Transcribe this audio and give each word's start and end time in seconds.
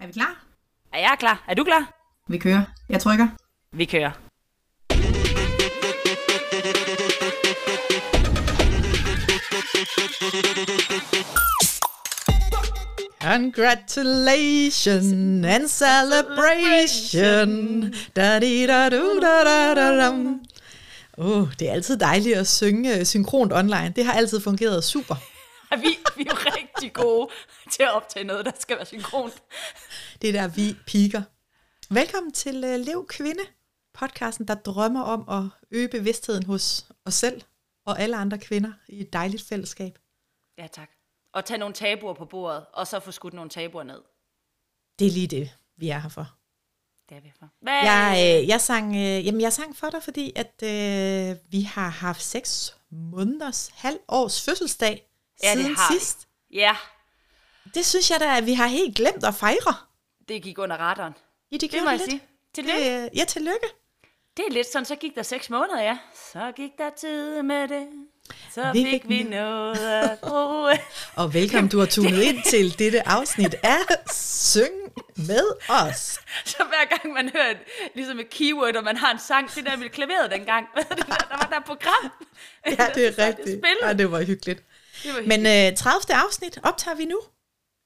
Er 0.00 0.06
vi 0.06 0.12
klar? 0.12 0.44
Er 0.92 0.98
jeg 0.98 1.16
klar? 1.18 1.44
Er 1.48 1.54
du 1.54 1.64
klar? 1.64 1.92
Vi 2.28 2.38
kører. 2.38 2.64
Jeg 2.88 3.00
trykker. 3.00 3.28
Vi 3.72 3.84
kører. 3.84 4.10
Congratulations 13.20 15.44
and 15.44 15.68
celebration. 15.68 17.92
Da 18.16 18.38
di 18.40 18.66
da 18.66 18.88
du 18.88 19.20
da 19.20 19.44
da 19.44 19.74
da 19.74 19.96
dam. 19.96 20.40
Oh, 21.18 21.48
det 21.58 21.68
er 21.68 21.72
altid 21.72 21.96
dejligt 21.96 22.36
at 22.36 22.48
synge 22.48 23.04
synkront 23.04 23.52
online. 23.52 23.92
Det 23.96 24.04
har 24.04 24.12
altid 24.12 24.40
fungeret 24.40 24.84
super. 24.84 25.14
Vi, 25.82 25.98
vi 26.16 26.22
er 26.22 26.30
jo 26.30 26.36
rigtig 26.56 26.92
gode 26.92 27.28
til 27.70 27.82
at 27.82 27.94
optage 27.94 28.24
noget, 28.24 28.44
der 28.44 28.52
skal 28.58 28.76
være 28.76 28.86
synkront. 28.86 29.42
Det 30.22 30.28
er 30.28 30.32
der, 30.32 30.48
vi 30.48 30.76
piker. 30.86 31.22
Velkommen 31.90 32.32
til 32.32 32.64
uh, 32.64 32.80
Lev 32.86 33.06
Kvinde, 33.08 33.42
podcasten, 33.94 34.48
der 34.48 34.54
drømmer 34.54 35.02
om 35.02 35.28
at 35.28 35.66
øge 35.70 35.88
bevidstheden 35.88 36.46
hos 36.46 36.86
os 37.04 37.14
selv 37.14 37.42
og 37.86 38.00
alle 38.00 38.16
andre 38.16 38.38
kvinder 38.38 38.72
i 38.88 39.00
et 39.00 39.12
dejligt 39.12 39.42
fællesskab. 39.42 39.98
Ja, 40.58 40.66
tak. 40.66 40.90
Og 41.32 41.44
tage 41.44 41.58
nogle 41.58 41.74
tabuer 41.74 42.14
på 42.14 42.24
bordet, 42.24 42.66
og 42.72 42.86
så 42.86 43.00
få 43.00 43.10
skudt 43.10 43.34
nogle 43.34 43.50
tabuer 43.50 43.82
ned. 43.82 44.00
Det 44.98 45.06
er 45.06 45.10
lige 45.10 45.26
det, 45.26 45.50
vi 45.76 45.88
er 45.88 45.98
her 45.98 46.08
for. 46.08 46.34
Det 47.08 47.16
er 47.16 47.20
vi 47.20 47.32
for. 47.38 47.48
Hvad? 47.60 47.82
Jeg, 47.82 48.40
øh, 48.42 48.48
jeg, 48.48 48.60
sang, 48.60 48.96
øh, 48.96 49.26
jamen, 49.26 49.40
jeg 49.40 49.52
sang 49.52 49.76
for 49.76 49.90
dig, 49.90 50.02
fordi 50.02 50.32
at 50.36 50.62
øh, 50.62 51.36
vi 51.50 51.62
har 51.62 51.88
haft 51.88 52.22
seks 52.22 52.76
måneders 52.90 53.70
halv 53.74 53.98
års 54.08 54.44
fødselsdag 54.44 55.07
Ja, 55.42 55.48
det 55.54 55.58
siden 55.62 55.76
har 55.76 55.92
vi. 55.92 55.98
sidst. 55.98 56.28
Ja, 56.52 56.76
Det 57.74 57.86
synes 57.86 58.10
jeg 58.10 58.20
da, 58.20 58.36
at 58.36 58.46
vi 58.46 58.54
har 58.54 58.66
helt 58.66 58.96
glemt 58.96 59.24
at 59.24 59.34
fejre. 59.34 59.74
det 60.28 60.42
gik 60.42 60.58
under 60.58 60.76
radaren. 60.76 61.14
Ja, 61.52 61.56
det, 61.56 61.72
Det 61.72 61.82
må 61.82 61.90
jeg 61.90 61.98
lidt. 61.98 62.10
sige. 62.10 62.22
Tillykke. 62.54 63.02
Det, 63.02 63.10
ja, 63.16 63.24
tillykke. 63.24 63.66
Det 64.36 64.44
er 64.48 64.52
lidt 64.52 64.66
sådan, 64.72 64.84
så 64.84 64.96
gik 64.96 65.14
der 65.14 65.22
seks 65.22 65.50
måneder, 65.50 65.82
ja. 65.82 65.98
Så 66.32 66.52
gik 66.56 66.70
der 66.78 66.90
tid 67.00 67.42
med 67.42 67.68
det. 67.68 67.86
Så 68.54 68.72
Vi 68.72 68.84
fik 68.84 69.08
vi 69.08 69.22
noget 69.22 69.76
at 69.78 70.18
bruge. 70.28 70.78
Og 71.16 71.34
velkommen, 71.34 71.70
du 71.70 71.78
har 71.78 71.86
tunet 71.86 72.22
ind 72.28 72.42
til 72.50 72.78
dette 72.78 73.08
afsnit 73.08 73.54
af 73.62 73.78
Syng 74.12 74.92
med 75.16 75.44
os. 75.68 76.20
Så 76.44 76.56
hver 76.68 76.96
gang 76.96 77.12
man 77.14 77.30
hører 77.34 77.50
et, 77.50 77.58
ligesom 77.94 78.18
et 78.20 78.30
keyword, 78.30 78.76
og 78.76 78.84
man 78.84 78.96
har 78.96 79.12
en 79.12 79.18
sang, 79.18 79.54
det 79.54 79.66
der 79.66 79.76
med 79.76 79.88
klaveret 79.88 80.30
dengang, 80.30 80.66
er 80.76 80.82
det 80.82 80.96
der, 81.06 81.14
der 81.14 81.36
var 81.36 81.48
der 81.52 81.60
program. 81.60 82.10
Ja, 82.66 82.86
det 82.94 83.06
er 83.06 83.18
rigtigt. 83.26 83.64
Ja, 83.82 83.92
det 83.92 84.12
var 84.12 84.22
hyggeligt. 84.24 84.62
Men 85.26 85.46
øh, 85.46 85.76
30. 85.76 86.14
afsnit 86.14 86.58
optager 86.62 86.94
vi 86.96 87.04
nu. 87.04 87.20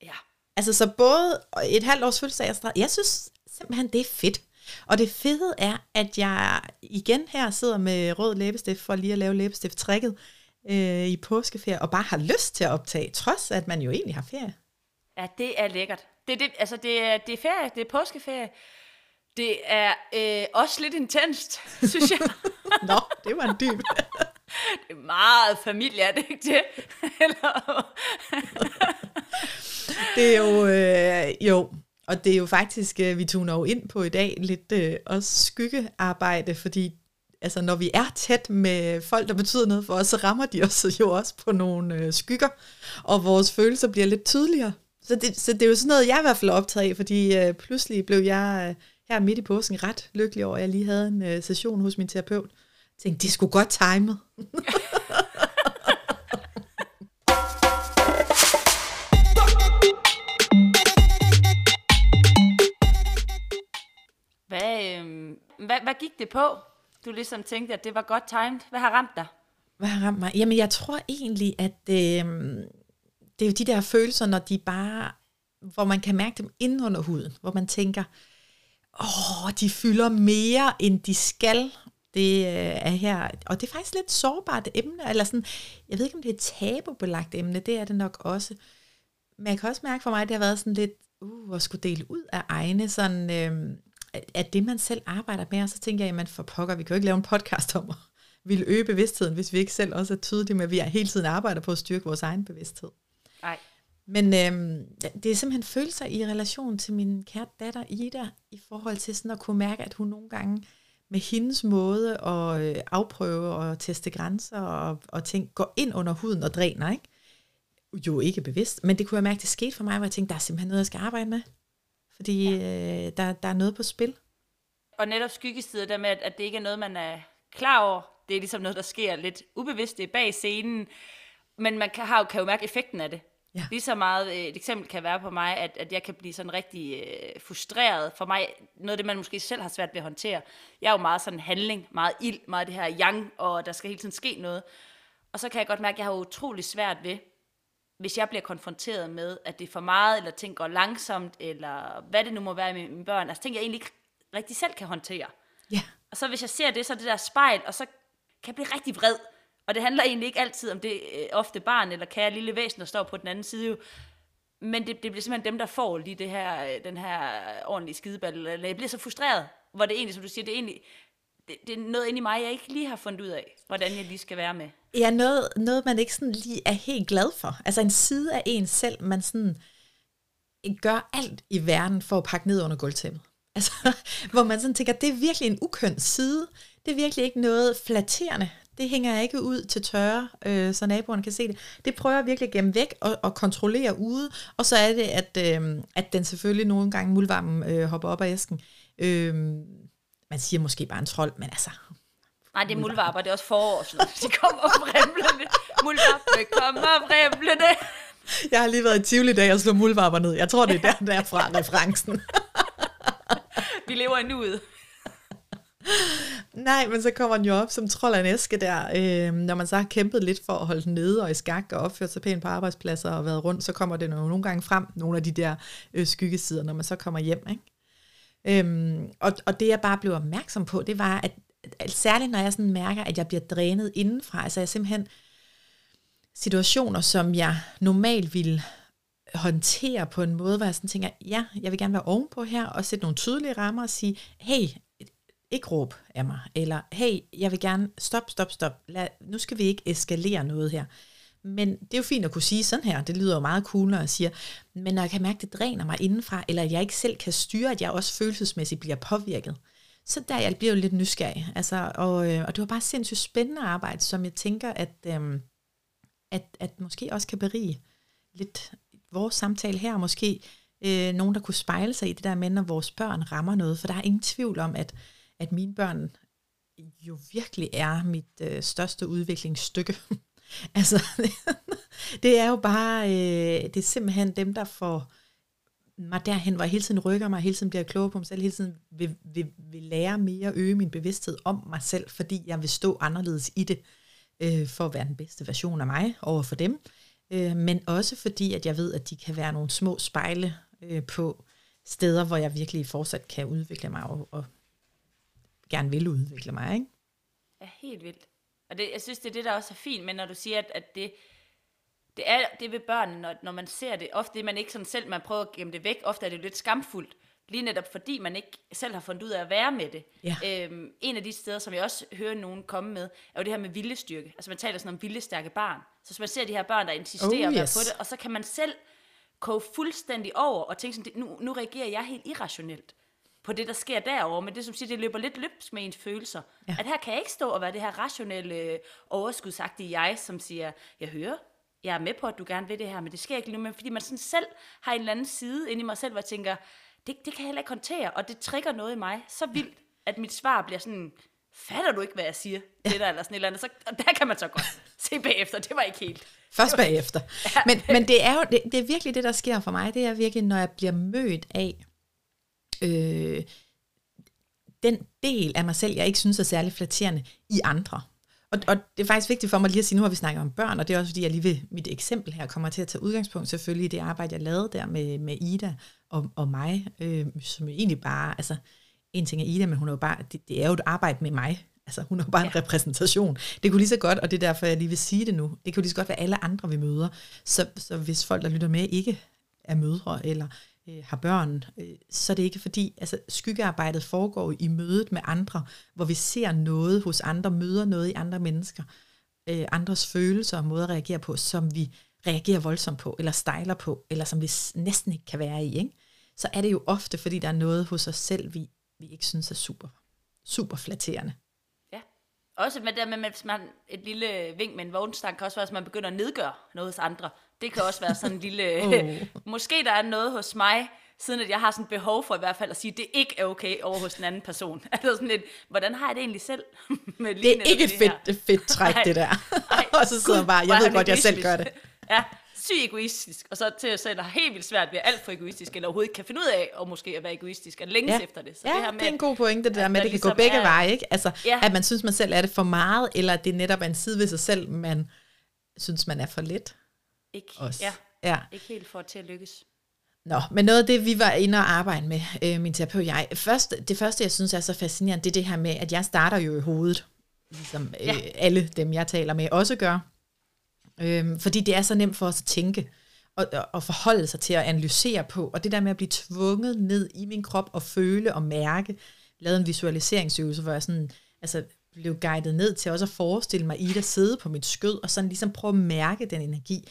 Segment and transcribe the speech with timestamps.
[0.03, 0.13] ja.
[0.57, 4.41] Altså så både et halvt års fødselsdag og Jeg synes simpelthen, det er fedt.
[4.87, 9.19] Og det fede er, at jeg igen her sidder med rød læbestift for lige at
[9.19, 10.19] lave læbestift-trækket
[10.71, 14.15] øh, i påskeferie, og bare har lyst til at optage, trods at man jo egentlig
[14.15, 14.55] har ferie.
[15.19, 16.07] ja, det er lækkert.
[16.27, 18.49] Det, er det, altså, det, er, det er ferie, det er påskeferie.
[19.37, 21.61] Det er øh, også lidt intenst,
[21.91, 22.19] synes jeg.
[22.83, 23.81] Nå, det var en dyb
[24.89, 26.63] det er meget familie, er det ikke det?
[27.25, 27.95] Eller,
[30.15, 31.71] Det er jo, øh, jo,
[32.07, 34.97] og det er jo faktisk, øh, vi tuner jo ind på i dag, lidt øh,
[35.07, 36.95] også skyggearbejde, fordi
[37.43, 40.63] altså, når vi er tæt med folk, der betyder noget for os, så rammer de
[40.63, 42.49] os jo også på nogle øh, skygger,
[43.05, 44.73] og vores følelser bliver lidt tydeligere.
[45.03, 46.97] Så det, så det er jo sådan noget, jeg i hvert fald er optaget af,
[46.97, 48.75] fordi øh, pludselig blev jeg øh,
[49.09, 51.99] her midt i påsken ret lykkelig over, at jeg lige havde en øh, session hos
[51.99, 52.51] min terapeut.
[53.03, 54.19] Tænkte, det skulle godt timet.
[64.49, 65.37] hvad, øh,
[65.67, 66.57] hvad, hvad gik det på?
[67.05, 68.61] Du ligesom tænkte, at det var godt timed.
[68.71, 69.27] Hvad har ramt dig?
[69.79, 70.33] Hvad har ramt mig?
[70.35, 71.95] Jamen, jeg tror egentlig, at øh,
[73.39, 75.13] det er jo de der følelser, når de bare,
[75.61, 78.05] hvor man kan mærke dem inde under huden, hvor man tænker,
[79.01, 81.73] åh, de fylder mere, end de skal.
[82.15, 85.45] Det øh, er her, og det er faktisk lidt sårbart emne, eller sådan,
[85.89, 88.55] jeg ved ikke, om det er et tabubelagt emne, det er det nok også.
[89.39, 91.63] Men jeg kan også mærke for mig, at det har været sådan lidt, uh, at
[91.63, 93.77] skulle dele ud af egne, sådan, øh,
[94.35, 96.89] at det man selv arbejder med, og så tænker jeg, jamen for pokker, vi kan
[96.89, 97.97] jo ikke lave en podcast om at
[98.45, 101.27] ville øge bevidstheden, hvis vi ikke selv også er tydelige med, at vi hele tiden
[101.27, 102.91] arbejder på at styrke vores egen bevidsthed.
[103.43, 103.59] Nej.
[104.07, 104.87] Men øhm,
[105.23, 109.31] det er simpelthen følelser i relation til min kære datter Ida, i forhold til sådan
[109.31, 110.67] at kunne mærke, at hun nogle gange
[111.13, 116.13] med hendes måde at øh, afprøve og teste grænser og, og ting, går ind under
[116.13, 117.05] huden og dræner, ikke?
[118.07, 120.29] Jo ikke bevidst, men det kunne jeg mærke, det skete for mig, hvor jeg tænkte,
[120.29, 121.43] der er simpelthen noget, jeg skal arbejde med.
[122.17, 123.07] Fordi ja.
[123.07, 124.15] øh, der, der er noget på spil.
[124.99, 127.19] Og netop skyggesider, der med, at, at det ikke er noget, man er
[127.53, 128.03] klar over.
[128.29, 129.97] Det er ligesom noget, der sker lidt ubevidst.
[129.97, 130.87] Det er bag scenen.
[131.59, 133.21] Men man kan, har, kan jo mærke effekten af det.
[133.55, 133.67] Ja.
[133.71, 136.33] Lige så meget, øh, et eksempel kan være på mig, at, at jeg kan blive
[136.33, 138.13] sådan rigtig øh, frustreret.
[138.17, 140.43] For mig, noget af det, man måske selv har svært ved at håndtere.
[140.81, 143.89] Jeg er jo meget sådan handling, meget ild, meget det her yang, og der skal
[143.89, 144.63] hele tiden ske noget.
[145.33, 147.19] Og så kan jeg godt mærke, at jeg har utrolig svært ved,
[147.99, 152.01] hvis jeg bliver konfronteret med, at det er for meget, eller ting går langsomt, eller
[152.11, 153.93] hvad det nu må være med mine børn, altså ting, jeg egentlig ikke
[154.35, 155.27] rigtig selv kan håndtere.
[155.71, 155.81] Ja.
[156.11, 157.87] Og så hvis jeg ser det, så er det der spejl, og så
[158.43, 159.17] kan jeg blive rigtig vred.
[159.67, 162.81] Og det handler egentlig ikke altid om det øh, ofte barn, eller kære lille væsen,
[162.81, 163.77] der står på den anden side jo.
[164.61, 167.97] Men det, det bliver simpelthen dem, der får lige det her, øh, den her ordentlige
[167.97, 168.47] skideball.
[168.47, 170.81] Eller jeg bliver så frustreret, hvor det egentlig, som du siger, det er egentlig,
[171.49, 173.97] det, det er noget inde i mig, jeg ikke lige har fundet ud af, hvordan
[173.97, 174.69] jeg lige skal være med.
[174.95, 177.57] Ja, noget, noget man ikke sådan lige er helt glad for.
[177.65, 179.57] Altså en side af en selv, man sådan
[180.81, 183.21] gør alt i verden for at pakke ned under gulvtæppet.
[183.55, 183.73] Altså,
[184.33, 186.49] hvor man sådan tænker, det er virkelig en ukøn side.
[186.87, 188.51] Det er virkelig ikke noget flatterende.
[188.79, 191.57] Det hænger jeg ikke ud til tørre, øh, så naboerne kan se det.
[191.85, 194.31] Det prøver jeg virkelig at gemme væk og, og kontrollere ude.
[194.57, 198.21] Og så er det, at, øh, at den selvfølgelig nogle gange muldvarmen øh, hopper op
[198.21, 198.61] af æsken.
[198.99, 199.35] Øh,
[200.31, 201.71] man siger måske bare en trold, men altså,
[202.55, 203.85] Nej, det er muldvarper, det er også forår.
[203.95, 204.11] noget.
[204.23, 205.51] De kommer fremblende.
[205.85, 207.65] Muldvarpe kommer fremblende.
[208.51, 210.33] Jeg har lige været i Tivoli i dag og slå muldvarper ned.
[210.33, 212.21] Jeg tror, det er der, derfra referencen.
[213.89, 214.61] Vi lever i nuet.
[216.55, 218.85] Nej, men så kommer den jo op som trold af en æske der.
[218.97, 221.73] Øh, når man så har kæmpet lidt for at holde den nede og i skak
[221.73, 224.63] og opført sig pænt på arbejdspladser og været rundt, så kommer det jo nogle gange
[224.63, 225.55] frem, nogle af de der
[225.95, 227.47] øh, skyggesider, når man så kommer hjem.
[227.51, 227.63] Ikke?
[228.45, 231.33] Øhm, og, og det jeg bare blev opmærksom på, det var, at,
[231.79, 235.07] at særligt når jeg sådan mærker, at jeg bliver drænet indenfra, altså jeg simpelthen
[236.35, 238.63] situationer, som jeg normalt ville
[239.35, 242.67] håndtere på en måde, hvor jeg sådan tænker, ja, jeg vil gerne være ovenpå her,
[242.67, 244.69] og sætte nogle tydelige rammer og sige, hey,
[245.53, 249.59] ikke råb af mig, eller hey, jeg vil gerne, stop, stop, stop, Lad, nu skal
[249.59, 250.85] vi ikke eskalere noget her.
[251.45, 253.91] Men det er jo fint at kunne sige sådan her, det lyder jo meget cool,
[253.91, 254.31] når jeg siger,
[254.75, 257.17] men når jeg kan mærke, at det dræner mig indenfra, eller at jeg ikke selv
[257.17, 259.57] kan styre, at jeg også følelsesmæssigt bliver påvirket,
[260.07, 261.47] så der jeg bliver jo lidt nysgerrig.
[261.55, 265.41] Altså, og, øh, og det var bare sindssygt spændende arbejde, som jeg tænker, at, øhm,
[266.31, 267.83] at, at måske også kan berige
[268.35, 268.73] lidt
[269.13, 270.41] vores samtale her, måske
[270.85, 273.79] øh, nogen, der kunne spejle sig i det der med, når vores børn rammer noget,
[273.79, 274.95] for der er ingen tvivl om, at
[275.43, 276.17] at mine børn
[277.01, 279.97] jo virkelig er mit øh, største udviklingsstykke.
[280.75, 281.03] altså,
[282.23, 285.13] det er jo bare, øh, det er simpelthen dem, der får
[285.99, 288.41] mig derhen, hvor jeg hele tiden rykker mig, hele tiden bliver klogere på mig selv,
[288.41, 292.61] hele tiden vil, vil, vil lære mere øge min bevidsthed om mig selv, fordi jeg
[292.61, 293.81] vil stå anderledes i det,
[294.41, 296.81] øh, for at være den bedste version af mig over for dem.
[297.33, 301.03] Øh, men også fordi, at jeg ved, at de kan være nogle små spejle øh,
[301.03, 301.45] på
[301.87, 304.45] steder, hvor jeg virkelig fortsat kan udvikle mig og, og
[305.73, 306.87] gerne vil udvikle mig, ikke?
[307.61, 308.29] Ja, helt vildt.
[308.71, 310.59] Og det, jeg synes, det er det, der også er fint, men når du siger,
[310.59, 311.13] at, at det,
[312.17, 314.85] det er det ved børnene, når, når man ser det, ofte er man ikke sådan
[314.85, 317.17] selv, man prøver at gemme det væk, ofte er det lidt skamfuldt,
[317.49, 320.05] lige netop fordi man ikke selv har fundet ud af at være med det.
[320.25, 320.37] Ja.
[320.47, 323.03] Øhm, en af de steder, som jeg også hører nogen komme med,
[323.35, 324.33] er jo det her med viljestyrke.
[324.37, 325.81] Altså man taler sådan om viljestærke barn.
[326.05, 327.75] Så hvis man ser de her børn, der insisterer Oh, oh, yes.
[327.75, 328.75] på det, og så kan man selv
[329.41, 332.95] koge fuldstændig over og tænke sådan, nu, nu reagerer jeg helt irrationelt
[333.45, 335.97] på det, der sker derover, men det som siger, det løber lidt løbs med ens
[335.97, 336.43] følelser.
[336.69, 336.73] Ja.
[336.73, 336.77] Ja.
[336.79, 338.79] At her kan jeg ikke stå og være det her rationelle,
[339.11, 341.37] overskudsagtige jeg, som siger, jeg hører,
[341.85, 343.57] jeg er med på, at du gerne vil det her, men det sker ikke lige
[343.57, 344.47] nu, men fordi man sådan selv
[344.81, 346.57] har en eller anden side inde i mig selv, hvor jeg tænker,
[347.07, 349.79] det, det kan jeg heller ikke håndtere, og det trigger noget i mig så vildt,
[350.07, 351.13] at mit svar bliver sådan,
[351.55, 352.61] fatter du ikke, hvad jeg siger?
[352.85, 352.91] Ja.
[352.91, 353.61] Det der, eller sådan et eller andet.
[353.61, 356.27] Så, og der kan man så godt se bagefter, det var ikke helt.
[356.53, 357.21] Først bagefter.
[357.69, 359.95] Men, men det er jo det, det er virkelig det, der sker for mig.
[359.95, 361.85] Det er virkelig, når jeg bliver mødt af
[362.83, 363.43] øh,
[364.83, 368.01] den del af mig selv, jeg ikke synes er særlig flatterende i andre.
[368.53, 370.41] Og, og det er faktisk vigtigt for mig lige at sige, nu har vi snakket
[370.41, 372.83] om børn, og det er også fordi, jeg lige ved mit eksempel her kommer til
[372.83, 375.75] at tage udgangspunkt selvfølgelig i det arbejde, jeg lavede der med, med Ida
[376.11, 378.57] og, og mig, øh, som jo egentlig bare, altså
[379.13, 381.19] en ting er Ida, men hun er jo bare, det, det er jo et arbejde
[381.21, 381.67] med mig.
[381.87, 382.49] Altså hun er jo bare ja.
[382.49, 383.37] en repræsentation.
[383.63, 385.57] Det kunne lige så godt, og det er derfor, jeg lige vil sige det nu,
[385.65, 387.09] det kunne lige så godt være alle andre, vi møder.
[387.45, 389.21] Så, så hvis folk, der lytter med, ikke
[389.65, 390.49] er mødre, eller
[390.93, 395.21] øh, har børn, øh, så er det ikke fordi, altså skyggearbejdet foregår i mødet med
[395.25, 398.83] andre, hvor vi ser noget hos andre, møder noget i andre mennesker,
[399.49, 401.95] øh, andres følelser og måder at reagere på, som vi
[402.27, 405.99] reagerer voldsomt på, eller stejler på, eller som vi næsten ikke kan være i, ikke?
[406.37, 409.27] så er det jo ofte, fordi der er noget hos os selv, vi, vi ikke
[409.27, 409.89] synes er super,
[410.45, 411.33] super flatterende.
[412.57, 415.67] Også med det med, hvis man et lille vink med en vognstang, kan også være,
[415.67, 417.31] at man begynder at nedgøre noget hos andre.
[417.61, 418.83] Det kan også være sådan en lille...
[418.83, 419.27] Oh.
[419.53, 422.57] måske der er noget hos mig, siden at jeg har sådan behov for i hvert
[422.57, 424.83] fald at sige, at det ikke er okay over hos den anden person.
[424.93, 426.63] Altså sådan lidt, hvordan har jeg det egentlig selv?
[427.19, 429.29] med Det er ikke et fedt, fedt træk, det der.
[429.71, 431.69] Ej, og så sidder man bare, jeg ved godt, jeg selv gør det.
[432.11, 432.23] Ja,
[432.65, 435.33] syg egoistisk, og så til at selv har helt vildt svært ved at alt for
[435.33, 438.13] egoistisk, eller overhovedet ikke kan finde ud af, og måske at være egoistisk, og længes
[438.13, 438.25] Ja.
[438.25, 438.57] efter det.
[438.57, 440.11] Så ja, det her det er en god pointe, det der at med, at det
[440.11, 441.13] kan gå ligesom begge er- veje, ikke?
[441.13, 441.61] Altså, Ja.
[441.63, 443.95] at man synes, man selv er det for meget, eller at det netop er en
[443.95, 445.11] side ved sig selv, man
[445.79, 446.77] synes, man er for lidt.
[447.35, 447.85] ikke, Også.
[447.85, 447.93] ja,
[448.23, 448.39] ja.
[448.53, 449.51] ikke helt for til at lykkes.
[450.27, 453.07] Nå, men noget af det, vi var inde og arbejde med, øh, min terapeut og
[453.07, 455.93] jeg, først, det første, jeg synes er så fascinerende, det er det her med, at
[455.93, 457.07] jeg starter jo i hovedet,
[457.51, 458.15] ligesom øh, Ja.
[458.35, 459.99] alle dem, jeg taler med, også gør.
[461.03, 462.91] Øhm, fordi det er så nemt for os at tænke,
[463.37, 466.79] og, og- forholde sig til at analysere på, og det der med at blive tvunget
[466.81, 468.97] ned i min krop og føle og mærke,
[469.41, 471.11] lavede en visualiseringsøvelse, hvor jeg sådan,
[471.43, 475.11] altså blev guidet ned til også at forestille mig Ida sidde på mit skød, og
[475.11, 476.89] sådan ligesom prøve at mærke den energi.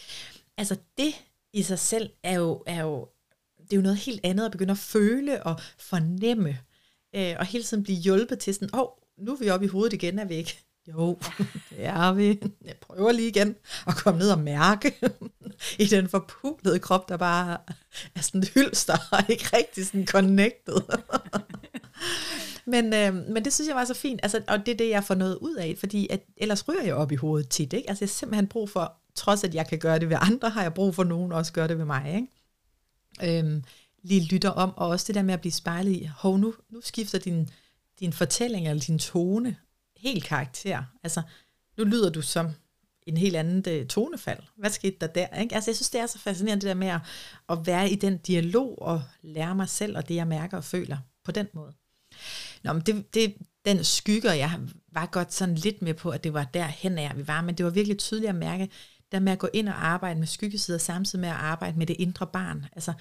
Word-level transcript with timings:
Altså 0.57 0.75
det 0.97 1.13
i 1.53 1.63
sig 1.63 1.79
selv 1.79 2.09
er 2.23 2.33
jo, 2.33 2.63
er 2.67 2.81
jo, 2.81 3.07
det 3.57 3.73
er 3.73 3.75
jo 3.75 3.81
noget 3.81 3.97
helt 3.97 4.19
andet 4.23 4.45
at 4.45 4.51
begynde 4.51 4.71
at 4.71 4.77
føle 4.77 5.43
og 5.43 5.59
fornemme, 5.79 6.59
øh, 7.15 7.35
og 7.39 7.45
hele 7.45 7.63
tiden 7.63 7.83
blive 7.83 7.97
hjulpet 7.97 8.39
til 8.39 8.53
sådan, 8.53 8.69
åh, 8.73 8.79
oh, 8.81 8.87
nu 9.25 9.31
er 9.33 9.37
vi 9.37 9.49
oppe 9.49 9.65
i 9.65 9.69
hovedet 9.69 9.93
igen, 9.93 10.19
er 10.19 10.25
vi 10.25 10.35
ikke? 10.35 10.63
Jo, 10.87 11.19
det 11.69 11.85
er 11.85 12.13
vi. 12.13 12.41
Jeg 12.65 12.75
prøver 12.81 13.11
lige 13.11 13.27
igen 13.27 13.55
at 13.87 13.95
komme 13.95 14.19
ned 14.19 14.31
og 14.31 14.39
mærke 14.39 14.93
i 15.79 15.85
den 15.85 16.09
forpulede 16.09 16.79
krop, 16.79 17.09
der 17.09 17.17
bare 17.17 17.57
er 18.15 18.21
sådan 18.21 18.41
et 18.41 18.49
hylster 18.49 18.97
og 19.11 19.23
ikke 19.29 19.57
rigtig 19.57 19.85
sådan 19.85 20.07
connected. 20.07 20.81
men, 22.65 22.93
øh, 22.93 23.13
men 23.13 23.45
det 23.45 23.53
synes 23.53 23.67
jeg 23.67 23.75
var 23.75 23.85
så 23.85 23.93
fint, 23.93 24.19
altså, 24.23 24.41
og 24.47 24.65
det 24.65 24.71
er 24.71 24.77
det, 24.77 24.89
jeg 24.89 25.03
får 25.03 25.15
noget 25.15 25.35
ud 25.35 25.55
af, 25.55 25.75
fordi 25.79 26.07
at, 26.09 26.23
ellers 26.37 26.67
ryger 26.67 26.83
jeg 26.83 26.95
op 26.95 27.11
i 27.11 27.15
hovedet 27.15 27.49
tit. 27.49 27.73
Ikke? 27.73 27.89
Altså 27.89 28.03
jeg 28.03 28.09
har 28.09 28.13
simpelthen 28.13 28.47
brug 28.47 28.69
for, 28.69 28.93
trods 29.15 29.43
at 29.43 29.55
jeg 29.55 29.67
kan 29.67 29.79
gøre 29.79 29.99
det 29.99 30.09
ved 30.09 30.17
andre, 30.21 30.49
har 30.49 30.61
jeg 30.61 30.73
brug 30.73 30.95
for, 30.95 31.01
at 31.01 31.09
nogen 31.09 31.31
også 31.31 31.53
gør 31.53 31.67
det 31.67 31.77
ved 31.77 31.85
mig. 31.85 32.15
Ikke? 32.15 33.39
Øhm, 33.39 33.63
lige 34.03 34.25
lytter 34.25 34.49
om, 34.49 34.73
og 34.77 34.87
også 34.87 35.05
det 35.07 35.15
der 35.15 35.21
med 35.23 35.33
at 35.33 35.41
blive 35.41 35.51
spejlet 35.51 35.91
i, 35.91 36.09
hov, 36.15 36.37
nu, 36.37 36.53
nu 36.69 36.81
skifter 36.81 37.19
din, 37.19 37.49
din 37.99 38.13
fortælling 38.13 38.67
eller 38.67 38.83
din 38.83 38.99
tone 38.99 39.55
helt 40.01 40.23
karakter. 40.23 40.83
Altså, 41.03 41.21
nu 41.77 41.83
lyder 41.83 42.09
du 42.09 42.21
som 42.21 42.49
en 43.07 43.17
helt 43.17 43.35
anden 43.35 43.63
øh, 43.67 43.87
tonefald. 43.87 44.39
Hvad 44.57 44.69
skete 44.69 44.97
der 45.01 45.07
der? 45.07 45.27
Ikke? 45.41 45.55
Altså, 45.55 45.71
jeg 45.71 45.75
synes, 45.75 45.89
det 45.89 46.01
er 46.01 46.07
så 46.07 46.19
fascinerende, 46.19 46.61
det 46.61 46.67
der 46.67 46.73
med 46.73 46.87
at, 46.87 47.01
at 47.49 47.57
være 47.65 47.89
i 47.89 47.95
den 47.95 48.17
dialog 48.17 48.81
og 48.81 49.03
lære 49.21 49.55
mig 49.55 49.69
selv 49.69 49.97
og 49.97 50.07
det, 50.07 50.15
jeg 50.15 50.27
mærker 50.27 50.57
og 50.57 50.63
føler 50.63 50.97
på 51.23 51.31
den 51.31 51.47
måde. 51.53 51.73
Nå, 52.63 52.73
men 52.73 52.81
det, 52.81 53.13
det, 53.13 53.35
den 53.65 53.83
skygger, 53.83 54.33
jeg 54.33 54.59
var 54.91 55.05
godt 55.05 55.33
sådan 55.33 55.55
lidt 55.55 55.81
med 55.81 55.93
på, 55.93 56.09
at 56.09 56.23
det 56.23 56.33
var 56.33 56.43
der 56.43 56.65
hen 56.65 56.97
af, 56.97 57.17
vi 57.17 57.27
var, 57.27 57.41
men 57.41 57.55
det 57.55 57.65
var 57.65 57.71
virkelig 57.71 57.97
tydeligt 57.97 58.29
at 58.29 58.35
mærke, 58.35 58.69
der 59.11 59.19
med 59.19 59.31
at 59.31 59.39
gå 59.39 59.47
ind 59.53 59.69
og 59.69 59.85
arbejde 59.85 60.19
med 60.19 60.27
skyggesider, 60.27 60.77
samtidig 60.77 61.21
med 61.21 61.29
at 61.29 61.35
arbejde 61.35 61.77
med 61.77 61.87
det 61.87 61.95
indre 61.99 62.27
barn. 62.27 62.65
Altså, 62.73 62.93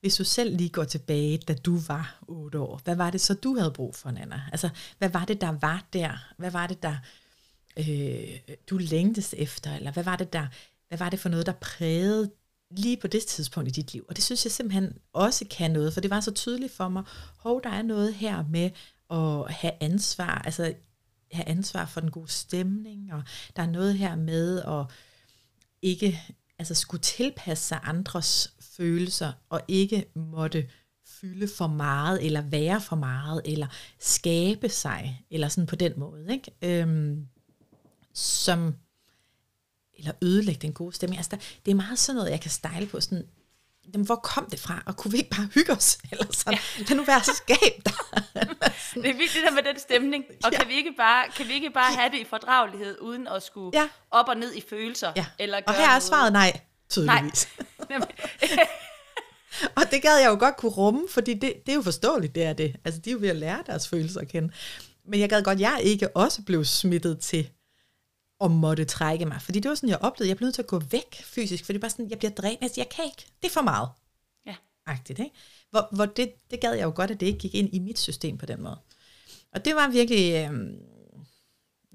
hvis 0.00 0.16
du 0.16 0.24
selv 0.24 0.56
lige 0.56 0.68
går 0.68 0.84
tilbage, 0.84 1.38
da 1.38 1.54
du 1.54 1.78
var 1.78 2.18
otte 2.28 2.58
år, 2.58 2.80
hvad 2.84 2.96
var 2.96 3.10
det 3.10 3.20
så, 3.20 3.34
du 3.34 3.58
havde 3.58 3.70
brug 3.70 3.94
for, 3.94 4.10
Nana? 4.10 4.42
Altså, 4.52 4.68
hvad 4.98 5.08
var 5.08 5.24
det, 5.24 5.40
der 5.40 5.52
var 5.60 5.86
der? 5.92 6.32
Hvad 6.36 6.50
var 6.50 6.66
det, 6.66 6.82
der 6.82 6.96
øh, 7.76 8.56
du 8.70 8.78
længtes 8.78 9.34
efter? 9.38 9.74
Eller 9.74 9.92
hvad 9.92 10.04
var 10.04 10.16
det, 10.16 10.32
der, 10.32 10.46
hvad 10.88 10.98
var 10.98 11.10
det 11.10 11.20
for 11.20 11.28
noget, 11.28 11.46
der 11.46 11.52
prægede 11.52 12.30
lige 12.70 12.96
på 12.96 13.06
det 13.06 13.22
tidspunkt 13.22 13.68
i 13.68 13.72
dit 13.72 13.92
liv? 13.92 14.04
Og 14.08 14.16
det 14.16 14.24
synes 14.24 14.44
jeg 14.44 14.52
simpelthen 14.52 14.98
også 15.12 15.44
kan 15.50 15.70
noget, 15.70 15.92
for 15.92 16.00
det 16.00 16.10
var 16.10 16.20
så 16.20 16.30
tydeligt 16.30 16.72
for 16.72 16.88
mig, 16.88 17.02
hov, 17.38 17.62
der 17.62 17.70
er 17.70 17.82
noget 17.82 18.14
her 18.14 18.44
med 18.50 18.70
at 19.10 19.54
have 19.54 19.72
ansvar, 19.80 20.42
altså 20.44 20.74
have 21.32 21.48
ansvar 21.48 21.86
for 21.86 22.00
den 22.00 22.10
gode 22.10 22.28
stemning, 22.28 23.12
og 23.12 23.22
der 23.56 23.62
er 23.62 23.70
noget 23.70 23.98
her 23.98 24.16
med 24.16 24.62
at 24.62 24.84
ikke 25.82 26.22
altså 26.58 26.74
skulle 26.74 27.00
tilpasse 27.00 27.64
sig 27.64 27.80
andres 27.82 28.54
følelser, 28.60 29.32
og 29.48 29.60
ikke 29.68 30.06
måtte 30.14 30.68
fylde 31.06 31.48
for 31.48 31.66
meget, 31.66 32.26
eller 32.26 32.40
være 32.40 32.80
for 32.80 32.96
meget, 32.96 33.42
eller 33.44 33.66
skabe 33.98 34.68
sig, 34.68 35.26
eller 35.30 35.48
sådan 35.48 35.66
på 35.66 35.76
den 35.76 35.92
måde, 35.96 36.32
ikke? 36.32 36.50
Øhm, 36.62 37.26
som, 38.12 38.74
eller 39.94 40.12
ødelægge 40.22 40.62
den 40.62 40.72
gode 40.72 40.92
stemning. 40.92 41.18
Altså, 41.18 41.30
der, 41.30 41.42
det 41.64 41.70
er 41.70 41.74
meget 41.74 41.98
sådan 41.98 42.16
noget, 42.16 42.30
jeg 42.30 42.40
kan 42.40 42.50
style 42.50 42.86
på, 42.86 43.00
sådan, 43.00 43.26
jamen, 43.94 44.06
hvor 44.06 44.14
kom 44.14 44.46
det 44.50 44.60
fra, 44.60 44.82
og 44.86 44.96
kunne 44.96 45.12
vi 45.12 45.18
ikke 45.18 45.30
bare 45.30 45.48
hygge 45.54 45.72
os, 45.72 45.98
eller 46.10 46.26
sådan, 46.32 46.58
ja. 46.78 46.84
lad 46.88 46.96
nu 46.96 47.04
være 47.04 47.24
så 47.24 47.34
skab 47.34 47.82
der. 47.84 47.90
det 49.02 49.10
er 49.10 49.16
vigtigt 49.16 49.44
der 49.44 49.50
med 49.50 49.62
den 49.62 49.78
stemning, 49.78 50.24
og 50.44 50.52
ja. 50.52 50.58
kan, 50.58 50.68
vi 50.68 50.74
ikke 50.74 50.92
bare, 50.96 51.24
kan 51.36 51.48
vi 51.48 51.52
ikke 51.52 51.70
bare 51.70 51.94
have 51.94 52.10
det 52.10 52.18
i 52.18 52.24
fordragelighed, 52.24 52.98
uden 53.00 53.28
at 53.28 53.42
skulle 53.42 53.78
ja. 53.80 53.88
op 54.10 54.28
og 54.28 54.36
ned 54.36 54.54
i 54.54 54.62
følelser? 54.68 55.12
Ja. 55.16 55.26
Eller 55.38 55.60
og 55.66 55.74
her 55.74 55.88
er 55.88 55.98
svaret 55.98 56.32
nej, 56.32 56.60
tydeligvis. 56.90 57.48
Nej. 57.90 58.06
og 59.76 59.82
det 59.90 60.02
gad 60.02 60.18
jeg 60.18 60.30
jo 60.30 60.36
godt 60.38 60.56
kunne 60.56 60.72
rumme, 60.72 61.08
fordi 61.10 61.34
det, 61.34 61.52
det 61.66 61.72
er 61.72 61.76
jo 61.76 61.82
forståeligt, 61.82 62.34
det 62.34 62.44
er 62.44 62.52
det. 62.52 62.76
Altså, 62.84 63.00
de 63.00 63.10
er 63.10 63.12
jo 63.12 63.18
ved 63.20 63.28
at 63.28 63.36
lære 63.36 63.62
deres 63.66 63.88
følelser 63.88 64.20
at 64.20 64.28
kende. 64.28 64.52
Men 65.08 65.20
jeg 65.20 65.28
gad 65.28 65.42
godt, 65.42 65.54
at 65.54 65.60
jeg 65.60 65.80
ikke 65.82 66.16
også 66.16 66.42
blev 66.42 66.64
smittet 66.64 67.18
til 67.18 67.50
at 68.40 68.50
måtte 68.50 68.84
trække 68.84 69.26
mig. 69.26 69.42
Fordi 69.42 69.60
det 69.60 69.68
var 69.68 69.74
sådan, 69.74 69.88
jeg 69.88 69.98
oplevede, 69.98 70.28
jeg 70.28 70.36
blev 70.36 70.46
nødt 70.46 70.54
til 70.54 70.62
at 70.62 70.68
gå 70.68 70.78
væk 70.78 71.22
fysisk, 71.24 71.64
for 71.64 71.72
det 71.72 71.80
bare 71.80 71.90
sådan, 71.90 72.10
jeg 72.10 72.18
bliver 72.18 72.30
drænet, 72.32 72.58
altså, 72.62 72.80
jeg 72.80 72.88
kan 72.88 73.04
ikke, 73.04 73.26
det 73.42 73.48
er 73.48 73.52
for 73.52 73.62
meget. 73.62 73.88
Ja. 74.46 74.54
Agtigt, 74.86 75.18
ikke? 75.18 75.34
Hvor, 75.70 75.88
hvor 75.94 76.06
det, 76.06 76.32
det 76.50 76.60
gad 76.60 76.74
jeg 76.74 76.84
jo 76.84 76.92
godt, 76.96 77.10
at 77.10 77.20
det 77.20 77.26
ikke 77.26 77.38
gik 77.38 77.54
ind 77.54 77.74
i 77.74 77.78
mit 77.78 77.98
system 77.98 78.38
på 78.38 78.46
den 78.46 78.62
måde. 78.62 78.78
Og 79.52 79.64
det 79.64 79.74
var 79.74 79.88
virkelig 79.88 80.34
øh, 80.34 80.70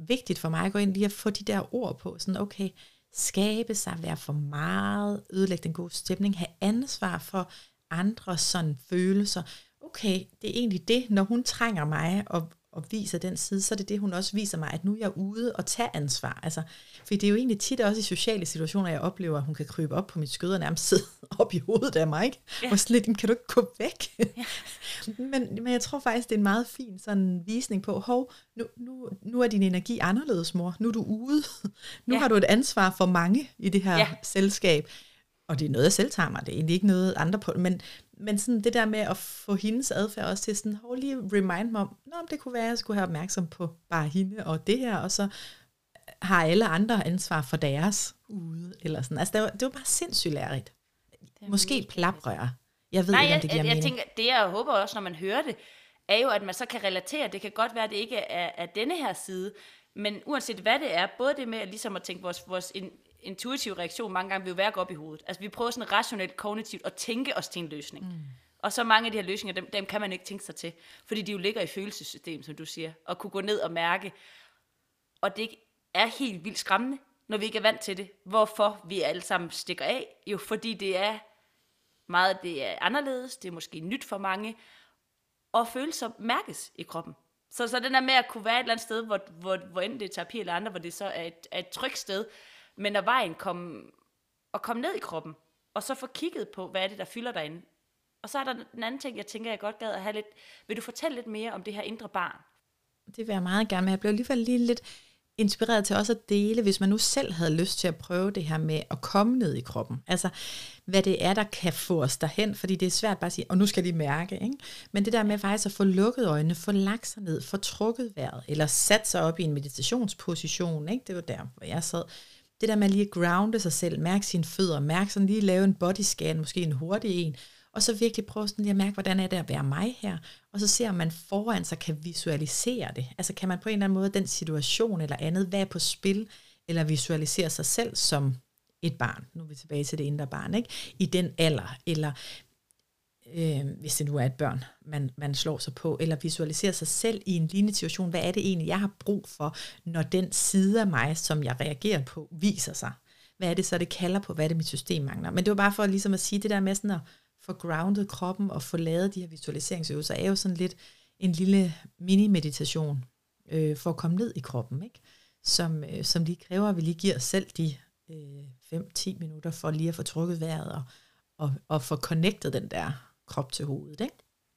vigtigt 0.08 0.40
for 0.40 0.50
mig 0.50 0.66
at 0.66 0.72
gå 0.72 0.80
ind 0.80 0.94
lige 0.94 1.06
at 1.06 1.12
få 1.12 1.30
de 1.30 1.44
der 1.44 1.76
ord 1.76 2.00
på, 2.00 2.16
sådan 2.20 2.42
okay, 2.42 2.70
skabe 3.14 3.76
sig, 3.76 3.98
være 4.02 4.18
for 4.18 4.34
meget, 4.34 5.24
ødelægge 5.30 5.64
den 5.64 5.74
gode 5.74 5.94
stemning, 5.94 6.38
have 6.38 6.48
ansvar 6.62 7.20
for 7.20 7.52
andres 7.90 8.42
sådan 8.42 8.78
følelser. 8.90 9.44
Okay, 9.82 10.20
det 10.42 10.50
er 10.50 10.54
egentlig 10.60 10.88
det, 10.88 11.06
når 11.10 11.24
hun 11.24 11.44
trænger 11.44 11.86
mig 11.86 12.24
og, 12.28 12.52
og 12.74 12.86
viser 12.92 13.18
den 13.18 13.38
side, 13.38 13.62
så 13.62 13.76
er 13.76 13.78
det 13.78 13.90
det, 13.90 14.00
hun 14.00 14.14
også 14.14 14.34
viser 14.34 14.58
mig, 14.58 14.70
at 14.74 14.86
nu 14.86 14.94
er 14.94 14.98
jeg 15.00 15.18
ude 15.18 15.56
og 15.56 15.66
tage 15.66 15.90
ansvar. 15.94 16.40
Altså, 16.44 16.62
for 17.06 17.14
det 17.14 17.24
er 17.24 17.30
jo 17.30 17.36
egentlig 17.36 17.60
tit 17.60 17.82
også 17.82 18.00
i 18.00 18.04
sociale 18.04 18.46
situationer, 18.46 18.90
jeg 18.90 19.00
oplever, 19.00 19.38
at 19.38 19.44
hun 19.44 19.56
kan 19.56 19.66
krybe 19.66 19.96
op 19.96 20.08
på 20.08 20.20
mit 20.20 20.30
skød 20.30 20.54
og 20.54 20.60
nærmest 20.60 20.88
sidde 20.88 21.04
op 21.40 21.54
i 21.54 21.60
hovedet 21.60 21.96
af 21.96 22.08
mig. 22.08 22.26
Ikke? 22.26 22.42
Ja. 22.64 22.72
Og 22.72 22.80
sådan 22.80 22.94
lidt, 22.94 23.18
kan 23.18 23.28
du 23.28 23.34
ikke 23.34 23.48
gå 23.48 23.74
væk? 23.80 24.28
Ja. 24.38 24.46
men, 25.32 25.64
men 25.64 25.74
jeg 25.74 25.82
tror 25.82 26.00
faktisk, 26.00 26.30
det 26.30 26.36
er 26.36 26.40
en 26.40 26.44
meget 26.44 26.68
fin 26.68 27.00
sådan 27.00 27.42
visning 27.46 27.84
på, 27.84 28.00
hov, 28.00 28.32
nu, 28.56 28.66
nu, 28.78 29.10
nu 29.22 29.42
er 29.42 29.48
din 29.48 29.64
energi 29.64 30.00
anderledes, 30.00 30.56
mor. 30.56 30.76
Nu 30.80 30.88
er 30.88 30.94
du 30.94 31.04
ude. 31.04 31.44
nu 32.08 32.16
ja. 32.16 32.20
har 32.20 32.28
du 32.28 32.36
et 32.36 32.44
ansvar 32.44 32.94
for 32.98 33.06
mange 33.06 33.50
i 33.60 33.70
det 33.70 33.84
her 33.84 33.98
ja. 33.98 34.08
selskab. 34.24 34.88
Og 35.48 35.60
det 35.60 35.66
er 35.66 35.70
noget, 35.70 35.84
jeg 35.84 35.94
selv 35.94 36.12
tager 36.12 36.30
mig. 36.30 36.42
Det 36.46 36.50
er 36.50 36.56
egentlig 36.56 36.74
ikke 36.74 36.88
noget 36.88 37.14
andre 37.18 37.40
på. 37.40 37.54
Men, 37.56 37.82
men 38.22 38.38
sådan 38.38 38.62
det 38.62 38.74
der 38.74 38.86
med 38.86 39.00
at 39.00 39.18
få 39.18 39.56
hendes 39.56 39.92
adfærd 39.92 40.26
også 40.26 40.44
til 40.44 40.58
sådan, 40.58 40.80
hold 40.84 41.00
lige 41.00 41.18
remind 41.18 41.72
mig 41.72 41.82
om, 41.82 41.98
Nå, 42.06 42.14
det 42.30 42.40
kunne 42.40 42.54
være, 42.54 42.64
at 42.64 42.70
jeg 42.70 42.78
skulle 42.78 42.98
have 42.98 43.08
opmærksom 43.08 43.48
på 43.48 43.70
bare 43.90 44.08
hende 44.08 44.46
og 44.46 44.68
det 44.68 44.80
her, 44.80 44.98
og 44.98 45.12
så 45.12 45.28
har 46.22 46.44
alle 46.46 46.66
andre 46.66 47.08
ansvar 47.08 47.42
for 47.42 47.58
deres 47.58 48.16
ude, 48.30 48.74
eller 48.82 49.02
sådan. 49.02 49.18
Altså, 49.18 49.32
det 49.34 49.42
var, 49.42 49.50
det 49.50 49.62
var 49.62 49.70
bare 49.70 49.86
sindssygt 49.86 50.34
lærerigt. 50.34 50.74
Måske 51.48 51.78
et 51.78 51.88
plaprør. 51.88 52.48
Jeg 52.92 53.08
ved 53.08 53.14
Nej, 53.14 53.24
ikke, 53.24 53.36
om 53.36 53.42
det 53.42 53.50
giver 53.50 53.64
jeg, 53.64 53.70
jeg, 53.70 53.76
jeg 53.76 53.84
tænker, 53.84 54.04
det 54.18 54.26
jeg 54.26 54.48
håber 54.48 54.72
også, 54.72 54.96
når 54.96 55.02
man 55.02 55.16
hører 55.16 55.42
det, 55.42 55.56
er 56.08 56.18
jo, 56.18 56.30
at 56.30 56.44
man 56.44 56.54
så 56.54 56.66
kan 56.66 56.84
relatere. 56.84 57.28
Det 57.28 57.42
kan 57.42 57.52
godt 57.52 57.76
være, 57.76 57.84
at 57.84 57.90
det 57.90 57.96
ikke 57.96 58.18
er, 58.18 58.50
er 58.58 58.66
denne 58.66 58.98
her 58.98 59.14
side, 59.14 59.54
men 59.96 60.22
uanset 60.26 60.60
hvad 60.60 60.80
det 60.80 60.96
er, 60.96 61.08
både 61.18 61.34
det 61.38 61.48
med 61.48 61.60
at, 61.60 61.68
ligesom 61.68 61.96
at 61.96 62.04
tænke 62.04 62.22
vores, 62.22 62.44
vores 62.48 62.72
intuitive 63.22 63.78
reaktion 63.78 64.14
mange 64.14 64.30
gange 64.30 64.44
vil 64.44 64.52
jo 64.52 64.56
være 64.56 64.68
at 64.68 64.74
gå 64.74 64.82
op 64.82 64.92
i 64.92 64.96
hovedet. 64.96 65.26
Altså 65.28 65.42
vi 65.42 65.50
prøver 65.50 65.72
sådan 65.72 65.92
rationelt, 65.92 66.36
kognitivt 66.38 66.86
at 66.86 66.94
tænke 66.94 67.38
os 67.38 67.50
til 67.50 67.60
en 67.60 67.70
løsning. 67.70 68.06
Mm. 68.06 68.20
Og 68.60 68.74
så 68.74 68.84
mange 68.84 69.06
af 69.06 69.12
de 69.12 69.18
her 69.18 69.26
løsninger, 69.26 69.62
dem, 69.62 69.70
dem 69.72 69.86
kan 69.86 70.02
man 70.02 70.12
ikke 70.12 70.26
tænke 70.26 70.44
sig 70.44 70.56
til, 70.56 70.74
fordi 71.06 71.22
de 71.22 71.32
jo 71.32 71.38
ligger 71.38 71.62
i 71.62 71.68
følelsessystemet, 71.68 72.46
som 72.46 72.56
du 72.56 72.66
siger, 72.66 72.94
og 73.06 73.18
kunne 73.18 73.32
gå 73.32 73.42
ned 73.42 73.60
og 73.60 73.72
mærke. 73.72 74.14
Og 75.22 75.38
det 75.38 75.50
er 75.94 76.06
helt 76.06 76.46
vildt 76.46 76.60
skræmmende, 76.60 76.98
når 77.28 77.38
vi 77.38 77.46
ikke 77.46 77.58
er 77.58 77.62
vant 77.62 77.82
til 77.82 77.98
det. 77.98 78.12
Hvorfor 78.24 78.82
vi 78.88 79.02
alle 79.02 79.22
sammen 79.22 79.52
stikker 79.52 79.86
af? 79.86 80.08
Jo, 80.28 80.38
fordi 80.38 80.74
det 80.74 80.98
er 80.98 81.20
meget 82.08 82.38
det 82.44 82.66
er 82.66 82.76
anderledes, 82.82 83.38
det 83.38 83.48
er 83.48 83.52
måske 83.52 83.80
nyt 83.80 84.04
for 84.04 84.18
mange, 84.18 84.58
og 85.52 85.68
følelser 85.68 86.10
mærkes 86.20 86.72
i 86.76 86.84
kroppen. 86.84 87.14
Så, 87.52 87.68
så 87.68 87.80
den 87.80 87.94
der 87.94 88.00
med 88.00 88.14
at 88.14 88.28
kunne 88.28 88.46
være 88.46 88.56
et 88.56 88.60
eller 88.60 88.74
andet 88.74 88.84
sted, 88.84 89.06
hvor, 89.06 89.20
hvor, 89.40 89.58
hvor 89.58 89.82
enten 89.82 90.00
det 90.00 90.06
er 90.06 90.14
terapi 90.14 90.40
eller 90.40 90.54
andre, 90.54 90.72
hvor 90.72 90.80
det 90.80 90.94
så 90.94 91.06
er 91.06 91.24
et, 91.24 91.48
er 91.52 91.60
et 91.60 91.70
trygt 91.70 91.98
sted, 91.98 92.26
men 92.78 92.94
når 92.94 93.02
vejen 93.02 93.36
kom, 93.36 93.90
og 94.54 94.62
kom 94.62 94.78
ned 94.78 94.96
i 94.96 95.00
kroppen, 95.00 95.34
og 95.74 95.84
så 95.84 95.96
få 95.96 96.08
kigget 96.08 96.50
på, 96.50 96.68
hvad 96.68 96.84
er 96.84 96.88
det, 96.88 96.98
der 96.98 97.06
fylder 97.06 97.32
derinde. 97.32 97.62
Og 98.24 98.30
så 98.30 98.40
er 98.40 98.44
der 98.44 98.54
den 98.74 98.84
anden 98.84 99.02
ting, 99.02 99.18
jeg 99.18 99.28
tænker, 99.28 99.50
jeg 99.50 99.60
godt 99.60 99.80
gad 99.80 99.92
at 99.92 100.02
have 100.02 100.14
lidt. 100.14 100.26
Vil 100.68 100.78
du 100.78 100.82
fortælle 100.82 101.16
lidt 101.16 101.28
mere 101.28 101.54
om 101.54 101.64
det 101.64 101.74
her 101.74 101.82
indre 101.82 102.10
barn? 102.10 102.42
Det 103.16 103.28
vil 103.28 103.34
jeg 103.34 103.44
meget 103.44 103.68
gerne, 103.68 103.86
men 103.86 103.92
jeg 103.92 104.00
blev 104.00 104.10
alligevel 104.10 104.38
lige 104.38 104.66
lidt 104.66 104.82
inspireret 105.38 105.86
til 105.86 105.96
også 105.96 106.14
at 106.14 106.30
dele, 106.30 106.62
hvis 106.62 106.80
man 106.80 106.90
nu 106.90 106.98
selv 106.98 107.34
havde 107.34 107.56
lyst 107.56 107.80
til 107.80 107.88
at 107.88 107.96
prøve 107.96 108.32
det 108.32 108.44
her 108.44 108.58
med 108.58 108.82
at 108.90 109.02
komme 109.02 109.38
ned 109.38 109.54
i 109.54 109.62
kroppen. 109.62 110.04
Altså, 110.08 110.30
hvad 110.86 111.04
det 111.04 111.26
er, 111.26 111.34
der 111.34 111.44
kan 111.44 111.74
få 111.74 112.04
os 112.04 112.18
derhen, 112.18 112.56
fordi 112.56 112.76
det 112.76 112.86
er 112.86 112.92
svært 112.92 113.18
bare 113.18 113.26
at 113.26 113.34
sige, 113.34 113.46
og 113.50 113.58
nu 113.58 113.66
skal 113.66 113.86
de 113.86 113.94
mærke, 113.94 114.36
ikke? 114.36 114.58
Men 114.92 115.06
det 115.06 115.14
der 115.14 115.24
med 115.24 115.38
faktisk 115.38 115.66
at 115.66 115.72
få 115.72 115.84
lukket 115.84 116.28
øjnene, 116.28 116.56
få 116.56 116.72
lagt 116.72 117.08
sig 117.08 117.24
ned, 117.24 117.42
få 117.42 117.58
trukket 117.58 118.14
vejret, 118.16 118.44
eller 118.48 118.68
sat 118.68 119.08
sig 119.08 119.24
op 119.24 119.40
i 119.40 119.44
en 119.44 119.54
meditationsposition, 119.54 120.90
ikke? 120.90 121.04
Det 121.08 121.16
var 121.16 121.22
der, 121.22 121.48
hvor 121.56 121.66
jeg 121.66 121.84
sad 121.84 122.04
det 122.62 122.70
der 122.70 122.76
med 122.76 122.90
lige 122.90 123.06
at 123.06 123.12
grounde 123.12 123.60
sig 123.60 123.74
selv, 123.74 124.00
mærke 124.00 124.26
sine 124.26 124.44
fødder, 124.44 124.80
mærke 124.80 125.14
sådan 125.14 125.28
lige 125.28 125.42
lave 125.42 125.64
en 125.64 125.74
body 125.74 126.02
scan, 126.02 126.38
måske 126.38 126.62
en 126.62 126.72
hurtig 126.72 127.12
en, 127.12 127.36
og 127.74 127.84
så 127.84 127.94
virkelig 127.94 128.26
prøve 128.26 128.48
sådan 128.48 128.66
lige 128.66 128.70
at 128.70 128.78
mærke, 128.78 128.94
hvordan 128.94 129.20
er 129.20 129.28
det 129.28 129.38
at 129.38 129.50
være 129.50 129.64
mig 129.64 129.98
her, 130.00 130.18
og 130.54 130.60
så 130.60 130.68
ser 130.68 130.92
man 130.92 131.12
foran 131.12 131.66
sig 131.66 131.80
kan 131.80 131.98
visualisere 132.04 132.92
det. 132.96 133.06
Altså 133.18 133.34
kan 133.34 133.50
man 133.50 133.60
på 133.60 133.70
en 133.70 133.74
eller 133.74 133.86
anden 133.86 133.94
måde 133.94 134.10
den 134.10 134.28
situation 134.28 135.02
eller 135.02 135.16
andet, 135.20 135.48
hvad 135.48 135.62
er 135.62 135.66
på 135.66 135.80
spil, 135.80 136.28
eller 136.68 136.84
visualisere 136.84 137.50
sig 137.50 137.66
selv 137.66 137.96
som 137.96 138.36
et 138.82 138.98
barn, 138.98 139.26
nu 139.34 139.44
er 139.44 139.48
vi 139.48 139.56
tilbage 139.56 139.84
til 139.84 139.98
det 139.98 140.04
indre 140.04 140.28
barn, 140.28 140.54
ikke? 140.54 140.70
i 141.00 141.06
den 141.06 141.30
alder, 141.38 141.76
eller 141.86 142.12
øh, 143.34 143.66
hvis 143.80 143.96
det 143.96 144.06
nu 144.06 144.18
er 144.18 144.26
et 144.26 144.34
børn, 144.34 144.64
man, 144.86 145.10
man 145.18 145.36
slår 145.36 145.58
sig 145.58 145.76
på, 145.76 145.98
eller 146.00 146.16
visualiserer 146.16 146.72
sig 146.72 146.88
selv 146.88 147.22
i 147.26 147.36
en 147.36 147.48
lignende 147.48 147.74
situation. 147.74 148.10
Hvad 148.10 148.22
er 148.24 148.32
det 148.32 148.48
egentlig, 148.48 148.68
jeg 148.68 148.80
har 148.80 148.92
brug 149.00 149.28
for, 149.28 149.56
når 149.86 150.02
den 150.02 150.32
side 150.32 150.82
af 150.82 150.88
mig, 150.88 151.18
som 151.18 151.44
jeg 151.44 151.56
reagerer 151.60 152.04
på, 152.04 152.28
viser 152.32 152.74
sig? 152.74 152.92
Hvad 153.38 153.50
er 153.50 153.54
det 153.54 153.66
så, 153.66 153.78
det 153.78 153.90
kalder 153.90 154.20
på? 154.20 154.34
Hvad 154.34 154.46
er 154.46 154.48
det, 154.48 154.58
mit 154.58 154.68
system 154.68 155.04
mangler? 155.04 155.32
Men 155.32 155.46
det 155.46 155.52
var 155.52 155.56
bare 155.56 155.74
for 155.74 155.86
ligesom 155.86 156.14
at 156.14 156.20
sige 156.20 156.40
det 156.40 156.52
der 156.52 156.60
med 156.60 156.76
sådan 156.76 156.92
at 156.92 157.00
få 157.42 157.54
grounded 157.54 158.08
kroppen 158.08 158.52
og 158.52 158.64
få 158.64 158.78
lavet 158.78 159.16
de 159.16 159.22
her 159.22 159.28
visualiseringsøvelser, 159.28 160.16
er 160.16 160.28
jo 160.28 160.36
sådan 160.36 160.58
lidt 160.58 160.76
en 161.20 161.32
lille 161.32 161.74
mini-meditation 162.00 163.06
øh, 163.52 163.78
for 163.78 163.90
at 163.90 163.98
komme 163.98 164.18
ned 164.18 164.34
i 164.36 164.40
kroppen, 164.40 164.84
ikke? 164.84 165.00
Som, 165.44 165.84
øh, 165.84 166.04
som 166.04 166.24
lige 166.24 166.40
kræver, 166.48 166.70
at 166.70 166.76
vi 166.76 166.82
lige 166.82 166.94
giver 166.94 167.16
os 167.16 167.24
selv 167.24 167.48
de 167.58 167.76
øh, 168.10 168.44
5-10 168.74 169.20
minutter 169.20 169.52
for 169.52 169.72
lige 169.72 169.90
at 169.90 169.96
få 169.96 170.04
trukket 170.04 170.42
vejret 170.42 170.72
og, 170.72 170.84
og, 171.38 171.54
og 171.68 171.82
få 171.82 171.96
connectet 171.96 172.54
den 172.54 172.68
der 172.68 173.11
krop 173.34 173.52
til 173.52 173.66
hovedet. 173.66 174.02
Ikke? 174.02 174.16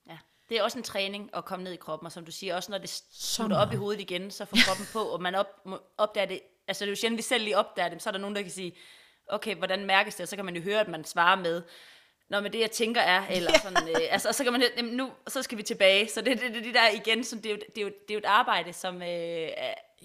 Ja. 0.08 0.18
Det 0.48 0.58
er 0.58 0.62
også 0.62 0.78
en 0.78 0.84
træning 0.84 1.30
at 1.32 1.44
komme 1.44 1.64
ned 1.64 1.72
i 1.72 1.76
kroppen, 1.76 2.06
og 2.06 2.12
som 2.12 2.24
du 2.24 2.32
siger, 2.32 2.56
også 2.56 2.70
når 2.70 2.78
det 2.78 2.90
slutter 3.12 3.56
op 3.56 3.72
i 3.72 3.76
hovedet 3.76 4.00
igen, 4.00 4.30
så 4.30 4.44
får 4.44 4.58
kroppen 4.66 4.86
på, 4.92 4.98
og 4.98 5.22
man 5.22 5.34
op, 5.34 5.68
opdager 5.98 6.26
det. 6.26 6.40
Altså 6.68 6.84
det 6.84 6.88
er 6.88 6.92
jo 6.92 6.96
sjældent, 6.96 7.18
vi 7.18 7.22
selv 7.22 7.44
lige 7.44 7.58
opdager 7.58 7.88
det, 7.88 8.02
så 8.02 8.10
er 8.10 8.12
der 8.12 8.18
nogen, 8.18 8.36
der 8.36 8.42
kan 8.42 8.50
sige, 8.50 8.76
okay, 9.28 9.54
hvordan 9.56 9.84
mærkes 9.84 10.14
det? 10.14 10.22
Og 10.22 10.28
så 10.28 10.36
kan 10.36 10.44
man 10.44 10.56
jo 10.56 10.62
høre, 10.62 10.80
at 10.80 10.88
man 10.88 11.04
svarer 11.04 11.36
med, 11.36 11.62
når 12.30 12.40
med 12.40 12.50
det, 12.50 12.60
jeg 12.60 12.70
tænker 12.70 13.00
er, 13.00 13.26
eller 13.30 13.52
sådan, 13.62 13.88
øh, 13.88 13.96
altså, 14.10 14.28
og 14.28 14.34
så 14.34 14.44
kan 14.44 14.52
man, 14.52 14.62
jamen, 14.76 14.94
nu, 14.96 15.10
så 15.28 15.42
skal 15.42 15.58
vi 15.58 15.62
tilbage. 15.62 16.08
Så 16.08 16.20
det, 16.20 16.40
det, 16.40 16.54
det, 16.54 16.64
det 16.64 16.74
der 16.74 16.88
igen, 16.88 17.24
så 17.24 17.36
det, 17.36 17.46
er 17.46 17.50
jo, 17.50 17.56
det, 17.56 17.78
er 17.78 17.82
jo, 17.82 17.88
det 17.88 18.10
er 18.10 18.14
jo 18.14 18.18
et 18.18 18.24
arbejde, 18.24 18.72
som 18.72 19.02
øh, 19.02 19.48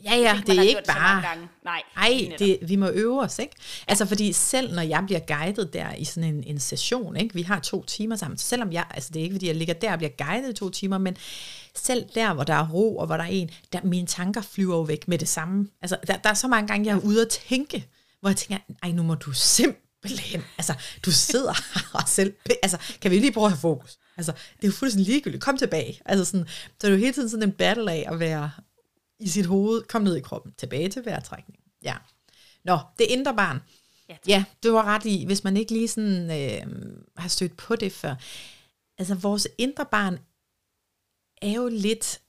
Ja, 0.04 0.16
ja, 0.16 0.42
det 0.48 0.58
er 0.58 0.62
ikke 0.62 0.82
bare... 0.88 1.24
Nej, 1.64 1.82
Ej, 1.98 2.36
det, 2.40 2.60
vi 2.62 2.76
må 2.76 2.88
øve 2.88 3.22
os, 3.22 3.40
ikke? 3.40 3.56
Altså, 3.88 4.06
fordi 4.06 4.34
selv 4.34 4.76
når 4.76 4.82
jeg 4.82 5.04
bliver 5.06 5.20
guidet 5.20 5.74
der 5.74 5.94
i 5.94 6.04
sådan 6.04 6.36
en, 6.36 6.44
en 6.44 6.60
session, 6.60 7.16
ikke? 7.16 7.36
Vi 7.36 7.42
har 7.42 7.60
to 7.60 7.84
timer 7.84 8.16
sammen, 8.16 8.38
så 8.38 8.48
selvom 8.48 8.72
jeg... 8.72 8.86
Altså, 8.90 9.10
det 9.14 9.20
er 9.20 9.24
ikke, 9.24 9.34
fordi 9.34 9.48
jeg 9.48 9.56
ligger 9.56 9.74
der 9.74 9.92
og 9.92 9.98
bliver 9.98 10.12
guidet 10.18 10.50
i 10.50 10.54
to 10.54 10.70
timer, 10.70 10.98
men 10.98 11.18
selv 11.76 12.06
der, 12.16 12.34
hvor 12.34 12.44
der 12.44 12.54
er 12.54 12.68
ro, 12.70 12.98
og 12.98 13.06
hvor 13.06 13.18
der 13.18 13.24
er 13.24 13.28
en, 13.28 13.50
der 13.74 13.80
mine 13.84 14.08
tanker 14.08 14.42
flyver 14.42 14.76
jo 14.76 14.82
væk 14.82 15.08
med 15.08 15.18
det 15.18 15.28
samme. 15.28 15.68
Altså, 15.82 15.98
der, 16.08 16.18
der 16.18 16.30
er 16.30 16.34
så 16.34 16.48
mange 16.48 16.68
gange, 16.68 16.88
jeg 16.88 16.96
er 16.96 17.02
ude 17.02 17.22
at 17.22 17.30
tænke, 17.50 17.88
hvor 18.20 18.30
jeg 18.30 18.38
tænker, 18.38 18.64
ej, 18.84 18.92
nu 18.92 19.04
må 19.04 19.16
du 19.16 19.32
simpelthen... 19.32 20.42
Altså, 20.58 20.74
du 21.06 21.12
sidder 21.12 21.54
her 21.74 21.82
og 21.94 22.04
selv... 22.08 22.34
Altså, 22.64 22.78
kan 23.02 23.12
vi 23.12 23.20
lige 23.20 23.32
prøve 23.32 23.46
at 23.46 23.52
have 23.52 23.60
fokus? 23.60 23.98
Altså, 24.18 24.32
det 24.32 24.64
er 24.64 24.68
jo 24.68 24.72
fuldstændig 24.72 25.08
ligegyldigt. 25.08 25.44
Kom 25.44 25.58
tilbage. 25.58 26.02
Altså 26.06 26.26
sådan, 26.26 26.48
så 26.80 26.88
er 26.88 26.92
det 26.92 26.98
jo 26.98 27.02
hele 27.02 27.14
tiden 27.14 27.30
sådan 27.30 27.44
en 27.50 27.52
battle 27.52 27.92
af 27.92 28.06
at 28.12 28.20
være 28.20 28.52
i 29.20 29.28
sit 29.28 29.46
hoved, 29.46 29.82
kom 29.82 30.02
ned 30.02 30.16
i 30.16 30.22
kroppen, 30.22 30.54
tilbage 30.58 30.90
til 30.90 31.06
vejrtrækning. 31.06 31.60
Ja. 31.84 31.98
Nå, 32.64 32.80
det 33.00 33.06
indre 33.06 33.36
barn. 33.36 33.62
Ja, 34.10 34.18
ja, 34.28 34.46
du 34.64 34.76
har 34.76 34.84
ret 34.84 35.06
i, 35.06 35.26
hvis 35.26 35.44
man 35.44 35.58
ikke 35.58 35.74
lige 35.74 35.88
sådan 35.88 36.32
øh, 36.32 36.68
har 37.18 37.30
stødt 37.30 37.58
på 37.58 37.76
det 37.76 37.92
før. 37.92 38.16
Altså, 38.98 39.16
vores 39.16 39.48
indre 39.58 39.86
barn 39.92 40.20
er 41.42 41.52
jo 41.52 41.68
lidt 41.68 42.22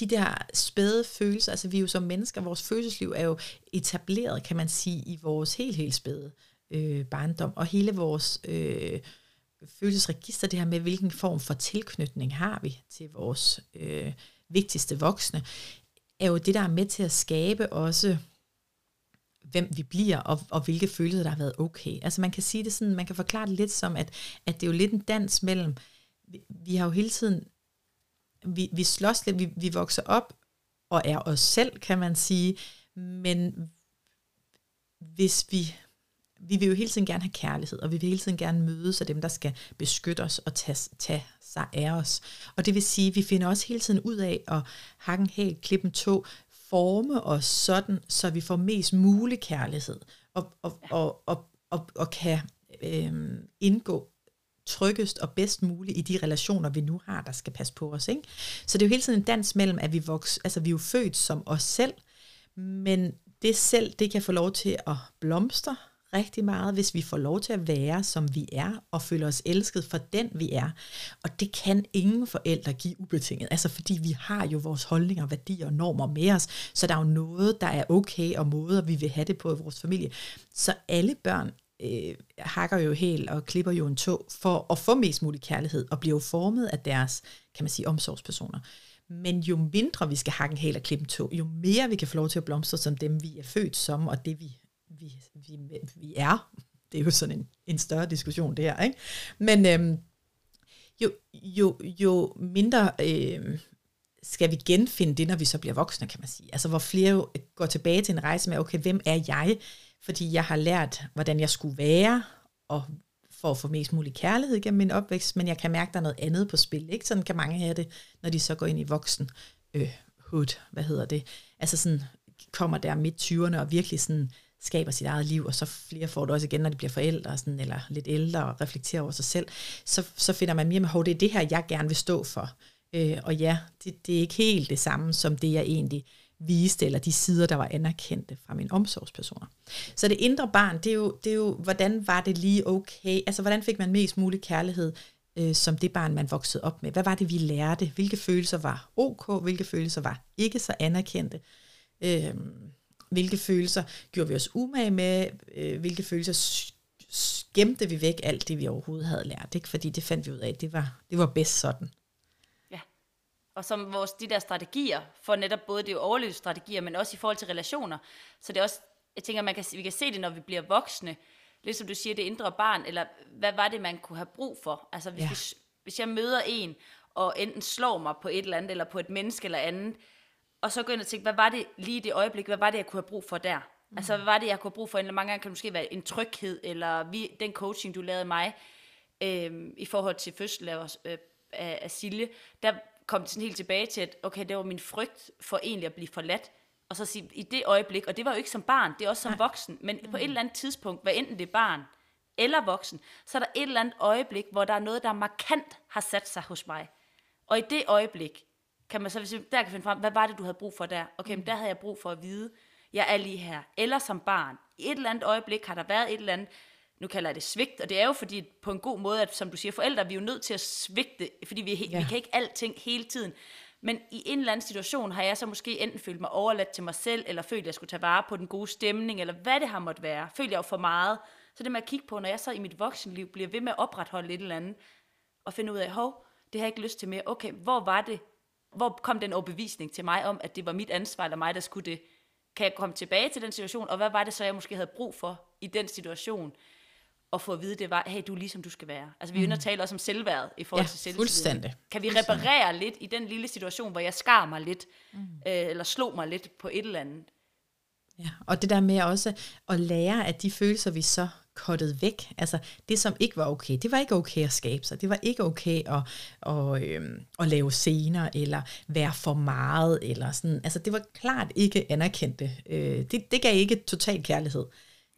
de 0.00 0.06
der 0.06 0.46
spæde 0.54 1.04
følelser, 1.04 1.52
altså 1.52 1.68
vi 1.68 1.76
er 1.76 1.80
jo 1.80 1.86
som 1.86 2.02
mennesker, 2.02 2.40
vores 2.40 2.62
følelsesliv 2.62 3.12
er 3.16 3.24
jo 3.24 3.38
etableret, 3.72 4.44
kan 4.44 4.56
man 4.56 4.68
sige, 4.68 5.02
i 5.06 5.18
vores 5.22 5.54
helt, 5.54 5.76
helt 5.76 5.94
spæde 5.94 6.32
øh, 6.70 7.06
barndom, 7.06 7.52
og 7.56 7.66
hele 7.66 7.92
vores 7.92 8.40
øh, 8.48 9.00
følelsesregister, 9.80 10.48
det 10.48 10.58
her 10.58 10.66
med, 10.66 10.80
hvilken 10.80 11.10
form 11.10 11.40
for 11.40 11.54
tilknytning 11.54 12.36
har 12.36 12.60
vi 12.62 12.78
til 12.90 13.10
vores 13.12 13.60
øh, 13.74 14.12
vigtigste 14.48 14.98
voksne, 14.98 15.42
er 16.20 16.26
jo 16.26 16.38
det, 16.38 16.54
der 16.54 16.60
er 16.60 16.68
med 16.68 16.86
til 16.86 17.02
at 17.02 17.12
skabe 17.12 17.72
også, 17.72 18.16
hvem 19.44 19.68
vi 19.76 19.82
bliver, 19.82 20.18
og, 20.18 20.40
og 20.50 20.60
hvilke 20.60 20.88
følelser, 20.88 21.22
der 21.22 21.30
har 21.30 21.38
været 21.38 21.58
okay. 21.58 21.98
Altså 22.02 22.20
man 22.20 22.30
kan 22.30 22.42
sige 22.42 22.64
det 22.64 22.72
sådan, 22.72 22.94
man 22.94 23.06
kan 23.06 23.16
forklare 23.16 23.46
det 23.46 23.56
lidt 23.56 23.70
som, 23.70 23.96
at, 23.96 24.14
at 24.46 24.54
det 24.54 24.62
er 24.62 24.70
jo 24.70 24.78
lidt 24.78 24.92
en 24.92 25.00
dans 25.00 25.42
mellem, 25.42 25.76
vi, 26.28 26.42
vi 26.48 26.76
har 26.76 26.84
jo 26.84 26.90
hele 26.90 27.10
tiden, 27.10 27.44
vi, 28.46 28.70
vi 28.72 28.84
slås 28.84 29.26
lidt, 29.26 29.38
vi, 29.38 29.52
vi 29.56 29.68
vokser 29.68 30.02
op, 30.06 30.36
og 30.90 31.02
er 31.04 31.18
os 31.18 31.40
selv, 31.40 31.78
kan 31.78 31.98
man 31.98 32.14
sige, 32.14 32.58
men 32.96 33.70
hvis 35.00 35.46
vi 35.50 35.74
vi 36.48 36.56
vil 36.56 36.68
jo 36.68 36.74
hele 36.74 36.90
tiden 36.90 37.06
gerne 37.06 37.22
have 37.22 37.32
kærlighed, 37.32 37.78
og 37.78 37.90
vi 37.90 37.96
vil 37.96 38.08
hele 38.08 38.20
tiden 38.20 38.38
gerne 38.38 38.60
mødes 38.60 39.00
af 39.00 39.06
dem, 39.06 39.20
der 39.20 39.28
skal 39.28 39.54
beskytte 39.78 40.22
os 40.22 40.38
og 40.38 40.54
tage, 40.54 40.88
tage 40.98 41.26
sig 41.40 41.66
af 41.72 41.90
os. 41.90 42.20
Og 42.56 42.66
det 42.66 42.74
vil 42.74 42.82
sige, 42.82 43.08
at 43.08 43.16
vi 43.16 43.22
finder 43.22 43.48
også 43.48 43.66
hele 43.66 43.80
tiden 43.80 44.00
ud 44.00 44.16
af 44.16 44.44
at 44.48 44.60
hakke 44.98 45.22
en 45.22 45.30
hæl, 45.30 45.56
klippe 45.62 45.86
en 45.86 45.92
tog, 45.92 46.26
forme 46.68 47.22
os 47.22 47.44
sådan, 47.44 47.98
så 48.08 48.30
vi 48.30 48.40
får 48.40 48.56
mest 48.56 48.92
mulig 48.92 49.40
kærlighed, 49.40 50.00
og, 50.34 50.52
og, 50.62 50.78
og, 50.90 51.22
og, 51.26 51.44
og, 51.70 51.88
og 51.96 52.10
kan 52.10 52.38
øh, 52.82 53.12
indgå 53.60 54.08
tryggest 54.66 55.18
og 55.18 55.30
bedst 55.30 55.62
muligt 55.62 55.98
i 55.98 56.00
de 56.00 56.18
relationer, 56.22 56.68
vi 56.68 56.80
nu 56.80 57.00
har, 57.04 57.22
der 57.22 57.32
skal 57.32 57.52
passe 57.52 57.72
på 57.72 57.92
os. 57.92 58.08
Ikke? 58.08 58.22
Så 58.66 58.78
det 58.78 58.84
er 58.84 58.88
jo 58.88 58.90
hele 58.90 59.02
tiden 59.02 59.18
en 59.18 59.24
dans 59.24 59.54
mellem, 59.54 59.78
at 59.80 59.92
vi, 59.92 59.98
voks, 59.98 60.38
altså 60.44 60.60
vi 60.60 60.68
er 60.68 60.70
jo 60.70 60.78
født 60.78 61.16
som 61.16 61.42
os 61.46 61.62
selv, 61.62 61.94
men 62.56 63.12
det 63.42 63.56
selv, 63.56 63.92
det 63.98 64.10
kan 64.10 64.22
få 64.22 64.32
lov 64.32 64.52
til 64.52 64.76
at 64.86 64.96
blomstre, 65.20 65.76
rigtig 66.14 66.44
meget, 66.44 66.74
hvis 66.74 66.94
vi 66.94 67.02
får 67.02 67.16
lov 67.16 67.40
til 67.40 67.52
at 67.52 67.68
være, 67.68 68.04
som 68.04 68.34
vi 68.34 68.48
er, 68.52 68.72
og 68.90 69.02
føle 69.02 69.26
os 69.26 69.42
elsket 69.46 69.84
for 69.84 69.98
den, 69.98 70.30
vi 70.34 70.52
er. 70.52 70.70
Og 71.24 71.40
det 71.40 71.52
kan 71.52 71.84
ingen 71.92 72.26
forældre 72.26 72.72
give 72.72 73.00
ubetinget, 73.00 73.48
altså 73.50 73.68
fordi 73.68 73.98
vi 74.02 74.16
har 74.20 74.46
jo 74.46 74.58
vores 74.58 74.84
holdninger, 74.84 75.26
værdier 75.26 75.66
og 75.66 75.72
normer 75.72 76.06
med 76.06 76.30
os, 76.30 76.48
så 76.74 76.86
der 76.86 76.94
er 76.94 76.98
jo 76.98 77.04
noget, 77.04 77.60
der 77.60 77.66
er 77.66 77.84
okay, 77.88 78.34
og 78.34 78.46
måder, 78.46 78.82
vi 78.82 78.94
vil 78.94 79.10
have 79.10 79.24
det 79.24 79.38
på 79.38 79.54
i 79.54 79.58
vores 79.58 79.80
familie. 79.80 80.10
Så 80.54 80.74
alle 80.88 81.14
børn 81.24 81.50
øh, 81.82 82.14
hakker 82.38 82.78
jo 82.78 82.92
helt 82.92 83.30
og 83.30 83.46
klipper 83.46 83.72
jo 83.72 83.86
en 83.86 83.96
tog 83.96 84.26
for 84.30 84.66
at 84.70 84.78
få 84.78 84.94
mest 84.94 85.22
mulig 85.22 85.40
kærlighed, 85.40 85.86
og 85.90 86.00
bliver 86.00 86.16
jo 86.16 86.20
formet 86.20 86.66
af 86.66 86.78
deres, 86.78 87.22
kan 87.54 87.64
man 87.64 87.70
sige, 87.70 87.88
omsorgspersoner. 87.88 88.58
Men 89.10 89.40
jo 89.40 89.68
mindre 89.72 90.08
vi 90.08 90.16
skal 90.16 90.32
hakke 90.32 90.52
en 90.52 90.58
hæl 90.58 90.76
og 90.76 90.82
klippe 90.82 91.02
en 91.02 91.08
tog, 91.08 91.30
jo 91.32 91.44
mere 91.44 91.88
vi 91.88 91.96
kan 91.96 92.08
få 92.08 92.16
lov 92.16 92.28
til 92.28 92.38
at 92.38 92.44
blomstre 92.44 92.78
som 92.78 92.96
dem, 92.96 93.22
vi 93.22 93.38
er 93.38 93.42
født 93.42 93.76
som, 93.76 94.08
og 94.08 94.24
det 94.24 94.40
vi 94.40 94.58
vi, 95.34 95.58
vi, 95.58 95.78
vi 95.96 96.14
er. 96.16 96.50
Det 96.92 97.00
er 97.00 97.04
jo 97.04 97.10
sådan 97.10 97.38
en, 97.38 97.48
en 97.66 97.78
større 97.78 98.06
diskussion, 98.06 98.54
det 98.54 98.64
her. 98.64 98.82
Ikke? 98.82 98.96
Men 99.38 99.66
øhm, 99.66 99.98
jo, 101.00 101.12
jo, 101.34 101.78
jo 101.82 102.36
mindre 102.36 102.90
øhm, 103.00 103.58
skal 104.22 104.50
vi 104.50 104.56
genfinde 104.56 105.14
det, 105.14 105.28
når 105.28 105.36
vi 105.36 105.44
så 105.44 105.58
bliver 105.58 105.74
voksne, 105.74 106.06
kan 106.06 106.20
man 106.20 106.28
sige. 106.28 106.48
Altså 106.52 106.68
hvor 106.68 106.78
flere 106.78 107.26
øh, 107.36 107.42
går 107.54 107.66
tilbage 107.66 108.02
til 108.02 108.12
en 108.12 108.24
rejse 108.24 108.50
med, 108.50 108.58
okay, 108.58 108.78
hvem 108.78 109.00
er 109.04 109.22
jeg? 109.28 109.58
Fordi 110.02 110.32
jeg 110.32 110.44
har 110.44 110.56
lært, 110.56 111.02
hvordan 111.14 111.40
jeg 111.40 111.50
skulle 111.50 111.78
være, 111.78 112.22
og 112.68 112.82
for 113.30 113.50
at 113.50 113.58
få 113.58 113.68
mest 113.68 113.92
mulig 113.92 114.14
kærlighed 114.14 114.60
gennem 114.60 114.78
min 114.78 114.90
opvækst, 114.90 115.36
men 115.36 115.48
jeg 115.48 115.58
kan 115.58 115.70
mærke, 115.70 115.88
at 115.88 115.94
der 115.94 116.00
er 116.00 116.02
noget 116.02 116.20
andet 116.20 116.48
på 116.48 116.56
spil. 116.56 116.90
Ikke? 116.90 117.06
Sådan 117.06 117.22
kan 117.22 117.36
mange 117.36 117.58
have 117.58 117.74
det, 117.74 117.88
når 118.22 118.30
de 118.30 118.40
så 118.40 118.54
går 118.54 118.66
ind 118.66 118.80
i 118.80 118.84
voksen 118.84 119.30
øh, 119.74 119.90
hood, 120.18 120.58
hvad 120.72 120.82
hedder 120.82 121.04
det? 121.04 121.26
Altså 121.58 121.76
sådan 121.76 122.02
kommer 122.52 122.78
der 122.78 122.94
midt 122.94 123.22
20'erne 123.22 123.58
og 123.58 123.70
virkelig 123.70 124.00
sådan 124.00 124.30
skaber 124.64 124.90
sit 124.90 125.06
eget 125.06 125.26
liv, 125.26 125.44
og 125.46 125.54
så 125.54 125.66
flere 125.66 126.08
får 126.08 126.24
det 126.24 126.34
også 126.34 126.46
igen, 126.46 126.60
når 126.60 126.70
de 126.70 126.76
bliver 126.76 126.90
forældre, 126.90 127.38
sådan, 127.38 127.60
eller 127.60 127.80
lidt 127.90 128.08
ældre, 128.08 128.44
og 128.44 128.60
reflekterer 128.60 129.02
over 129.02 129.10
sig 129.10 129.24
selv, 129.24 129.46
så, 129.84 130.04
så 130.16 130.32
finder 130.32 130.54
man 130.54 130.68
mere 130.68 130.80
med, 130.80 130.88
at 130.88 131.06
det 131.06 131.14
er 131.14 131.18
det 131.18 131.30
her, 131.30 131.46
jeg 131.50 131.64
gerne 131.68 131.88
vil 131.88 131.96
stå 131.96 132.24
for. 132.24 132.50
Øh, 132.94 133.18
og 133.24 133.34
ja, 133.34 133.58
det, 133.84 134.06
det 134.06 134.16
er 134.16 134.20
ikke 134.20 134.34
helt 134.34 134.70
det 134.70 134.78
samme, 134.78 135.12
som 135.12 135.36
det 135.36 135.52
jeg 135.52 135.62
egentlig 135.62 136.04
viste, 136.38 136.86
eller 136.86 136.98
de 136.98 137.12
sider, 137.12 137.46
der 137.46 137.56
var 137.56 137.68
anerkendte 137.70 138.36
fra 138.46 138.54
mine 138.54 138.72
omsorgspersoner. 138.72 139.46
Så 139.96 140.08
det 140.08 140.16
indre 140.20 140.50
barn, 140.52 140.78
det 140.78 140.90
er 140.90 140.94
jo, 140.94 141.18
det 141.24 141.30
er 141.30 141.36
jo 141.36 141.54
hvordan 141.54 142.06
var 142.06 142.20
det 142.20 142.38
lige 142.38 142.66
okay? 142.66 143.20
Altså, 143.26 143.42
hvordan 143.42 143.62
fik 143.62 143.78
man 143.78 143.92
mest 143.92 144.16
mulig 144.16 144.40
kærlighed, 144.40 144.92
øh, 145.38 145.54
som 145.54 145.78
det 145.78 145.92
barn, 145.92 146.14
man 146.14 146.30
voksede 146.30 146.64
op 146.64 146.82
med? 146.82 146.92
Hvad 146.92 147.04
var 147.04 147.14
det, 147.14 147.30
vi 147.30 147.38
lærte? 147.38 147.92
Hvilke 147.94 148.16
følelser 148.16 148.58
var 148.58 148.90
ok? 148.96 149.42
Hvilke 149.42 149.64
følelser 149.64 150.00
var 150.00 150.24
ikke 150.36 150.58
så 150.58 150.74
anerkendte? 150.80 151.40
Øh, 152.00 152.34
hvilke 153.14 153.36
følelser 153.36 153.82
gjorde 154.12 154.28
vi 154.28 154.34
os 154.34 154.54
umage 154.54 154.90
med, 154.90 155.30
øh, 155.54 155.80
hvilke 155.80 156.02
følelser 156.02 156.72
gemte 157.54 157.88
vi 157.88 158.00
væk 158.00 158.20
alt 158.22 158.48
det, 158.48 158.58
vi 158.58 158.68
overhovedet 158.68 159.06
havde 159.06 159.28
lært, 159.28 159.54
ikke? 159.54 159.68
fordi 159.68 159.90
det 159.90 160.02
fandt 160.04 160.26
vi 160.26 160.32
ud 160.32 160.38
af, 160.38 160.54
det 160.54 160.72
var, 160.72 161.00
det 161.10 161.18
var 161.18 161.26
bedst 161.26 161.60
sådan. 161.60 161.90
Ja, 162.70 162.80
og 163.54 163.64
som 163.64 163.92
vores, 163.92 164.12
de 164.12 164.26
der 164.26 164.38
strategier, 164.38 165.00
for 165.22 165.36
netop 165.36 165.66
både 165.66 165.82
det 165.82 165.96
overlevelsesstrategier, 165.96 166.80
men 166.80 166.96
også 166.96 167.14
i 167.14 167.18
forhold 167.18 167.36
til 167.36 167.48
relationer, 167.48 167.98
så 168.40 168.52
det 168.52 168.58
er 168.58 168.64
også, 168.64 168.80
jeg 169.16 169.24
tænker, 169.24 169.42
man 169.42 169.54
kan, 169.54 169.64
vi 169.72 169.82
kan 169.82 169.92
se 169.92 170.12
det, 170.12 170.20
når 170.20 170.30
vi 170.30 170.40
bliver 170.40 170.62
voksne, 170.62 171.16
lidt 171.62 171.76
som 171.76 171.86
du 171.86 171.94
siger, 171.94 172.14
det 172.14 172.22
indre 172.22 172.52
barn, 172.52 172.84
eller 172.86 173.04
hvad 173.30 173.52
var 173.52 173.68
det, 173.68 173.80
man 173.80 173.98
kunne 173.98 174.16
have 174.16 174.26
brug 174.26 174.58
for? 174.62 174.88
Altså 174.92 175.10
hvis, 175.10 175.22
ja. 175.22 175.28
vi, 175.28 175.60
hvis 175.82 175.98
jeg 175.98 176.08
møder 176.08 176.40
en, 176.46 176.76
og 177.14 177.34
enten 177.36 177.62
slår 177.62 177.98
mig 177.98 178.14
på 178.22 178.28
et 178.28 178.38
eller 178.38 178.56
andet, 178.56 178.70
eller 178.70 178.84
på 178.84 178.98
et 178.98 179.10
menneske 179.10 179.44
eller 179.44 179.58
andet, 179.58 179.96
og 180.64 180.72
så 180.72 180.82
gå 180.82 180.92
ind 180.92 181.00
og 181.00 181.06
tænke, 181.06 181.22
hvad 181.22 181.32
var 181.32 181.48
det 181.48 181.66
lige 181.76 181.96
i 181.96 182.00
det 182.00 182.12
øjeblik, 182.12 182.46
hvad 182.46 182.56
var 182.56 182.70
det, 182.70 182.78
jeg 182.78 182.86
kunne 182.86 183.00
have 183.00 183.08
brug 183.08 183.24
for 183.24 183.38
der? 183.38 183.58
Mm. 183.90 183.96
Altså, 183.96 184.16
hvad 184.16 184.24
var 184.24 184.38
det, 184.38 184.46
jeg 184.46 184.60
kunne 184.60 184.70
have 184.70 184.74
brug 184.74 184.90
for? 184.90 184.98
Eller 184.98 185.12
mange 185.12 185.30
gange 185.30 185.42
kan 185.42 185.48
det 185.48 185.52
måske 185.52 185.72
være 185.72 185.92
en 185.92 186.02
tryghed, 186.02 186.60
eller 186.62 187.04
vi, 187.10 187.36
den 187.40 187.52
coaching, 187.52 187.94
du 187.94 188.00
lavede 188.00 188.24
mig, 188.24 188.54
øh, 189.20 189.72
i 189.76 189.86
forhold 189.86 190.14
til 190.14 190.32
fødsel 190.32 190.68
af, 190.68 190.96
øh, 191.04 191.18
af, 191.52 191.78
af 191.82 191.90
Silje, 191.90 192.28
der 192.62 192.74
kom 193.06 193.20
det 193.20 193.30
sådan 193.30 193.42
helt 193.42 193.56
tilbage 193.56 193.86
til, 193.86 194.00
at 194.00 194.16
okay, 194.22 194.44
det 194.48 194.56
var 194.56 194.62
min 194.62 194.78
frygt 194.78 195.30
for 195.40 195.60
egentlig 195.62 195.86
at 195.86 195.94
blive 195.94 196.08
forladt, 196.08 196.50
og 196.88 196.96
så 196.96 197.04
sige, 197.04 197.30
i 197.32 197.42
det 197.42 197.62
øjeblik, 197.66 198.06
og 198.06 198.16
det 198.16 198.24
var 198.24 198.30
jo 198.30 198.36
ikke 198.36 198.50
som 198.50 198.62
barn, 198.62 198.92
det 198.98 199.04
er 199.04 199.08
også 199.08 199.22
som 199.22 199.32
Nej. 199.32 199.38
voksen, 199.38 199.78
men 199.80 200.00
mm. 200.02 200.10
på 200.10 200.16
et 200.16 200.24
eller 200.24 200.40
andet 200.40 200.54
tidspunkt, 200.54 201.02
hvad 201.02 201.12
enten 201.16 201.38
det 201.38 201.48
er 201.48 201.52
barn 201.52 201.80
eller 202.38 202.64
voksen, 202.64 203.00
så 203.26 203.38
er 203.38 203.42
der 203.42 203.50
et 203.54 203.62
eller 203.62 203.80
andet 203.80 203.94
øjeblik, 204.00 204.44
hvor 204.52 204.64
der 204.64 204.74
er 204.74 204.78
noget, 204.78 205.02
der 205.02 205.12
markant 205.12 205.78
har 205.88 206.00
sat 206.00 206.28
sig 206.28 206.42
hos 206.42 206.66
mig. 206.66 206.88
Og 207.46 207.58
i 207.58 207.62
det 207.70 207.84
øjeblik, 207.86 208.44
kan 208.88 209.00
man 209.00 209.10
så, 209.10 209.18
hvis 209.18 209.34
der 209.52 209.62
kan 209.62 209.70
finde 209.70 209.82
frem, 209.82 209.98
hvad 209.98 210.10
var 210.10 210.26
det, 210.26 210.38
du 210.38 210.42
havde 210.42 210.54
brug 210.54 210.74
for 210.76 210.86
der? 210.86 211.04
Okay, 211.18 211.34
men 211.34 211.46
der 211.46 211.54
havde 211.54 211.68
jeg 211.68 211.78
brug 211.78 211.98
for 212.02 212.10
at 212.10 212.22
vide, 212.22 212.50
jeg 212.92 213.06
er 213.08 213.16
lige 213.16 213.36
her. 213.36 213.62
Eller 213.76 213.98
som 213.98 214.20
barn, 214.20 214.56
i 214.78 214.86
et 214.86 214.96
eller 214.96 215.10
andet 215.10 215.24
øjeblik 215.24 215.66
har 215.66 215.74
der 215.74 215.84
været 215.88 216.12
et 216.12 216.18
eller 216.18 216.32
andet, 216.32 216.48
nu 216.98 217.08
kalder 217.08 217.30
jeg 217.30 217.34
det 217.34 217.42
svigt, 217.42 217.80
og 217.80 217.88
det 217.88 218.00
er 218.00 218.06
jo 218.06 218.12
fordi 218.12 218.42
på 218.62 218.70
en 218.70 218.78
god 218.78 218.98
måde, 218.98 219.22
at 219.22 219.36
som 219.36 219.50
du 219.50 219.56
siger, 219.56 219.72
forældre, 219.72 220.06
vi 220.06 220.14
er 220.14 220.18
jo 220.18 220.24
nødt 220.24 220.42
til 220.42 220.54
at 220.54 220.60
svigte, 220.60 221.30
fordi 221.46 221.62
vi, 221.62 221.74
ja. 221.74 221.98
vi 221.98 222.04
kan 222.08 222.16
ikke 222.16 222.34
alting 222.34 222.74
hele 222.76 223.04
tiden. 223.04 223.32
Men 223.80 224.00
i 224.10 224.22
en 224.26 224.38
eller 224.38 224.52
anden 224.52 224.66
situation 224.66 225.12
har 225.12 225.22
jeg 225.22 225.36
så 225.36 225.46
måske 225.46 225.80
enten 225.80 226.00
følt 226.00 226.20
mig 226.20 226.30
overladt 226.30 226.68
til 226.68 226.84
mig 226.84 226.94
selv, 226.94 227.24
eller 227.26 227.42
følt, 227.42 227.60
at 227.60 227.66
jeg 227.66 227.74
skulle 227.74 227.88
tage 227.88 228.02
vare 228.02 228.22
på 228.28 228.36
den 228.36 228.46
gode 228.46 228.66
stemning, 228.66 229.20
eller 229.20 229.34
hvad 229.34 229.60
det 229.60 229.68
har 229.68 229.78
måttet 229.78 230.02
være. 230.02 230.28
Følte 230.36 230.52
jeg 230.52 230.56
jo 230.56 230.62
for 230.62 230.76
meget. 230.76 231.18
Så 231.54 231.62
det 231.62 231.72
med 231.72 231.82
at 231.82 231.88
kigge 231.88 232.06
på, 232.06 232.18
når 232.18 232.28
jeg 232.28 232.40
så 232.40 232.50
i 232.50 232.58
mit 232.58 232.78
voksenliv 232.78 233.26
bliver 233.28 233.48
ved 233.48 233.60
med 233.60 233.72
at 233.72 233.78
opretholde 233.78 234.34
et 234.34 234.40
eller 234.40 234.56
andet, 234.56 234.76
og 235.44 235.52
finde 235.52 235.72
ud 235.72 235.78
af, 235.78 235.90
hov, 235.90 236.26
det 236.52 236.60
har 236.60 236.66
jeg 236.66 236.72
ikke 236.72 236.80
lyst 236.80 236.98
til 236.98 237.08
mere. 237.08 237.22
Okay, 237.26 237.52
hvor 237.52 237.80
var 237.80 238.00
det, 238.00 238.20
hvor 238.76 239.00
kom 239.02 239.20
den 239.20 239.32
overbevisning 239.32 239.92
til 239.92 240.04
mig 240.04 240.24
om, 240.26 240.40
at 240.44 240.56
det 240.56 240.66
var 240.66 240.72
mit 240.72 240.90
ansvar, 240.90 241.24
eller 241.24 241.36
mig, 241.36 241.54
der 241.54 241.60
skulle 241.60 241.90
det? 241.90 242.02
Kan 242.56 242.64
jeg 242.64 242.74
komme 242.76 242.94
tilbage 242.94 243.28
til 243.28 243.42
den 243.42 243.52
situation, 243.52 243.88
og 243.88 243.96
hvad 243.96 244.10
var 244.10 244.24
det 244.24 244.34
så, 244.34 244.44
jeg 244.44 244.54
måske 244.54 244.74
havde 244.74 244.90
brug 244.96 245.14
for 245.14 245.44
i 245.60 245.66
den 245.66 245.88
situation? 245.88 246.52
Og 247.30 247.40
få 247.40 247.52
at 247.52 247.62
vide, 247.62 247.74
det 247.74 247.90
var, 247.90 248.04
hey, 248.06 248.22
du 248.26 248.32
er 248.34 248.38
ligesom 248.38 248.62
du 248.62 248.70
skal 248.70 248.88
være. 248.88 249.12
Altså, 249.20 249.34
vi 249.34 249.46
mm. 249.46 249.52
at 249.52 249.60
tale 249.60 249.82
også 249.82 249.94
om 249.94 249.98
selvværd 249.98 250.52
i 250.56 250.64
forhold 250.64 250.84
Ja, 250.84 250.88
til 250.88 250.98
selvtillid. 250.98 251.18
fuldstændig. 251.18 251.74
Kan 251.90 252.02
vi 252.02 252.10
reparere 252.10 252.76
lidt 252.76 252.94
i 253.00 253.06
den 253.06 253.26
lille 253.26 253.48
situation, 253.48 253.92
hvor 253.92 254.00
jeg 254.00 254.14
skar 254.14 254.46
mig 254.46 254.60
lidt, 254.60 254.86
mm. 255.12 255.18
øh, 255.20 255.26
eller 255.46 255.84
slog 255.84 256.14
mig 256.14 256.28
lidt 256.28 256.58
på 256.58 256.68
et 256.72 256.84
eller 256.84 257.00
andet? 257.00 257.24
Ja, 258.18 258.30
og 258.46 258.62
det 258.62 258.70
der 258.70 258.80
med 258.80 259.02
også 259.02 259.32
at 259.68 259.80
lære, 259.80 260.26
at 260.26 260.42
de 260.42 260.50
følelser, 260.50 260.90
vi 260.90 261.02
så 261.02 261.28
kottet 261.54 262.02
væk, 262.02 262.32
altså 262.38 262.58
det, 262.88 262.98
som 262.98 263.16
ikke 263.20 263.36
var 263.36 263.46
okay, 263.46 263.78
det 263.82 263.92
var 263.92 263.98
ikke 263.98 264.14
okay 264.14 264.44
at 264.44 264.52
skabe 264.52 264.84
sig, 264.84 265.00
det 265.00 265.08
var 265.08 265.18
ikke 265.22 265.44
okay 265.44 265.82
at, 265.86 266.00
at, 266.46 266.82
øhm, 266.82 267.20
at 267.38 267.48
lave 267.48 267.72
scener, 267.72 268.28
eller 268.34 268.62
være 268.88 269.12
for 269.14 269.34
meget, 269.34 269.98
eller 270.02 270.32
sådan, 270.32 270.60
altså 270.64 270.78
det 270.78 270.92
var 270.92 271.02
klart 271.14 271.52
ikke 271.54 271.92
anerkendte. 271.92 272.50
Øh, 272.66 273.04
det, 273.10 273.30
det 273.30 273.42
gav 273.42 273.56
ikke 273.56 273.84
total 273.86 274.22
kærlighed. 274.22 274.64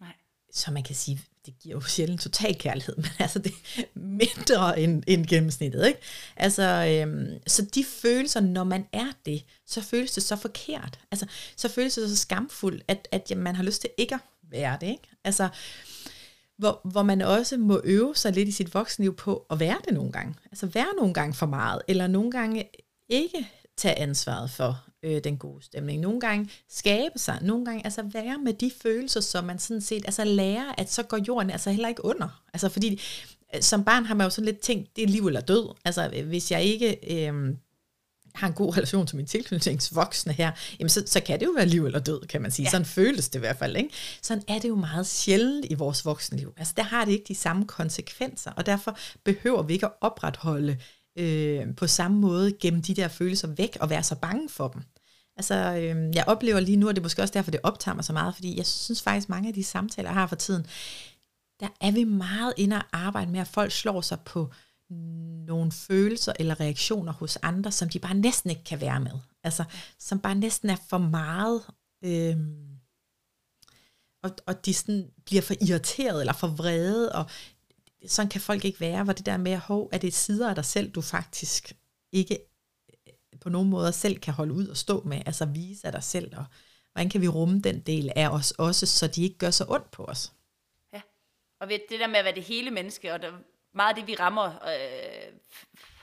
Nej. 0.00 0.12
Så 0.52 0.70
man 0.70 0.82
kan 0.82 0.94
sige, 0.94 1.20
det 1.46 1.58
giver 1.58 1.74
jo 1.76 1.80
sjældent 1.80 2.20
total 2.20 2.58
kærlighed, 2.58 2.96
men 3.02 3.10
altså 3.18 3.38
det 3.38 3.52
er 3.76 3.82
mindre 3.94 4.80
end, 4.80 5.02
end 5.06 5.26
gennemsnittet, 5.26 5.86
ikke? 5.86 6.00
Altså, 6.36 6.62
øhm, 6.62 7.28
så 7.46 7.66
de 7.74 7.84
følelser, 7.84 8.40
når 8.40 8.64
man 8.64 8.86
er 8.92 9.12
det, 9.26 9.44
så 9.66 9.80
føles 9.80 10.12
det 10.12 10.22
så 10.22 10.36
forkert. 10.36 10.98
Altså, 11.10 11.26
så 11.56 11.68
føles 11.68 11.94
det 11.94 12.10
så 12.10 12.16
skamfuldt, 12.16 12.84
at, 12.88 13.08
at 13.12 13.30
jamen, 13.30 13.44
man 13.44 13.56
har 13.56 13.62
lyst 13.62 13.80
til 13.80 13.90
ikke 13.98 14.14
at 14.14 14.20
være 14.50 14.78
det, 14.80 14.86
ikke? 14.86 15.08
Altså, 15.24 15.48
hvor, 16.58 16.80
hvor 16.84 17.02
man 17.02 17.20
også 17.20 17.56
må 17.56 17.80
øve 17.84 18.16
sig 18.16 18.32
lidt 18.32 18.48
i 18.48 18.52
sit 18.52 18.74
voksenliv 18.74 19.16
på 19.16 19.46
at 19.50 19.60
være 19.60 19.76
det 19.84 19.94
nogle 19.94 20.12
gange. 20.12 20.34
Altså 20.52 20.66
være 20.66 20.96
nogle 20.98 21.14
gange 21.14 21.34
for 21.34 21.46
meget, 21.46 21.82
eller 21.88 22.06
nogle 22.06 22.30
gange 22.30 22.64
ikke 23.08 23.48
tage 23.76 23.98
ansvaret 23.98 24.50
for 24.50 24.84
øh, 25.02 25.24
den 25.24 25.36
gode 25.36 25.64
stemning. 25.64 26.00
Nogle 26.00 26.20
gange 26.20 26.50
skabe 26.68 27.18
sig, 27.18 27.38
nogle 27.42 27.64
gange 27.64 27.84
altså 27.84 28.02
være 28.02 28.38
med 28.38 28.52
de 28.52 28.70
følelser, 28.82 29.20
som 29.20 29.44
man 29.44 29.58
sådan 29.58 29.80
set, 29.80 30.04
altså 30.04 30.24
lære, 30.24 30.80
at 30.80 30.92
så 30.92 31.02
går 31.02 31.18
jorden 31.28 31.50
altså 31.50 31.70
heller 31.70 31.88
ikke 31.88 32.04
under. 32.04 32.42
Altså 32.52 32.68
fordi, 32.68 33.00
øh, 33.54 33.62
som 33.62 33.84
barn 33.84 34.04
har 34.04 34.14
man 34.14 34.24
jo 34.24 34.30
sådan 34.30 34.44
lidt 34.44 34.60
tænkt, 34.60 34.96
det 34.96 35.04
er 35.04 35.08
liv 35.08 35.26
eller 35.26 35.40
død. 35.40 35.74
Altså 35.84 36.10
øh, 36.16 36.26
hvis 36.26 36.50
jeg 36.50 36.62
ikke... 36.62 37.28
Øh, 37.28 37.56
har 38.36 38.46
en 38.46 38.52
god 38.52 38.76
relation 38.76 39.06
til 39.06 39.16
min 39.16 39.26
tilknytningsvoksne 39.26 40.32
her, 40.32 40.50
jamen 40.78 40.88
så, 40.88 41.02
så 41.06 41.20
kan 41.20 41.40
det 41.40 41.46
jo 41.46 41.52
være 41.56 41.66
liv 41.66 41.86
eller 41.86 41.98
død, 41.98 42.26
kan 42.26 42.42
man 42.42 42.50
sige. 42.50 42.64
Ja. 42.64 42.70
Sådan 42.70 42.84
føles 42.84 43.28
det 43.28 43.38
i 43.38 43.40
hvert 43.40 43.56
fald. 43.56 43.76
Ikke? 43.76 43.90
Sådan 44.22 44.42
er 44.48 44.58
det 44.58 44.68
jo 44.68 44.74
meget 44.76 45.06
sjældent 45.06 45.66
i 45.70 45.74
vores 45.74 46.04
voksenliv. 46.04 46.54
Altså 46.56 46.74
der 46.76 46.82
har 46.82 47.04
det 47.04 47.12
ikke 47.12 47.24
de 47.28 47.34
samme 47.34 47.66
konsekvenser, 47.66 48.50
og 48.50 48.66
derfor 48.66 48.98
behøver 49.24 49.62
vi 49.62 49.72
ikke 49.72 49.86
at 49.86 49.92
opretholde 50.00 50.76
øh, 51.18 51.74
på 51.76 51.86
samme 51.86 52.18
måde 52.18 52.52
gennem 52.60 52.82
de 52.82 52.94
der 52.94 53.08
følelser 53.08 53.48
væk 53.48 53.76
og 53.80 53.90
være 53.90 54.02
så 54.02 54.14
bange 54.14 54.48
for 54.48 54.68
dem. 54.68 54.82
Altså, 55.36 55.54
øh, 55.54 56.14
jeg 56.14 56.24
oplever 56.26 56.60
lige 56.60 56.76
nu, 56.76 56.88
og 56.88 56.94
det 56.94 57.00
er 57.00 57.04
måske 57.04 57.22
også 57.22 57.34
derfor, 57.34 57.50
det 57.50 57.60
optager 57.62 57.94
mig 57.94 58.04
så 58.04 58.12
meget, 58.12 58.34
fordi 58.34 58.56
jeg 58.56 58.66
synes 58.66 59.02
faktisk, 59.02 59.28
mange 59.28 59.48
af 59.48 59.54
de 59.54 59.64
samtaler, 59.64 60.08
jeg 60.08 60.14
har 60.14 60.26
for 60.26 60.36
tiden, 60.36 60.66
der 61.60 61.68
er 61.80 61.90
vi 61.90 62.04
meget 62.04 62.54
inde 62.56 62.76
og 62.76 62.82
arbejde 62.92 63.30
med, 63.30 63.40
at 63.40 63.48
folk 63.48 63.72
slår 63.72 64.00
sig 64.00 64.20
på 64.20 64.50
nogle 65.46 65.72
følelser 65.72 66.32
eller 66.38 66.60
reaktioner 66.60 67.12
hos 67.12 67.36
andre, 67.36 67.72
som 67.72 67.88
de 67.88 67.98
bare 67.98 68.14
næsten 68.14 68.50
ikke 68.50 68.64
kan 68.64 68.80
være 68.80 69.00
med. 69.00 69.18
Altså, 69.42 69.64
som 69.98 70.20
bare 70.20 70.34
næsten 70.34 70.70
er 70.70 70.76
for 70.88 70.98
meget, 70.98 71.62
øh, 72.04 72.36
og, 74.22 74.30
og 74.46 74.66
de 74.66 74.74
sådan 74.74 75.10
bliver 75.24 75.42
for 75.42 75.54
irriteret 75.68 76.20
eller 76.20 76.32
for 76.32 76.48
vrede, 76.48 77.12
og 77.12 77.30
sådan 78.06 78.28
kan 78.28 78.40
folk 78.40 78.64
ikke 78.64 78.80
være, 78.80 79.04
hvor 79.04 79.12
det 79.12 79.26
der 79.26 79.36
med, 79.36 79.56
hov, 79.56 79.88
er 79.92 79.98
det 79.98 80.14
sider 80.14 80.48
af 80.48 80.54
dig 80.54 80.64
selv, 80.64 80.90
du 80.90 81.00
faktisk 81.00 81.72
ikke 82.12 82.38
øh, 83.06 83.12
på 83.40 83.48
nogen 83.48 83.70
måder 83.70 83.90
selv 83.90 84.18
kan 84.18 84.34
holde 84.34 84.52
ud 84.52 84.66
og 84.66 84.76
stå 84.76 85.02
med, 85.02 85.22
altså 85.26 85.44
vise 85.44 85.86
af 85.86 85.92
dig 85.92 86.02
selv, 86.02 86.36
og 86.36 86.44
hvordan 86.92 87.10
kan 87.10 87.20
vi 87.20 87.28
rumme 87.28 87.60
den 87.60 87.80
del 87.80 88.10
af 88.16 88.28
os 88.28 88.50
også, 88.50 88.86
så 88.86 89.06
de 89.06 89.22
ikke 89.22 89.38
gør 89.38 89.50
så 89.50 89.64
ondt 89.68 89.90
på 89.90 90.04
os. 90.04 90.32
Ja. 90.92 91.00
Og 91.60 91.68
ved 91.68 91.78
det 91.88 92.00
der 92.00 92.06
med 92.06 92.16
at 92.16 92.24
være 92.24 92.34
det 92.34 92.42
hele 92.42 92.70
menneske, 92.70 93.12
og 93.12 93.22
der, 93.22 93.32
meget 93.76 93.88
af 93.88 93.94
det, 93.94 94.06
vi 94.06 94.14
rammer 94.14 94.46
øh, 94.46 95.32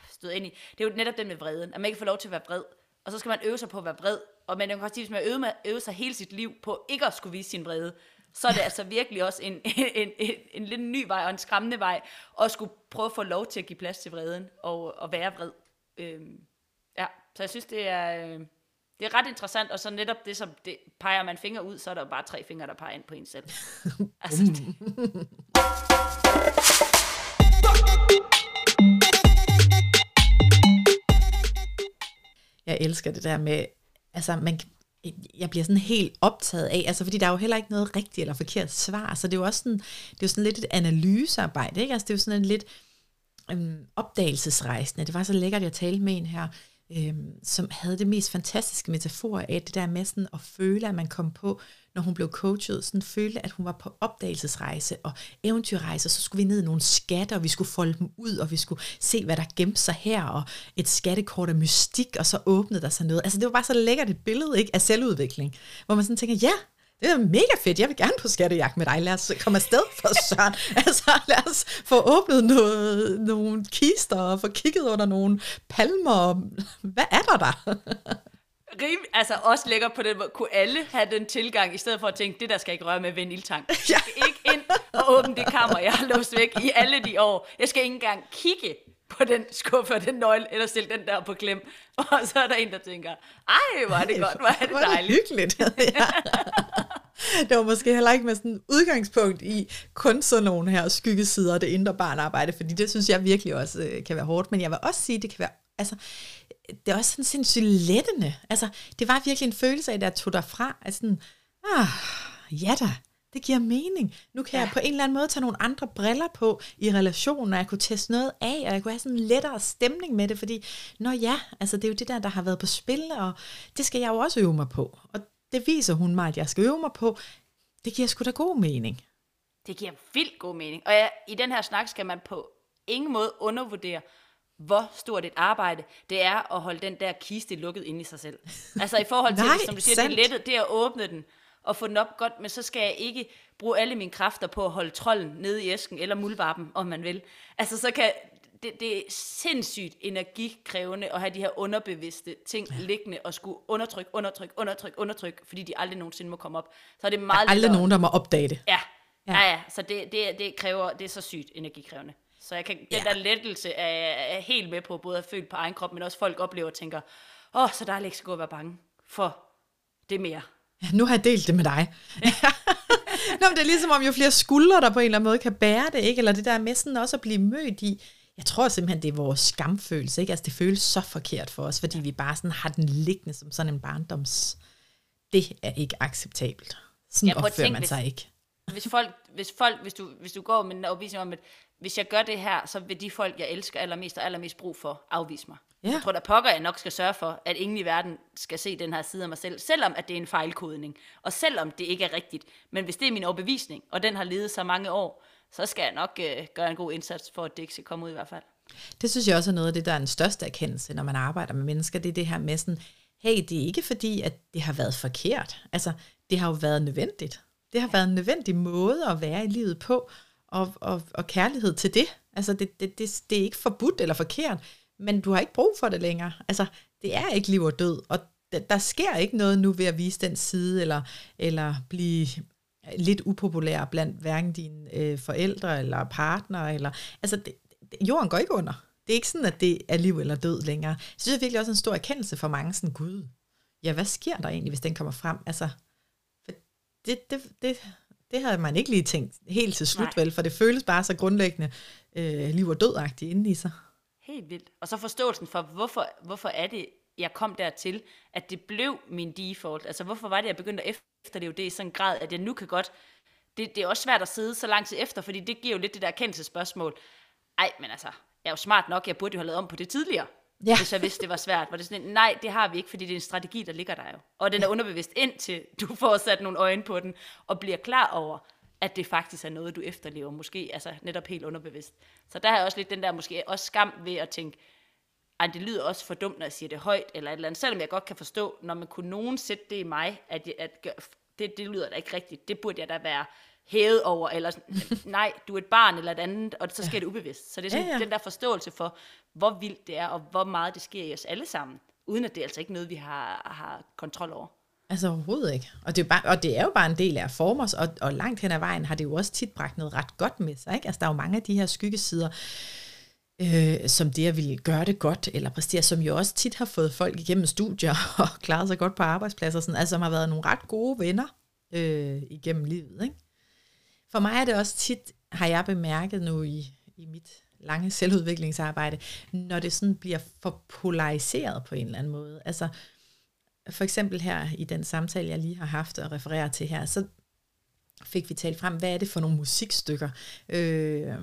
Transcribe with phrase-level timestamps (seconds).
[0.10, 2.18] stød ind i, det er jo netop det med vreden, at man ikke får lov
[2.18, 2.64] til at være vred.
[3.06, 4.18] Og så skal man øve sig på at være vred.
[4.48, 6.86] Og man kan også sige, hvis man øver, med, øver sig hele sit liv på
[6.90, 7.96] ikke at skulle vise sin vrede,
[8.34, 11.38] så er det altså virkelig også en, en, en, en lidt ny vej og en
[11.38, 12.02] skræmmende vej,
[12.42, 15.34] at skulle prøve at få lov til at give plads til vreden og, og være
[15.34, 15.52] vred.
[15.98, 16.40] Øhm,
[16.98, 17.06] ja,
[17.36, 18.40] så jeg synes, det er, øh,
[19.00, 21.90] det er ret interessant, og så netop det, som det, peger man fingre ud, så
[21.90, 23.44] er der jo bare tre fingre, der peger ind på en selv.
[24.26, 25.28] altså, det,
[32.66, 33.66] Jeg elsker det der med,
[34.14, 34.60] altså man,
[35.38, 38.20] jeg bliver sådan helt optaget af, altså fordi der er jo heller ikke noget rigtigt
[38.20, 39.78] eller forkert svar, så det er jo også sådan,
[40.12, 41.94] det er jo sådan lidt et analysearbejde, ikke?
[41.94, 42.66] Altså det er jo sådan en lidt
[43.52, 45.06] øhm, opdagelsesrejsende.
[45.06, 46.48] Det var så lækkert, jeg talte med en her,
[46.98, 50.96] øh, som havde det mest fantastiske metafor af det der med sådan at føle, at
[50.96, 51.62] man kom på,
[51.96, 55.12] når hun blev coachet, sådan følte, at hun var på opdagelsesrejse og
[55.44, 58.52] eventyrrejse, så skulle vi ned i nogle skatter, og vi skulle folde dem ud, og
[58.52, 60.44] vi skulle se, hvad der gemte sig her, og
[60.76, 63.22] et skattekort af mystik, og så åbnede der sig noget.
[63.24, 66.36] Altså det var bare så lækkert et billede ikke, af selvudvikling, hvor man sådan tænker,
[66.36, 66.54] ja,
[67.04, 69.84] det er mega fedt, jeg vil gerne på skattejagt med dig, lad os komme afsted
[70.02, 70.54] for Søren.
[70.76, 75.40] altså lad os få åbnet noget, nogle kister, og få kigget under nogle
[75.70, 76.34] palmer,
[76.82, 77.76] hvad er der der?
[78.82, 80.30] rim, altså også lækker på den måde.
[80.34, 83.00] Kunne alle have den tilgang, i stedet for at tænke, det der skal ikke røre
[83.00, 83.66] med ved en ildtang.
[84.28, 84.62] Ikke ind
[84.94, 87.48] og åbne det kammer, jeg har låst væk i alle de år.
[87.60, 88.76] Jeg skal ikke engang kigge
[89.18, 91.68] på den skuffe og den nøgle, eller stille den der på klem.
[91.98, 93.10] Og så er der en, der tænker,
[93.48, 95.20] ej, hvor er det godt, hvor er det Hvor er det dejligt.
[95.30, 95.60] hyggeligt.
[96.00, 96.06] ja.
[97.50, 101.60] Det var måske heller ikke med sådan udgangspunkt i kun sådan nogle her skyggesider af
[101.60, 104.70] det indre barnarbejde, fordi det synes jeg virkelig også øh, kan være hårdt, men jeg
[104.70, 105.96] vil også sige, det kan være, altså,
[106.86, 108.36] det er også sådan sindssygt lettende.
[108.50, 111.22] Altså, det var virkelig en følelse af, da jeg tog derfra, at sådan,
[111.78, 111.88] ah,
[112.52, 112.90] ja da,
[113.34, 114.16] det giver mening.
[114.34, 114.60] Nu kan ja.
[114.60, 117.68] jeg på en eller anden måde tage nogle andre briller på i relationen, og jeg
[117.68, 120.66] kunne teste noget af, og jeg kunne have sådan en lettere stemning med det, fordi,
[121.00, 123.34] nå ja, altså det er jo det der, der har været på spil, og
[123.78, 125.00] det skal jeg jo også øve mig på.
[125.14, 125.20] Og
[125.52, 127.18] det viser hun mig, at jeg skal øve mig på.
[127.86, 129.02] Det giver sgu da god mening.
[129.68, 130.82] Det giver vildt god mening.
[130.86, 132.50] Og ja, i den her snak skal man på
[132.88, 134.02] ingen måde undervurdere,
[134.58, 138.20] hvor stort et arbejde det er at holde den der kiste lukket inde i sig
[138.20, 138.40] selv.
[138.82, 141.08] Altså i forhold til, Nej, som du siger, det er lettet, det er at åbne
[141.08, 141.26] den
[141.64, 144.66] og få den op godt, men så skal jeg ikke bruge alle mine kræfter på
[144.66, 147.22] at holde trolden nede i æsken, eller muldvarpen, om man vil.
[147.58, 148.12] Altså så kan,
[148.64, 152.76] det, det er sindssygt energikrævende at have de her underbevidste ting ja.
[152.80, 156.70] liggende og skulle undertrykke, undertrykke, undertrykke, undertrykke, fordi de aldrig nogensinde må komme op.
[157.02, 158.64] Så er det meget Aldrig lettere- nogen, der må opdage det.
[158.68, 158.80] Ja,
[159.28, 159.34] Ja.
[159.34, 159.62] ja, ja.
[159.70, 162.14] så det, det, det kræver, det er så sygt energikrævende.
[162.42, 163.00] Så jeg kan, den ja.
[163.04, 166.18] der lettelse er, er helt med på, både at føle på egen krop, men også
[166.18, 167.02] folk oplever og tænker,
[167.56, 169.38] åh, oh, så der er ikke så godt at være bange for
[170.10, 170.42] det mere.
[170.84, 171.94] Ja, nu har jeg delt det med dig.
[172.26, 172.34] Ja.
[173.42, 175.38] Nå, men det er ligesom om, jo flere skuldre, der på en eller anden måde
[175.38, 176.20] kan bære det, ikke?
[176.20, 178.02] eller det der med sådan også at blive mødt i,
[178.38, 180.34] jeg tror simpelthen, det er vores skamfølelse, ikke?
[180.34, 183.52] Altså, det føles så forkert for os, fordi vi bare sådan har den liggende som
[183.52, 184.58] sådan en barndoms...
[185.34, 186.78] Det er ikke acceptabelt.
[187.12, 188.28] Sådan ja, opfører tænke, man sig hvis, ikke.
[188.72, 191.40] Hvis folk, hvis folk, hvis du, hvis du går med en overbevisning om, at
[191.80, 194.76] hvis jeg gør det her, så vil de folk, jeg elsker allermest og allermest brug
[194.76, 195.58] for, afvise mig.
[195.84, 195.92] Ja.
[195.92, 198.80] Jeg tror da pokker, jeg nok skal sørge for, at ingen i verden skal se
[198.80, 201.84] den her side af mig selv, selvom at det er en fejlkodning, og selvom det
[201.84, 202.44] ikke er rigtigt.
[202.72, 205.84] Men hvis det er min overbevisning, og den har levet så mange år, så skal
[205.84, 208.14] jeg nok øh, gøre en god indsats for, at det ikke skal komme ud i
[208.14, 208.44] hvert fald.
[209.02, 211.16] Det synes jeg også er noget af det, der er den største erkendelse, når man
[211.16, 212.78] arbejder med mennesker, det er det her med sådan,
[213.22, 215.64] hey, det er ikke fordi, at det har været forkert.
[215.72, 215.92] Altså,
[216.30, 217.42] det har jo været nødvendigt.
[217.74, 220.10] Det har været en nødvendig måde at være i livet på,
[220.48, 222.18] og, og, og kærlighed til det.
[222.34, 224.58] Altså, det, det, det, det er ikke forbudt eller forkert,
[225.00, 226.32] men du har ikke brug for det længere.
[226.48, 226.66] Altså,
[227.02, 228.20] det er ikke liv og død, og
[228.70, 231.02] der, sker ikke noget nu ved at vise den side, eller,
[231.40, 232.28] eller blive
[232.98, 236.68] lidt upopulær blandt hverken dine øh, forældre eller partner.
[236.68, 236.92] Eller,
[237.24, 237.54] altså, det,
[238.08, 238.86] jorden går ikke under.
[239.08, 240.96] Det er ikke sådan, at det er liv eller død længere.
[241.00, 243.28] Så synes jeg virkelig også en stor erkendelse for mange, sådan, gud,
[243.84, 245.38] ja, hvad sker der egentlig, hvis den kommer frem?
[245.46, 245.70] Altså,
[247.06, 247.78] det, det, det,
[248.32, 250.24] det havde man ikke lige tænkt helt til slut, Nej.
[250.24, 251.72] vel, for det føles bare så grundlæggende
[252.16, 253.72] øh, liv og dødagtigt inde i sig.
[254.24, 254.70] Helt vildt.
[254.82, 259.32] Og så forståelsen for, hvorfor, hvorfor er det, jeg kom dertil, at det blev min
[259.32, 259.86] default.
[259.86, 262.40] Altså, hvorfor var det, jeg begyndte at efterleve det i sådan en grad, at jeg
[262.40, 262.92] nu kan godt...
[263.58, 265.82] Det, det er også svært at sidde så lang tid efter, fordi det giver jo
[265.82, 266.98] lidt det der erkendelsesspørgsmål.
[267.58, 268.08] Ej, men altså,
[268.44, 270.26] jeg er jo smart nok, jeg burde jo have lavet om på det tidligere.
[270.66, 270.78] Ja.
[270.78, 271.68] Hvis jeg vidste, det var svært.
[271.72, 273.96] Var det sådan, nej, det har vi ikke, fordi det er en strategi, der ligger
[273.96, 274.18] der jo.
[274.38, 277.14] Og den er underbevidst indtil du får sat nogle øjne på den,
[277.48, 278.40] og bliver klar over,
[278.84, 281.94] at det faktisk er noget, du efterlever, måske altså netop helt underbevidst.
[282.30, 284.58] Så der er også lidt den der måske også skam ved at tænke,
[285.40, 287.60] at det lyder også for dumt, når jeg siger det højt, eller et eller andet,
[287.60, 290.88] selvom jeg godt kan forstå, når man kunne nogen sætte det i mig, at, at
[291.40, 293.26] det, det lyder da ikke rigtigt, det burde jeg da være
[293.66, 294.52] hævet over, eller
[295.10, 297.00] nej, du er et barn eller et andet, og så sker ja.
[297.00, 297.54] det ubevidst.
[297.54, 298.00] Så det er sådan, ja, ja.
[298.00, 298.98] den der forståelse for,
[299.34, 302.36] hvor vildt det er, og hvor meget det sker i os alle sammen, uden at
[302.36, 304.48] det er altså ikke noget, vi har, har kontrol over.
[304.90, 305.70] Altså overhovedet ikke.
[305.82, 307.74] Og det, er bare, og det er jo bare en del af at forme os,
[307.74, 310.40] og, og langt hen ad vejen har det jo også tit bragt noget ret godt
[310.40, 310.74] med sig.
[310.74, 310.88] Ikke?
[310.88, 312.30] Altså der er jo mange af de her skyggesider,
[313.42, 316.66] øh, som det at ville gøre det godt, eller præstere, som jo også tit har
[316.66, 320.30] fået folk igennem studier og klaret sig godt på arbejdspladser, sådan, altså som har været
[320.30, 321.36] nogle ret gode venner
[321.74, 323.04] øh, igennem livet.
[323.04, 323.16] Ikke?
[324.12, 326.66] For mig er det også tit, har jeg bemærket nu i,
[326.98, 328.98] i mit lange selvudviklingsarbejde,
[329.32, 332.42] når det sådan bliver for polariseret på en eller anden måde.
[332.46, 332.68] Altså,
[333.70, 337.04] for eksempel her i den samtale, jeg lige har haft og refererer til her, så
[338.04, 340.10] fik vi talt frem, hvad er det for nogle musikstykker,
[340.50, 341.14] øh,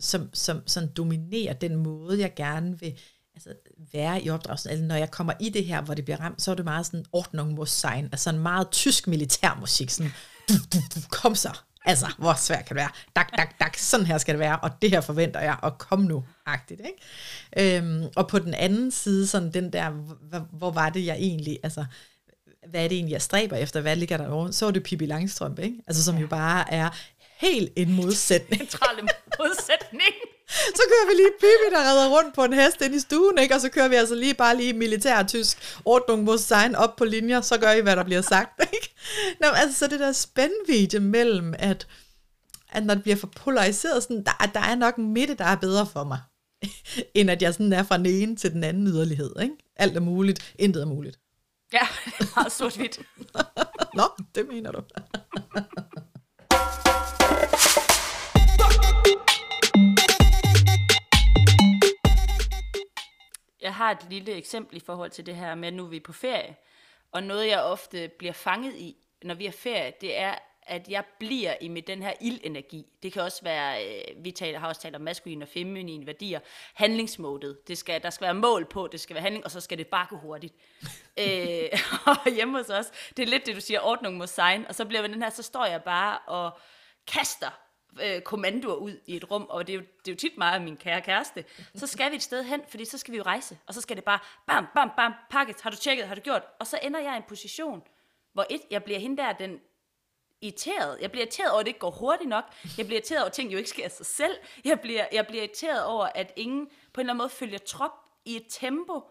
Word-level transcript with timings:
som, 0.00 0.30
som 0.32 0.62
som 0.66 0.88
dominerer 0.88 1.52
den 1.52 1.76
måde, 1.76 2.20
jeg 2.20 2.34
gerne 2.34 2.80
vil 2.80 2.98
altså, 3.34 3.54
være 3.92 4.22
i 4.22 4.30
opdragelsen. 4.30 4.70
Altså, 4.70 4.84
når 4.84 4.94
jeg 4.94 5.10
kommer 5.10 5.32
i 5.40 5.48
det 5.48 5.64
her, 5.64 5.82
hvor 5.82 5.94
det 5.94 6.04
bliver 6.04 6.20
ramt, 6.20 6.42
så 6.42 6.50
er 6.50 6.54
det 6.54 6.64
meget 6.64 6.86
sådan 6.86 7.04
Ordnung 7.12 7.52
muss 7.52 7.70
sein, 7.70 8.04
altså 8.04 8.30
en 8.30 8.38
meget 8.38 8.70
tysk 8.70 9.06
militærmusik, 9.06 9.90
sådan, 9.90 10.12
du, 10.48 10.54
du, 10.72 10.78
du, 10.94 11.00
kom 11.10 11.34
så, 11.34 11.58
Altså, 11.84 12.06
hvor 12.18 12.34
svært 12.34 12.64
kan 12.64 12.76
det 12.76 12.80
være? 12.80 12.90
Dak, 13.16 13.36
dak, 13.36 13.60
dak, 13.60 13.76
sådan 13.76 14.06
her 14.06 14.18
skal 14.18 14.34
det 14.34 14.38
være, 14.38 14.58
og 14.58 14.70
det 14.82 14.90
her 14.90 15.00
forventer 15.00 15.40
jeg, 15.40 15.56
og 15.62 15.78
kom 15.78 16.00
nu, 16.00 16.24
agtigt, 16.46 16.80
ikke? 16.80 17.76
Øhm, 17.76 18.04
og 18.16 18.28
på 18.28 18.38
den 18.38 18.54
anden 18.54 18.90
side, 18.90 19.26
sådan 19.26 19.52
den 19.52 19.72
der, 19.72 19.90
hvor, 19.90 20.48
hvor 20.52 20.70
var 20.70 20.90
det 20.90 21.06
jeg 21.06 21.16
egentlig, 21.16 21.58
altså, 21.62 21.84
hvad 22.70 22.84
er 22.84 22.88
det 22.88 22.96
egentlig, 22.96 23.12
jeg 23.12 23.22
stræber 23.22 23.56
efter, 23.56 23.80
hvad 23.80 23.96
ligger 23.96 24.16
der 24.16 24.28
over? 24.28 24.50
Så 24.50 24.66
er 24.66 24.70
det 24.70 24.82
Pippi 24.82 25.06
Langstrømpe, 25.06 25.62
ikke? 25.62 25.76
Altså, 25.86 26.04
som 26.04 26.14
ja. 26.14 26.20
jo 26.20 26.26
bare 26.26 26.72
er 26.72 26.90
helt 27.36 27.72
en 27.76 27.92
modsætning. 27.92 28.60
Centrale 28.70 29.02
modsætning. 29.38 30.14
Så 30.48 30.82
kører 30.88 31.06
vi 31.08 31.14
lige 31.14 31.32
Pippi, 31.40 31.74
der 31.74 31.90
redder 31.90 32.08
rundt 32.08 32.34
på 32.34 32.44
en 32.44 32.52
hest 32.52 32.80
ind 32.80 32.94
i 32.94 33.00
stuen, 33.00 33.38
ikke? 33.38 33.54
og 33.54 33.60
så 33.60 33.68
kører 33.68 33.88
vi 33.88 33.94
altså 33.94 34.14
lige 34.14 34.34
bare 34.34 34.56
lige 34.56 34.72
militær 34.72 35.22
tysk 35.22 35.76
Ordnung 35.84 36.24
muss 36.24 36.40
sein 36.40 36.74
op 36.74 36.96
på 36.96 37.04
linjer, 37.04 37.40
så 37.40 37.58
gør 37.58 37.72
I, 37.72 37.80
hvad 37.80 37.96
der 37.96 38.04
bliver 38.04 38.22
sagt. 38.22 38.62
Ikke? 38.74 38.94
Nå, 39.40 39.46
altså, 39.46 39.78
så 39.78 39.86
det 39.86 40.00
der 40.00 40.12
spændvidde 40.12 41.00
mellem, 41.00 41.54
at, 41.58 41.86
at 42.68 42.86
når 42.86 42.94
det 42.94 43.02
bliver 43.02 43.16
for 43.16 43.26
polariseret, 43.26 44.02
sådan, 44.02 44.24
der, 44.24 44.50
der 44.54 44.60
er 44.60 44.74
nok 44.74 44.96
en 44.96 45.12
midte, 45.12 45.34
der 45.34 45.44
er 45.44 45.56
bedre 45.56 45.86
for 45.86 46.04
mig, 46.04 46.20
end 47.14 47.30
at 47.30 47.42
jeg 47.42 47.52
sådan 47.52 47.72
er 47.72 47.82
fra 47.82 47.96
den 47.96 48.06
ene 48.06 48.36
til 48.36 48.52
den 48.52 48.64
anden 48.64 48.86
yderlighed. 48.86 49.30
Ikke? 49.42 49.54
Alt 49.76 49.96
er 49.96 50.00
muligt, 50.00 50.54
intet 50.58 50.82
er 50.82 50.86
muligt. 50.86 51.18
Ja, 51.72 51.88
meget 52.36 52.52
sort-hvidt. 52.52 53.00
Nå, 53.94 54.04
det 54.34 54.48
mener 54.48 54.72
du. 54.72 54.82
Jeg 63.68 63.74
har 63.74 63.90
et 63.90 64.06
lille 64.10 64.32
eksempel 64.32 64.76
i 64.76 64.80
forhold 64.80 65.10
til 65.10 65.26
det 65.26 65.36
her 65.36 65.54
med, 65.54 65.68
at 65.68 65.74
nu 65.74 65.84
er 65.84 65.88
vi 65.88 66.00
på 66.00 66.12
ferie. 66.12 66.56
Og 67.12 67.22
noget, 67.22 67.48
jeg 67.48 67.62
ofte 67.62 68.08
bliver 68.18 68.32
fanget 68.32 68.74
i, 68.74 68.96
når 69.22 69.34
vi 69.34 69.46
er 69.46 69.50
ferie, 69.50 69.92
det 70.00 70.18
er, 70.18 70.34
at 70.62 70.88
jeg 70.88 71.04
bliver 71.18 71.54
i 71.60 71.68
med 71.68 71.82
den 71.82 72.02
her 72.02 72.12
ildenergi. 72.20 72.86
Det 73.02 73.12
kan 73.12 73.22
også 73.22 73.42
være, 73.42 73.86
øh, 73.86 74.24
vi 74.24 74.30
taler, 74.30 74.58
har 74.58 74.68
også 74.68 74.80
talt 74.80 74.96
om 74.96 75.00
maskuline 75.00 75.44
og 75.44 75.48
feminine 75.48 76.06
værdier, 76.06 76.40
handlingsmådet. 76.74 77.68
Det 77.68 77.78
skal, 77.78 78.02
der 78.02 78.10
skal 78.10 78.24
være 78.24 78.34
mål 78.34 78.66
på, 78.66 78.88
det 78.92 79.00
skal 79.00 79.14
være 79.14 79.22
handling, 79.22 79.44
og 79.44 79.50
så 79.50 79.60
skal 79.60 79.78
det 79.78 79.86
bare 79.86 80.06
gå 80.10 80.16
hurtigt. 80.16 80.54
øh, 81.22 81.68
og 82.06 82.32
hjemme 82.34 82.58
hos 82.58 82.70
os, 82.70 82.86
det 83.16 83.22
er 83.22 83.26
lidt 83.26 83.46
det, 83.46 83.56
du 83.56 83.60
siger, 83.60 83.80
ordning 83.80 84.16
må 84.16 84.26
sign, 84.26 84.66
og 84.66 84.74
så 84.74 84.84
bliver 84.84 85.06
den 85.06 85.22
her, 85.22 85.30
så 85.30 85.42
står 85.42 85.64
jeg 85.64 85.82
bare 85.82 86.18
og 86.18 86.58
kaster 87.06 87.67
øh, 88.02 88.20
kommandoer 88.22 88.74
ud 88.74 89.00
i 89.06 89.16
et 89.16 89.30
rum, 89.30 89.46
og 89.50 89.66
det 89.66 89.72
er, 89.72 89.76
jo, 89.76 89.80
det 89.80 90.08
er 90.08 90.12
jo 90.12 90.16
tit 90.16 90.38
meget 90.38 90.54
af 90.54 90.60
min 90.60 90.76
kære 90.76 91.00
kæreste, 91.00 91.44
så 91.74 91.86
skal 91.86 92.10
vi 92.10 92.16
et 92.16 92.22
sted 92.22 92.44
hen, 92.44 92.62
fordi 92.68 92.84
så 92.84 92.98
skal 92.98 93.12
vi 93.12 93.16
jo 93.16 93.22
rejse, 93.22 93.58
og 93.66 93.74
så 93.74 93.80
skal 93.80 93.96
det 93.96 94.04
bare 94.04 94.18
bam, 94.46 94.66
bam, 94.74 94.90
bam, 94.96 95.12
pakket, 95.30 95.60
har 95.60 95.70
du 95.70 95.76
tjekket, 95.76 96.08
har 96.08 96.14
du 96.14 96.20
gjort, 96.20 96.42
og 96.60 96.66
så 96.66 96.78
ender 96.82 97.00
jeg 97.00 97.14
i 97.14 97.16
en 97.16 97.22
position, 97.28 97.82
hvor 98.32 98.46
et, 98.50 98.60
jeg 98.70 98.84
bliver 98.84 99.00
hende 99.00 99.16
der, 99.16 99.32
den 99.32 99.60
irriteret. 100.42 100.98
Jeg 101.00 101.10
bliver 101.10 101.24
irriteret 101.24 101.50
over, 101.50 101.60
at 101.60 101.66
det 101.66 101.70
ikke 101.70 101.80
går 101.80 101.90
hurtigt 101.90 102.28
nok. 102.28 102.44
Jeg 102.78 102.86
bliver 102.86 102.98
irriteret 102.98 103.20
over, 103.20 103.26
at 103.26 103.32
ting 103.32 103.52
jo 103.52 103.58
ikke 103.58 103.70
sker 103.70 103.84
af 103.84 103.90
sig 103.90 104.06
selv. 104.06 104.32
Jeg 104.64 104.80
bliver, 104.80 105.06
jeg 105.12 105.26
bliver 105.26 105.42
irriteret 105.42 105.84
over, 105.84 106.08
at 106.14 106.32
ingen 106.36 106.66
på 106.66 107.00
en 107.00 107.04
eller 107.04 107.12
anden 107.12 107.18
måde 107.18 107.30
følger 107.30 107.58
trop 107.58 107.90
i 108.24 108.36
et 108.36 108.46
tempo, 108.48 109.02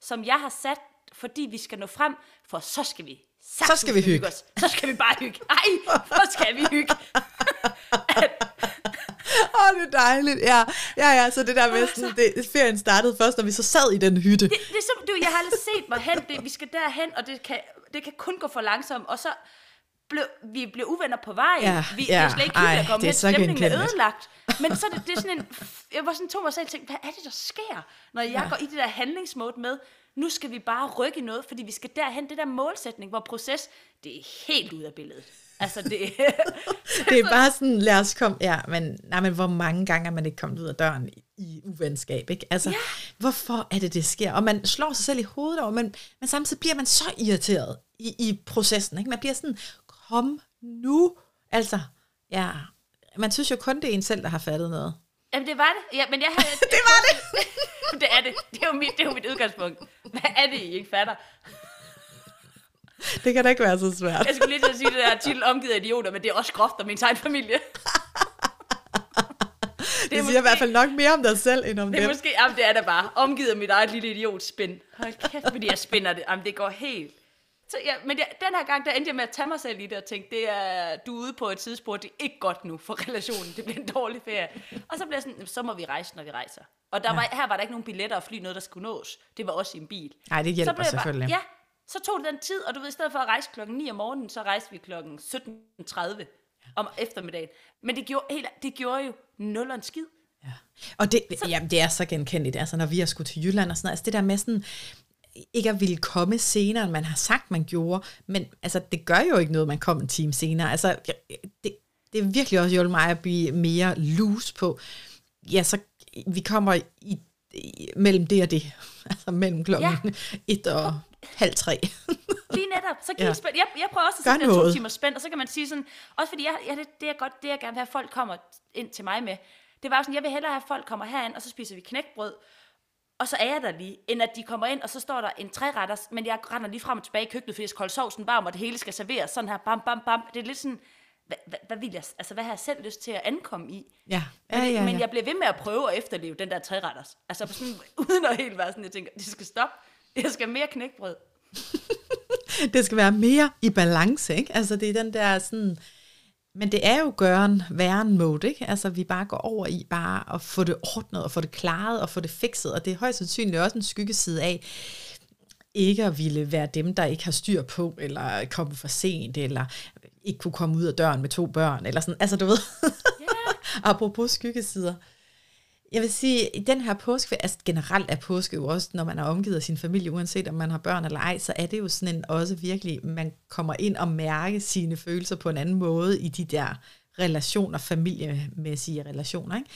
som 0.00 0.24
jeg 0.24 0.40
har 0.40 0.48
sat, 0.48 0.78
fordi 1.12 1.42
vi 1.50 1.58
skal 1.58 1.78
nå 1.78 1.86
frem, 1.86 2.16
for 2.48 2.58
så 2.58 2.84
skal 2.84 3.06
vi 3.06 3.22
så 3.44 3.76
skal 3.76 3.94
vi 3.94 4.02
hygge. 4.02 4.26
Os. 4.26 4.44
Så 4.56 4.68
skal 4.68 4.88
vi 4.88 4.94
bare 4.94 5.16
hygge. 5.18 5.40
Ej, 5.50 5.56
så 6.06 6.30
skal 6.32 6.56
vi 6.56 6.66
hygge. 6.70 6.94
Åh, 9.54 9.80
det 9.80 9.86
er 9.86 9.90
dejligt. 9.98 10.40
Ja, 10.40 10.64
ja, 10.96 11.10
ja, 11.22 11.30
så 11.30 11.42
det 11.42 11.56
der 11.56 11.72
med, 11.72 11.88
sådan, 11.94 12.16
det, 12.16 12.46
ferien 12.52 12.78
startede 12.78 13.16
først, 13.20 13.38
når 13.38 13.44
vi 13.44 13.52
så 13.52 13.62
sad 13.62 13.92
i 13.92 13.98
den 13.98 14.16
hytte. 14.16 14.48
Det, 14.48 14.58
det 14.68 14.76
er 14.76 14.82
som, 14.94 15.04
du, 15.06 15.12
jeg 15.20 15.28
har 15.28 15.38
aldrig 15.38 15.58
set 15.74 15.88
mig 15.88 15.98
hen, 15.98 16.18
det, 16.28 16.44
vi 16.44 16.48
skal 16.48 16.68
derhen, 16.72 17.10
og 17.16 17.26
det 17.26 17.42
kan, 17.42 17.60
det 17.94 18.04
kan 18.04 18.12
kun 18.18 18.34
gå 18.40 18.48
for 18.48 18.60
langsomt, 18.60 19.06
og 19.08 19.18
så 19.18 19.28
blev, 20.10 20.24
vi 20.54 20.66
blev 20.72 20.86
uvenner 20.86 21.16
på 21.24 21.32
vejen. 21.32 21.62
Ja, 21.62 21.84
vi, 21.96 22.06
ja, 22.08 22.14
det 22.14 22.24
er 22.24 22.28
slet 22.28 22.44
ikke 22.44 22.58
hyggeligt 22.58 22.80
at 22.80 22.86
komme 22.86 23.04
hen, 23.06 23.14
stemningen 23.14 23.62
er 23.62 23.78
ødelagt. 23.82 24.30
Men 24.60 24.76
så 24.76 24.86
er 24.86 24.90
det, 24.90 25.02
det 25.06 25.16
er 25.16 25.20
sådan 25.20 25.38
en, 25.38 25.46
jeg 25.94 26.06
var 26.06 26.12
sådan 26.12 26.28
to 26.28 26.40
mig 26.40 26.52
selv 26.52 26.64
og 26.64 26.70
tænkte, 26.70 26.86
hvad 26.90 27.10
er 27.10 27.14
det, 27.16 27.24
der 27.24 27.30
sker, 27.30 27.86
når 28.14 28.22
jeg 28.22 28.30
Ja. 28.30 28.48
går 28.48 28.56
i 28.56 28.66
det 28.66 28.72
der 28.78 28.86
handlingsmode 28.86 29.60
med, 29.60 29.78
nu 30.16 30.28
skal 30.28 30.50
vi 30.50 30.58
bare 30.58 30.90
rykke 30.90 31.20
noget, 31.20 31.44
fordi 31.48 31.62
vi 31.62 31.72
skal 31.72 31.90
derhen, 31.96 32.28
det 32.28 32.38
der 32.38 32.44
målsætning, 32.44 33.10
hvor 33.10 33.20
proces, 33.20 33.68
det 34.04 34.18
er 34.18 34.22
helt 34.46 34.72
ud 34.72 34.82
af 34.82 34.94
billedet. 34.94 35.24
Altså, 35.62 35.82
det, 35.82 35.90
Det 37.08 37.18
er 37.18 37.30
bare 37.30 37.50
sådan, 37.50 37.78
lad 37.78 38.00
os 38.00 38.14
komme, 38.14 38.36
ja, 38.40 38.60
men, 38.68 38.98
nej, 39.04 39.20
men 39.20 39.34
hvor 39.34 39.46
mange 39.46 39.86
gange 39.86 40.06
er 40.06 40.10
man 40.10 40.26
ikke 40.26 40.36
kommet 40.36 40.58
ud 40.60 40.66
af 40.66 40.74
døren 40.74 41.08
i, 41.08 41.24
i 41.36 41.60
uvenskab, 41.64 42.30
ikke? 42.30 42.46
Altså, 42.50 42.70
ja. 42.70 42.76
hvorfor 43.18 43.68
er 43.70 43.78
det, 43.78 43.94
det 43.94 44.04
sker? 44.04 44.32
Og 44.32 44.42
man 44.42 44.64
slår 44.64 44.92
sig 44.92 45.04
selv 45.04 45.18
i 45.18 45.22
hovedet 45.22 45.60
over, 45.60 45.70
men, 45.70 45.94
men 46.20 46.28
samtidig 46.28 46.60
bliver 46.60 46.74
man 46.74 46.86
så 46.86 47.14
irriteret 47.18 47.76
i, 47.98 48.14
i 48.18 48.40
processen, 48.46 48.98
ikke? 48.98 49.10
Man 49.10 49.18
bliver 49.18 49.34
sådan, 49.34 49.58
kom 50.08 50.40
nu, 50.62 51.16
altså, 51.52 51.80
ja, 52.30 52.50
man 53.16 53.30
synes 53.30 53.50
jo 53.50 53.56
kun, 53.56 53.76
det 53.76 53.90
er 53.90 53.94
en 53.94 54.02
selv, 54.02 54.22
der 54.22 54.28
har 54.28 54.38
fattet 54.38 54.70
noget. 54.70 54.94
Jamen, 55.34 55.48
det 55.48 55.58
var 55.58 55.72
det. 55.76 55.98
Ja, 55.98 56.04
men 56.10 56.20
jeg 56.20 56.28
har, 56.36 56.42
Det 56.74 56.80
var 56.90 57.00
det! 57.08 57.16
det 58.00 58.08
er 58.10 58.20
det. 58.20 58.34
Det 58.50 58.62
er, 58.62 58.66
jo 58.66 58.72
mit, 58.72 58.90
det 58.96 59.00
er 59.00 59.08
jo 59.08 59.14
mit 59.14 59.26
udgangspunkt. 59.26 59.78
Hvad 60.10 60.30
er 60.36 60.46
det, 60.50 60.60
I 60.60 60.72
ikke 60.72 60.90
fatter? 60.90 61.14
Det 63.24 63.34
kan 63.34 63.44
da 63.44 63.50
ikke 63.50 63.62
være 63.62 63.78
så 63.78 63.96
svært. 63.98 64.26
Jeg 64.26 64.34
skulle 64.34 64.50
lige 64.50 64.60
til 64.60 64.70
at 64.70 64.76
sige 64.76 64.90
det 64.90 64.98
der 64.98 65.14
titel 65.18 65.44
omgivet 65.44 65.72
af 65.72 65.76
idioter, 65.76 66.10
men 66.10 66.22
det 66.22 66.30
er 66.30 66.34
også 66.34 66.52
groft 66.52 66.74
om 66.80 66.86
min 66.86 66.98
egen 67.02 67.16
familie. 67.16 67.58
Det, 70.02 70.10
det 70.10 70.24
siger 70.26 70.38
i 70.38 70.42
hvert 70.42 70.58
fald 70.58 70.72
nok 70.72 70.90
mere 70.90 71.12
om 71.12 71.22
dig 71.22 71.38
selv, 71.38 71.64
end 71.66 71.80
om 71.80 71.92
Det 71.92 71.98
er 71.98 72.02
dem. 72.02 72.10
måske, 72.10 72.34
jamen 72.40 72.56
det 72.56 72.66
er 72.68 72.72
da 72.72 72.80
bare, 72.80 73.08
omgivet 73.14 73.48
af 73.50 73.56
mit 73.56 73.70
eget 73.70 73.90
lille 73.90 74.08
idiotspind. 74.10 74.80
Hold 74.96 75.30
kæft, 75.30 75.44
fordi 75.52 75.66
jeg 75.70 75.78
spinder 75.78 76.12
det. 76.12 76.22
Jamen 76.28 76.44
det 76.44 76.54
går 76.54 76.68
helt. 76.68 77.14
Så 77.68 77.76
ja, 77.84 77.94
men 78.04 78.18
jeg, 78.18 78.26
den 78.40 78.54
her 78.58 78.64
gang, 78.66 78.84
der 78.84 78.90
endte 78.90 79.08
jeg 79.08 79.14
med 79.16 79.22
at 79.24 79.30
tage 79.30 79.48
mig 79.48 79.60
selv 79.60 79.80
i 79.80 79.86
det 79.86 79.98
og 79.98 80.04
tænke, 80.04 80.28
det 80.30 80.48
er, 80.50 80.96
du 81.06 81.16
er 81.16 81.20
ude 81.20 81.32
på 81.32 81.50
et 81.50 81.58
tidsspor, 81.58 81.96
det 81.96 82.08
er 82.10 82.14
ikke 82.24 82.36
godt 82.40 82.64
nu 82.64 82.78
for 82.78 83.08
relationen, 83.08 83.52
det 83.56 83.64
bliver 83.64 83.80
en 83.80 83.86
dårlig 83.88 84.20
ferie. 84.24 84.48
Og 84.88 84.98
så 84.98 85.04
blev 85.06 85.12
jeg 85.16 85.22
sådan, 85.22 85.32
"Jamen, 85.34 85.46
så 85.46 85.62
må 85.62 85.74
vi 85.74 85.84
rejse, 85.84 86.16
når 86.16 86.22
vi 86.22 86.30
rejser. 86.30 86.62
Og 86.92 87.02
der 87.04 87.10
ja. 87.10 87.14
var, 87.14 87.28
her 87.32 87.46
var 87.48 87.54
der 87.56 87.60
ikke 87.60 87.72
nogen 87.72 87.84
billetter 87.84 88.16
og 88.16 88.22
fly, 88.22 88.38
noget 88.38 88.54
der 88.54 88.60
skulle 88.60 88.82
nås. 88.82 89.18
Det 89.36 89.46
var 89.46 89.52
også 89.52 89.72
i 89.78 89.80
en 89.80 89.86
bil. 89.86 90.12
Nej, 90.30 90.42
det 90.42 90.50
så 90.52 90.54
hjælper 90.56 90.72
blev 90.72 90.84
jeg 90.84 90.90
selvfølgelig. 90.90 91.28
Bare, 91.28 91.38
ja, 91.38 91.61
så 91.88 91.98
tog 92.06 92.18
det 92.18 92.26
den 92.32 92.38
tid, 92.38 92.60
og 92.66 92.74
du 92.74 92.80
ved, 92.80 92.88
i 92.88 92.92
stedet 92.92 93.12
for 93.12 93.18
at 93.18 93.28
rejse 93.28 93.48
klokken 93.52 93.76
9 93.76 93.90
om 93.90 93.96
morgenen, 93.96 94.28
så 94.28 94.42
rejste 94.42 94.70
vi 94.70 94.78
klokken 94.78 95.18
17.30 95.18 96.24
om 96.76 96.88
eftermiddagen. 96.98 97.48
Men 97.82 97.96
det 97.96 98.06
gjorde, 98.06 98.24
helt, 98.30 98.46
det 98.62 98.74
gjorde 98.74 99.04
jo 99.04 99.12
nul 99.38 99.70
og 99.70 99.74
en 99.74 99.82
skid. 99.82 100.04
Ja. 100.44 100.52
Og 100.98 101.12
det, 101.12 101.22
jamen, 101.48 101.70
det 101.70 101.80
er 101.80 101.88
så 101.88 102.04
genkendeligt, 102.04 102.56
altså 102.56 102.76
når 102.76 102.86
vi 102.86 102.98
har 102.98 103.06
skudt 103.06 103.26
til 103.26 103.44
Jylland 103.44 103.70
og 103.70 103.76
sådan 103.76 103.86
noget, 103.86 103.92
altså 103.92 104.04
det 104.04 104.12
der 104.12 104.20
med 104.20 104.38
sådan, 104.38 104.64
ikke 105.52 105.70
at 105.70 105.80
ville 105.80 105.96
komme 105.96 106.38
senere, 106.38 106.84
end 106.84 106.92
man 106.92 107.04
har 107.04 107.16
sagt, 107.16 107.50
man 107.50 107.64
gjorde, 107.64 108.04
men 108.26 108.46
altså, 108.62 108.80
det 108.92 109.04
gør 109.04 109.20
jo 109.30 109.36
ikke 109.36 109.52
noget, 109.52 109.68
man 109.68 109.78
kommer 109.78 110.02
en 110.02 110.08
time 110.08 110.32
senere. 110.32 110.70
Altså, 110.70 110.96
det, 111.64 111.76
det 112.12 112.20
er 112.20 112.24
virkelig 112.24 112.60
også 112.60 112.70
hjulpet 112.70 112.90
mig 112.90 113.10
at 113.10 113.18
blive 113.18 113.52
mere 113.52 113.98
loose 113.98 114.54
på. 114.54 114.78
Ja, 115.52 115.62
så 115.62 115.78
vi 116.26 116.40
kommer 116.40 116.74
i, 116.74 117.18
i 117.52 117.90
mellem 117.96 118.26
det 118.26 118.42
og 118.42 118.50
det. 118.50 118.62
Altså 119.06 119.30
mellem 119.30 119.64
klokken 119.64 119.90
ja. 120.04 120.10
et 120.46 120.66
og 120.66 121.00
halv 121.36 121.54
tre. 121.54 121.80
Lige 122.56 122.66
netop. 122.66 122.96
Så 123.00 123.14
kan 123.14 123.18
Ja. 123.18 123.26
ja. 123.26 123.32
spænd. 123.32 123.56
Jeg, 123.56 123.66
jeg 123.78 123.88
prøver 123.92 124.06
også 124.06 124.18
at 124.18 124.40
sætte 124.40 124.54
to 124.54 124.72
timer 124.72 124.88
spændt, 124.88 125.16
og 125.16 125.22
så 125.22 125.28
kan 125.28 125.38
man 125.38 125.46
sige 125.46 125.68
sådan, 125.68 125.86
også 126.16 126.30
fordi 126.30 126.44
jeg, 126.44 126.56
jeg, 126.68 126.76
det, 126.76 127.00
det, 127.00 127.08
er 127.08 127.12
godt, 127.12 127.42
det 127.42 127.48
jeg 127.48 127.58
gerne 127.60 127.72
vil 127.72 127.78
have, 127.78 127.86
at 127.86 127.92
folk 127.92 128.10
kommer 128.10 128.36
ind 128.74 128.90
til 128.90 129.04
mig 129.04 129.22
med, 129.22 129.36
det 129.82 129.90
var 129.90 129.96
jo 129.96 130.02
sådan, 130.02 130.14
jeg 130.14 130.22
vil 130.22 130.30
hellere 130.30 130.52
have, 130.52 130.62
at 130.62 130.68
folk 130.68 130.86
kommer 130.86 131.04
herind, 131.06 131.34
og 131.34 131.42
så 131.42 131.50
spiser 131.50 131.74
vi 131.74 131.80
knækbrød, 131.80 132.34
og 133.18 133.28
så 133.28 133.36
er 133.40 133.44
jeg 133.52 133.62
der 133.62 133.70
lige, 133.70 133.98
end 134.08 134.22
at 134.22 134.30
de 134.36 134.42
kommer 134.42 134.66
ind, 134.66 134.82
og 134.82 134.90
så 134.90 135.00
står 135.00 135.20
der 135.20 135.30
en 135.38 135.50
træretters, 135.50 136.08
men 136.10 136.26
jeg 136.26 136.38
render 136.52 136.68
lige 136.70 136.80
frem 136.80 136.98
og 136.98 137.04
tilbage 137.04 137.26
i 137.26 137.28
køkkenet, 137.28 137.54
fordi 137.56 137.62
jeg 137.62 137.68
skal 137.68 137.78
holde 137.78 137.92
sovsen 137.92 138.26
varm, 138.26 138.46
og 138.46 138.52
det 138.52 138.58
hele 138.60 138.78
skal 138.78 138.92
serveres 138.92 139.30
sådan 139.30 139.48
her, 139.48 139.56
bam, 139.56 139.80
bam, 139.84 140.00
bam. 140.06 140.20
Det 140.34 140.40
er 140.40 140.44
lidt 140.46 140.58
sådan, 140.58 140.80
hvad, 141.26 141.36
hvad, 141.46 141.58
hvad, 141.66 141.76
vil 141.76 141.92
jeg, 141.92 142.02
altså, 142.18 142.34
hvad 142.34 142.44
har 142.44 142.50
jeg 142.50 142.58
selv 142.58 142.84
lyst 142.84 143.02
til 143.02 143.10
at 143.10 143.20
ankomme 143.24 143.70
i? 143.70 143.84
Ja, 144.10 144.22
ja, 144.50 144.58
Men, 144.58 144.66
ja, 144.68 144.72
ja. 144.72 144.84
men 144.84 145.00
jeg 145.00 145.10
bliver 145.10 145.24
ved 145.24 145.34
med 145.34 145.46
at 145.46 145.56
prøve 145.56 145.92
at 145.92 145.98
efterleve 145.98 146.34
den 146.34 146.50
der 146.50 146.58
træretters. 146.58 147.16
Altså 147.28 147.46
på 147.46 147.52
sådan, 147.52 147.74
uden 148.08 148.24
at 148.26 148.36
helt 148.36 148.58
være 148.58 148.68
sådan, 148.68 148.84
jeg 148.84 148.92
tænker, 148.92 149.10
det 149.14 149.26
skal 149.26 149.46
stoppe. 149.46 149.74
Jeg 150.16 150.30
skal 150.30 150.48
mere 150.48 150.66
knækbrød. 150.72 151.14
det 152.74 152.84
skal 152.84 152.96
være 152.96 153.12
mere 153.12 153.50
i 153.62 153.70
balance, 153.70 154.36
ikke? 154.36 154.56
Altså 154.56 154.76
det 154.76 154.88
er 154.88 155.02
den 155.02 155.12
der 155.12 155.38
sådan, 155.38 155.76
men 156.54 156.72
det 156.72 156.86
er 156.86 157.00
jo 157.00 157.14
gøren 157.16 157.62
væren 157.70 158.18
mode, 158.18 158.48
ikke? 158.48 158.70
Altså 158.70 158.90
vi 158.90 159.04
bare 159.04 159.24
går 159.24 159.36
over 159.36 159.66
i 159.66 159.86
bare 159.90 160.34
at 160.34 160.42
få 160.42 160.64
det 160.64 160.76
ordnet, 160.96 161.24
og 161.24 161.30
få 161.30 161.40
det 161.40 161.50
klaret, 161.50 162.00
og 162.00 162.10
få 162.10 162.20
det 162.20 162.30
fikset, 162.30 162.72
og 162.72 162.84
det 162.84 162.92
er 162.92 162.96
højst 162.96 163.18
sandsynligt 163.18 163.62
også 163.62 163.78
en 163.78 163.82
skyggeside 163.82 164.42
af, 164.42 164.64
ikke 165.74 166.04
at 166.04 166.18
ville 166.18 166.52
være 166.52 166.68
dem, 166.74 166.94
der 166.94 167.04
ikke 167.04 167.24
har 167.24 167.32
styr 167.32 167.62
på, 167.62 167.94
eller 167.98 168.44
komme 168.44 168.74
for 168.74 168.88
sent, 168.88 169.36
eller 169.36 169.64
ikke 170.24 170.38
kunne 170.38 170.52
komme 170.52 170.76
ud 170.76 170.84
af 170.84 170.94
døren 170.94 171.20
med 171.20 171.28
to 171.28 171.46
børn, 171.46 171.86
eller 171.86 172.00
sådan, 172.00 172.20
altså 172.20 172.36
du 172.36 172.44
ved, 172.44 172.58
apropos 173.82 174.30
skyggesider. 174.30 174.94
Jeg 175.92 176.02
vil 176.02 176.12
sige, 176.12 176.56
i 176.56 176.60
den 176.60 176.80
her 176.80 176.94
påske, 176.94 177.42
altså 177.42 177.58
generelt 177.64 178.10
er 178.10 178.16
påske 178.16 178.56
jo 178.56 178.66
også, 178.66 178.90
når 178.94 179.04
man 179.04 179.18
er 179.18 179.22
omgivet 179.22 179.56
af 179.56 179.62
sin 179.62 179.76
familie, 179.76 180.12
uanset 180.12 180.48
om 180.48 180.54
man 180.54 180.70
har 180.70 180.78
børn 180.78 181.04
eller 181.04 181.20
ej, 181.20 181.38
så 181.38 181.52
er 181.56 181.66
det 181.66 181.78
jo 181.78 181.88
sådan 181.88 182.14
en 182.14 182.24
også 182.28 182.54
virkelig, 182.54 183.06
man 183.06 183.32
kommer 183.48 183.74
ind 183.78 183.96
og 183.96 184.08
mærke 184.08 184.60
sine 184.60 184.96
følelser 184.96 185.36
på 185.36 185.48
en 185.48 185.56
anden 185.56 185.74
måde 185.74 186.20
i 186.20 186.28
de 186.28 186.44
der 186.44 186.74
relationer, 187.18 187.78
familiemæssige 187.78 189.02
relationer. 189.02 189.56
Ikke? 189.56 189.70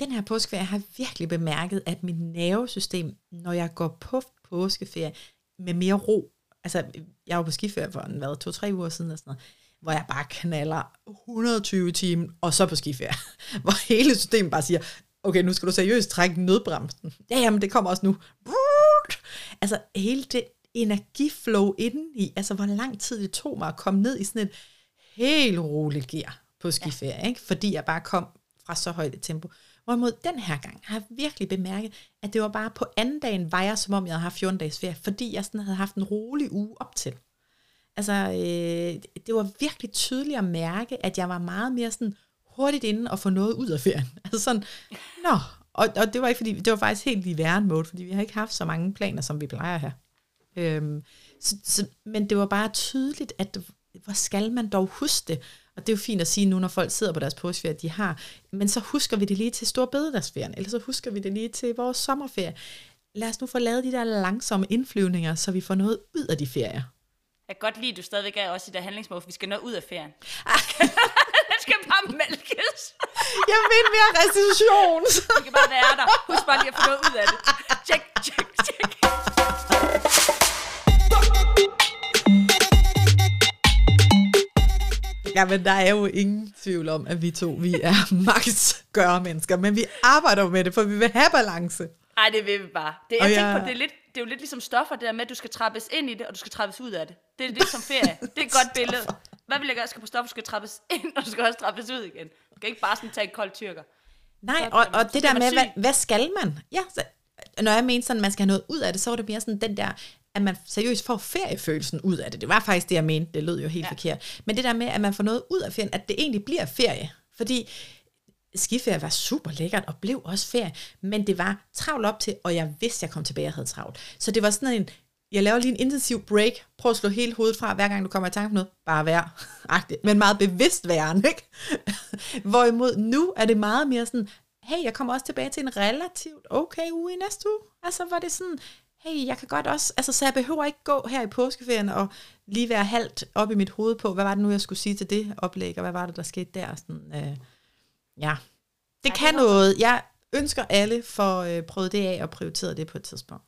Den 0.00 0.12
her 0.12 0.20
påskeferie 0.20 0.64
har 0.64 0.76
jeg 0.76 0.84
virkelig 0.96 1.28
bemærket, 1.28 1.82
at 1.86 2.02
mit 2.02 2.20
nervesystem, 2.20 3.14
når 3.32 3.52
jeg 3.52 3.74
går 3.74 3.96
på 4.00 4.22
påskeferie 4.50 5.12
med 5.58 5.74
mere 5.74 5.94
ro, 5.94 6.30
altså 6.64 6.84
jeg 7.26 7.36
var 7.36 7.42
på 7.42 7.50
skiferie 7.50 7.92
for 7.92 8.00
en, 8.00 8.18
hvad, 8.18 8.36
to-tre 8.40 8.70
uger 8.74 8.88
siden 8.88 9.10
og 9.10 9.18
sådan 9.18 9.30
noget, 9.30 9.42
hvor 9.80 9.92
jeg 9.92 10.04
bare 10.08 10.24
knaller 10.30 10.92
120 11.10 11.92
timer, 11.92 12.28
og 12.40 12.54
så 12.54 12.66
på 12.66 12.76
skiferie, 12.76 13.14
hvor 13.62 13.88
hele 13.88 14.14
systemet 14.14 14.50
bare 14.50 14.62
siger, 14.62 14.80
okay, 15.22 15.42
nu 15.42 15.52
skal 15.52 15.66
du 15.66 15.72
seriøst 15.72 16.10
trække 16.10 16.40
nødbremsen. 16.40 17.14
Ja, 17.30 17.38
jamen, 17.38 17.60
det 17.60 17.70
kommer 17.70 17.90
også 17.90 18.06
nu. 18.06 18.16
Altså, 19.60 19.78
hele 19.96 20.24
det 20.24 20.44
energiflow 20.74 21.72
indeni, 21.78 22.32
altså, 22.36 22.54
hvor 22.54 22.66
lang 22.66 23.00
tid 23.00 23.22
det 23.22 23.30
tog 23.30 23.58
mig 23.58 23.68
at 23.68 23.76
komme 23.76 24.02
ned 24.02 24.18
i 24.18 24.24
sådan 24.24 24.42
et 24.42 24.50
helt 25.14 25.58
roligt 25.58 26.06
gear 26.06 26.42
på 26.60 26.70
skiferie, 26.70 27.14
ja. 27.20 27.28
ikke? 27.28 27.40
fordi 27.40 27.72
jeg 27.72 27.84
bare 27.84 28.00
kom 28.00 28.26
fra 28.66 28.74
så 28.74 28.90
højt 28.90 29.14
et 29.14 29.22
tempo. 29.22 29.50
Hvorimod 29.84 30.12
den 30.24 30.38
her 30.38 30.56
gang 30.58 30.80
har 30.84 30.96
jeg 30.96 31.02
virkelig 31.10 31.48
bemærket, 31.48 31.92
at 32.22 32.32
det 32.32 32.42
var 32.42 32.48
bare 32.48 32.70
på 32.74 32.84
anden 32.96 33.20
dagen, 33.20 33.52
var 33.52 33.62
jeg 33.62 33.78
som 33.78 33.94
om 33.94 34.06
jeg 34.06 34.14
havde 34.14 34.22
haft 34.22 34.38
14 34.38 34.58
dages 34.58 34.78
ferie, 34.78 34.96
fordi 35.02 35.34
jeg 35.34 35.44
sådan 35.44 35.60
havde 35.60 35.76
haft 35.76 35.94
en 35.94 36.04
rolig 36.04 36.52
uge 36.52 36.76
op 36.80 36.96
til. 36.96 37.14
Altså, 37.96 38.12
øh, 38.12 39.02
det 39.26 39.34
var 39.34 39.50
virkelig 39.60 39.92
tydeligt 39.92 40.38
at 40.38 40.44
mærke, 40.44 41.06
at 41.06 41.18
jeg 41.18 41.28
var 41.28 41.38
meget 41.38 41.72
mere 41.72 41.90
sådan 41.90 42.14
hurtigt 42.56 42.84
inde 42.84 43.10
og 43.10 43.18
få 43.18 43.30
noget 43.30 43.52
ud 43.52 43.68
af 43.68 43.80
ferien. 43.80 44.08
Altså 44.24 44.40
sådan, 44.40 44.64
nå, 45.24 45.38
og, 45.72 45.88
og 45.96 46.12
det 46.12 46.22
var 46.22 46.28
ikke 46.28 46.38
fordi, 46.38 46.60
det 46.60 46.70
var 46.70 46.76
faktisk 46.76 47.04
helt 47.04 47.26
i 47.26 47.38
væren 47.38 47.68
mode, 47.68 47.84
fordi 47.84 48.04
vi 48.04 48.10
har 48.10 48.20
ikke 48.20 48.34
haft 48.34 48.54
så 48.54 48.64
mange 48.64 48.94
planer, 48.94 49.22
som 49.22 49.40
vi 49.40 49.46
plejer 49.46 49.78
her. 49.78 49.90
Øhm, 50.56 51.02
så, 51.40 51.56
så, 51.64 51.86
men 52.06 52.30
det 52.30 52.38
var 52.38 52.46
bare 52.46 52.68
tydeligt, 52.68 53.32
at 53.38 53.58
hvor 54.04 54.12
skal 54.12 54.52
man 54.52 54.68
dog 54.68 54.86
huske 54.86 55.28
det? 55.28 55.40
Og 55.76 55.86
det 55.86 55.92
er 55.92 55.96
jo 55.96 56.00
fint 56.00 56.20
at 56.20 56.26
sige 56.26 56.46
nu, 56.46 56.58
når 56.58 56.68
folk 56.68 56.90
sidder 56.90 57.12
på 57.12 57.20
deres 57.20 57.34
påskeferie, 57.34 57.76
de 57.82 57.90
har, 57.90 58.20
men 58.52 58.68
så 58.68 58.80
husker 58.80 59.16
vi 59.16 59.24
det 59.24 59.38
lige 59.38 59.50
til 59.50 59.66
stor 59.66 59.86
bededagsferien, 59.86 60.54
eller 60.56 60.70
så 60.70 60.78
husker 60.78 61.10
vi 61.10 61.20
det 61.20 61.32
lige 61.32 61.48
til 61.48 61.74
vores 61.76 61.96
sommerferie. 61.96 62.54
Lad 63.14 63.28
os 63.28 63.40
nu 63.40 63.46
få 63.46 63.58
lavet 63.58 63.84
de 63.84 63.92
der 63.92 64.04
langsomme 64.04 64.66
indflyvninger, 64.70 65.34
så 65.34 65.52
vi 65.52 65.60
får 65.60 65.74
noget 65.74 65.98
ud 66.14 66.26
af 66.26 66.38
de 66.38 66.46
ferier. 66.46 66.82
Jeg 67.48 67.56
kan 67.56 67.72
godt 67.72 67.80
lide, 67.80 67.90
at 67.90 67.96
du 67.96 68.02
stadigvæk 68.02 68.36
er 68.36 68.50
også 68.50 68.70
i 68.70 68.72
der 68.72 68.80
handlingsmål, 68.80 69.20
for 69.20 69.26
vi 69.26 69.32
skal 69.32 69.48
nå 69.48 69.56
ud 69.56 69.72
af 69.72 69.82
ferien. 69.82 70.10
Skal 71.62 71.78
bare 71.90 72.04
mælkes. 72.20 72.80
Jeg 73.52 73.58
vil 73.70 73.84
mere 73.96 74.08
restitution. 74.20 75.02
Vi 75.38 75.42
kan 75.46 75.52
bare 75.52 75.70
være 75.78 75.92
der. 76.00 76.06
Husk 76.32 76.44
bare 76.46 76.58
lige 76.62 76.68
at 76.68 76.76
få 76.78 76.82
noget 76.90 77.00
ud 77.08 77.14
af 77.22 77.26
det. 77.32 77.38
Check, 77.88 78.04
check, 78.24 78.48
check. 78.66 80.02
Ja, 85.34 85.44
men 85.44 85.64
der 85.64 85.70
er 85.72 85.90
jo 85.90 86.06
ingen 86.06 86.54
tvivl 86.62 86.88
om, 86.88 87.06
at 87.06 87.22
vi 87.22 87.30
to, 87.30 87.56
vi 87.60 87.74
er 87.82 88.14
max 88.26 88.74
gøre 88.92 89.20
mennesker, 89.20 89.56
men 89.56 89.76
vi 89.76 89.84
arbejder 90.02 90.48
med 90.48 90.64
det, 90.64 90.74
for 90.74 90.82
vi 90.82 90.98
vil 90.98 91.10
have 91.12 91.30
balance. 91.32 91.88
Ej, 92.16 92.28
det 92.32 92.46
vil 92.46 92.62
vi 92.62 92.66
bare. 92.74 92.94
Det, 93.10 93.16
jeg 93.20 93.28
tænker 93.28 93.46
jeg- 93.48 93.60
på, 93.60 93.66
det 93.66 93.72
er, 93.72 93.78
lidt, 93.78 93.92
det 94.14 94.20
er 94.20 94.24
jo 94.24 94.28
lidt 94.28 94.40
ligesom 94.40 94.60
stoffer, 94.60 94.94
det 94.94 95.02
der 95.06 95.12
med, 95.12 95.20
at 95.22 95.28
du 95.28 95.34
skal 95.34 95.50
trappes 95.50 95.88
ind 95.92 96.10
i 96.10 96.14
det, 96.14 96.26
og 96.26 96.34
du 96.34 96.38
skal 96.38 96.50
trappes 96.52 96.80
ud 96.80 96.90
af 96.90 97.06
det. 97.06 97.16
Det 97.38 97.46
er 97.46 97.50
lidt 97.50 97.68
som 97.68 97.82
ferie. 97.82 98.18
Det 98.20 98.30
er 98.42 98.42
et 98.46 98.52
godt 98.52 98.72
billede. 98.78 99.06
Hvad 99.52 99.60
vil 99.60 99.66
jeg 99.66 99.76
gøre? 99.76 99.86
Skal 99.86 100.02
du 100.02 100.28
skal 100.28 100.42
trappes 100.42 100.80
ind, 100.96 101.16
og 101.16 101.26
skal 101.26 101.44
også 101.44 101.58
trappes 101.60 101.90
ud 101.90 102.02
igen. 102.02 102.28
Du 102.28 102.54
skal 102.56 102.68
ikke 102.68 102.80
bare 102.80 102.96
sådan 102.96 103.10
tage 103.10 103.26
en 103.26 103.30
kold 103.34 103.50
tyrker. 103.50 103.82
Nej, 104.42 104.68
og, 104.72 104.86
og 104.92 105.12
det 105.12 105.22
der 105.22 105.34
med, 105.34 105.52
hvad, 105.52 105.66
hvad 105.76 105.92
skal 105.92 106.30
man? 106.42 106.58
Ja, 106.72 106.80
så, 106.94 107.02
når 107.62 107.72
jeg 107.72 107.84
mener 107.84 108.02
sådan, 108.02 108.16
at 108.16 108.22
man 108.22 108.32
skal 108.32 108.42
have 108.42 108.46
noget 108.46 108.62
ud 108.68 108.80
af 108.80 108.92
det, 108.92 109.02
så 109.02 109.10
var 109.10 109.16
det 109.16 109.28
mere 109.28 109.40
sådan 109.40 109.60
den 109.60 109.76
der, 109.76 109.88
at 110.34 110.42
man 110.42 110.56
seriøst 110.66 111.06
får 111.06 111.16
feriefølelsen 111.16 112.00
ud 112.00 112.16
af 112.16 112.30
det. 112.30 112.40
Det 112.40 112.48
var 112.48 112.60
faktisk 112.60 112.88
det, 112.88 112.94
jeg 112.94 113.04
mente. 113.04 113.32
Det 113.34 113.42
lød 113.42 113.60
jo 113.60 113.68
helt 113.68 113.84
ja. 113.84 113.90
Forkert. 113.90 114.40
Men 114.44 114.56
det 114.56 114.64
der 114.64 114.72
med, 114.72 114.86
at 114.86 115.00
man 115.00 115.14
får 115.14 115.24
noget 115.24 115.42
ud 115.50 115.60
af 115.60 115.72
ferien, 115.72 115.94
at 115.94 116.08
det 116.08 116.16
egentlig 116.18 116.44
bliver 116.44 116.66
ferie. 116.66 117.10
Fordi 117.36 117.70
skiferie 118.54 119.02
var 119.02 119.08
super 119.08 119.50
lækkert, 119.50 119.84
og 119.86 119.94
blev 119.96 120.22
også 120.24 120.46
ferie, 120.46 120.74
men 121.00 121.26
det 121.26 121.38
var 121.38 121.68
travlt 121.72 122.06
op 122.06 122.20
til, 122.20 122.36
og 122.44 122.54
jeg 122.54 122.74
vidste, 122.80 123.04
jeg 123.04 123.10
kom 123.10 123.24
tilbage 123.24 123.46
og 123.46 123.52
havde 123.52 123.68
travlt. 123.68 123.98
Så 124.18 124.30
det 124.30 124.42
var 124.42 124.50
sådan 124.50 124.74
en, 124.74 124.88
jeg 125.32 125.42
laver 125.42 125.58
lige 125.58 125.72
en 125.72 125.80
intensiv 125.80 126.22
break, 126.22 126.52
prøv 126.78 126.90
at 126.90 126.96
slå 126.96 127.08
hele 127.08 127.34
hovedet 127.34 127.56
fra, 127.56 127.74
hver 127.74 127.88
gang 127.88 128.04
du 128.04 128.08
kommer 128.08 128.28
i 128.28 128.30
tanke 128.30 128.48
på 128.48 128.54
noget, 128.54 128.68
bare 128.86 129.04
vær, 129.04 129.44
men 130.04 130.18
meget 130.18 130.38
bevidst 130.38 130.88
væren, 130.88 131.16
ikke? 131.16 131.48
Hvorimod 132.50 132.96
nu 132.96 133.32
er 133.36 133.44
det 133.44 133.56
meget 133.56 133.88
mere 133.88 134.06
sådan, 134.06 134.28
hey, 134.62 134.84
jeg 134.84 134.94
kommer 134.94 135.12
også 135.12 135.26
tilbage 135.26 135.50
til 135.50 135.62
en 135.62 135.76
relativt 135.76 136.46
okay 136.50 136.90
uge 136.92 137.12
i 137.12 137.16
næste 137.16 137.48
uge. 137.48 137.58
Altså 137.82 138.04
var 138.10 138.18
det 138.18 138.32
sådan, 138.32 138.58
hey, 139.04 139.26
jeg 139.26 139.38
kan 139.38 139.48
godt 139.48 139.66
også, 139.66 139.92
altså 139.96 140.12
så 140.12 140.24
jeg 140.24 140.34
behøver 140.34 140.64
ikke 140.64 140.84
gå 140.84 141.06
her 141.08 141.22
i 141.22 141.26
påskeferien 141.26 141.88
og 141.88 142.08
lige 142.46 142.68
være 142.68 142.84
halvt 142.84 143.24
op 143.34 143.50
i 143.50 143.54
mit 143.54 143.70
hoved 143.70 143.96
på, 143.96 144.14
hvad 144.14 144.24
var 144.24 144.34
det 144.34 144.42
nu, 144.42 144.50
jeg 144.50 144.60
skulle 144.60 144.78
sige 144.78 144.94
til 144.94 145.10
det 145.10 145.34
oplæg, 145.38 145.78
og 145.78 145.82
hvad 145.82 145.92
var 145.92 146.06
det, 146.06 146.16
der 146.16 146.22
skete 146.22 146.50
der? 146.54 146.74
Sådan, 146.74 147.12
øh, 147.14 147.36
ja, 148.20 148.36
det 149.04 149.10
ja, 149.10 149.14
kan 149.14 149.34
det 149.34 149.36
noget. 149.36 149.78
Jeg 149.78 150.02
ønsker 150.32 150.64
alle 150.68 151.02
for 151.02 151.38
øh, 151.40 151.62
prøvet 151.62 151.92
det 151.92 152.06
af 152.06 152.22
og 152.22 152.30
prioriteret 152.30 152.76
det 152.76 152.86
på 152.86 152.98
et 152.98 153.04
tidspunkt. 153.04 153.44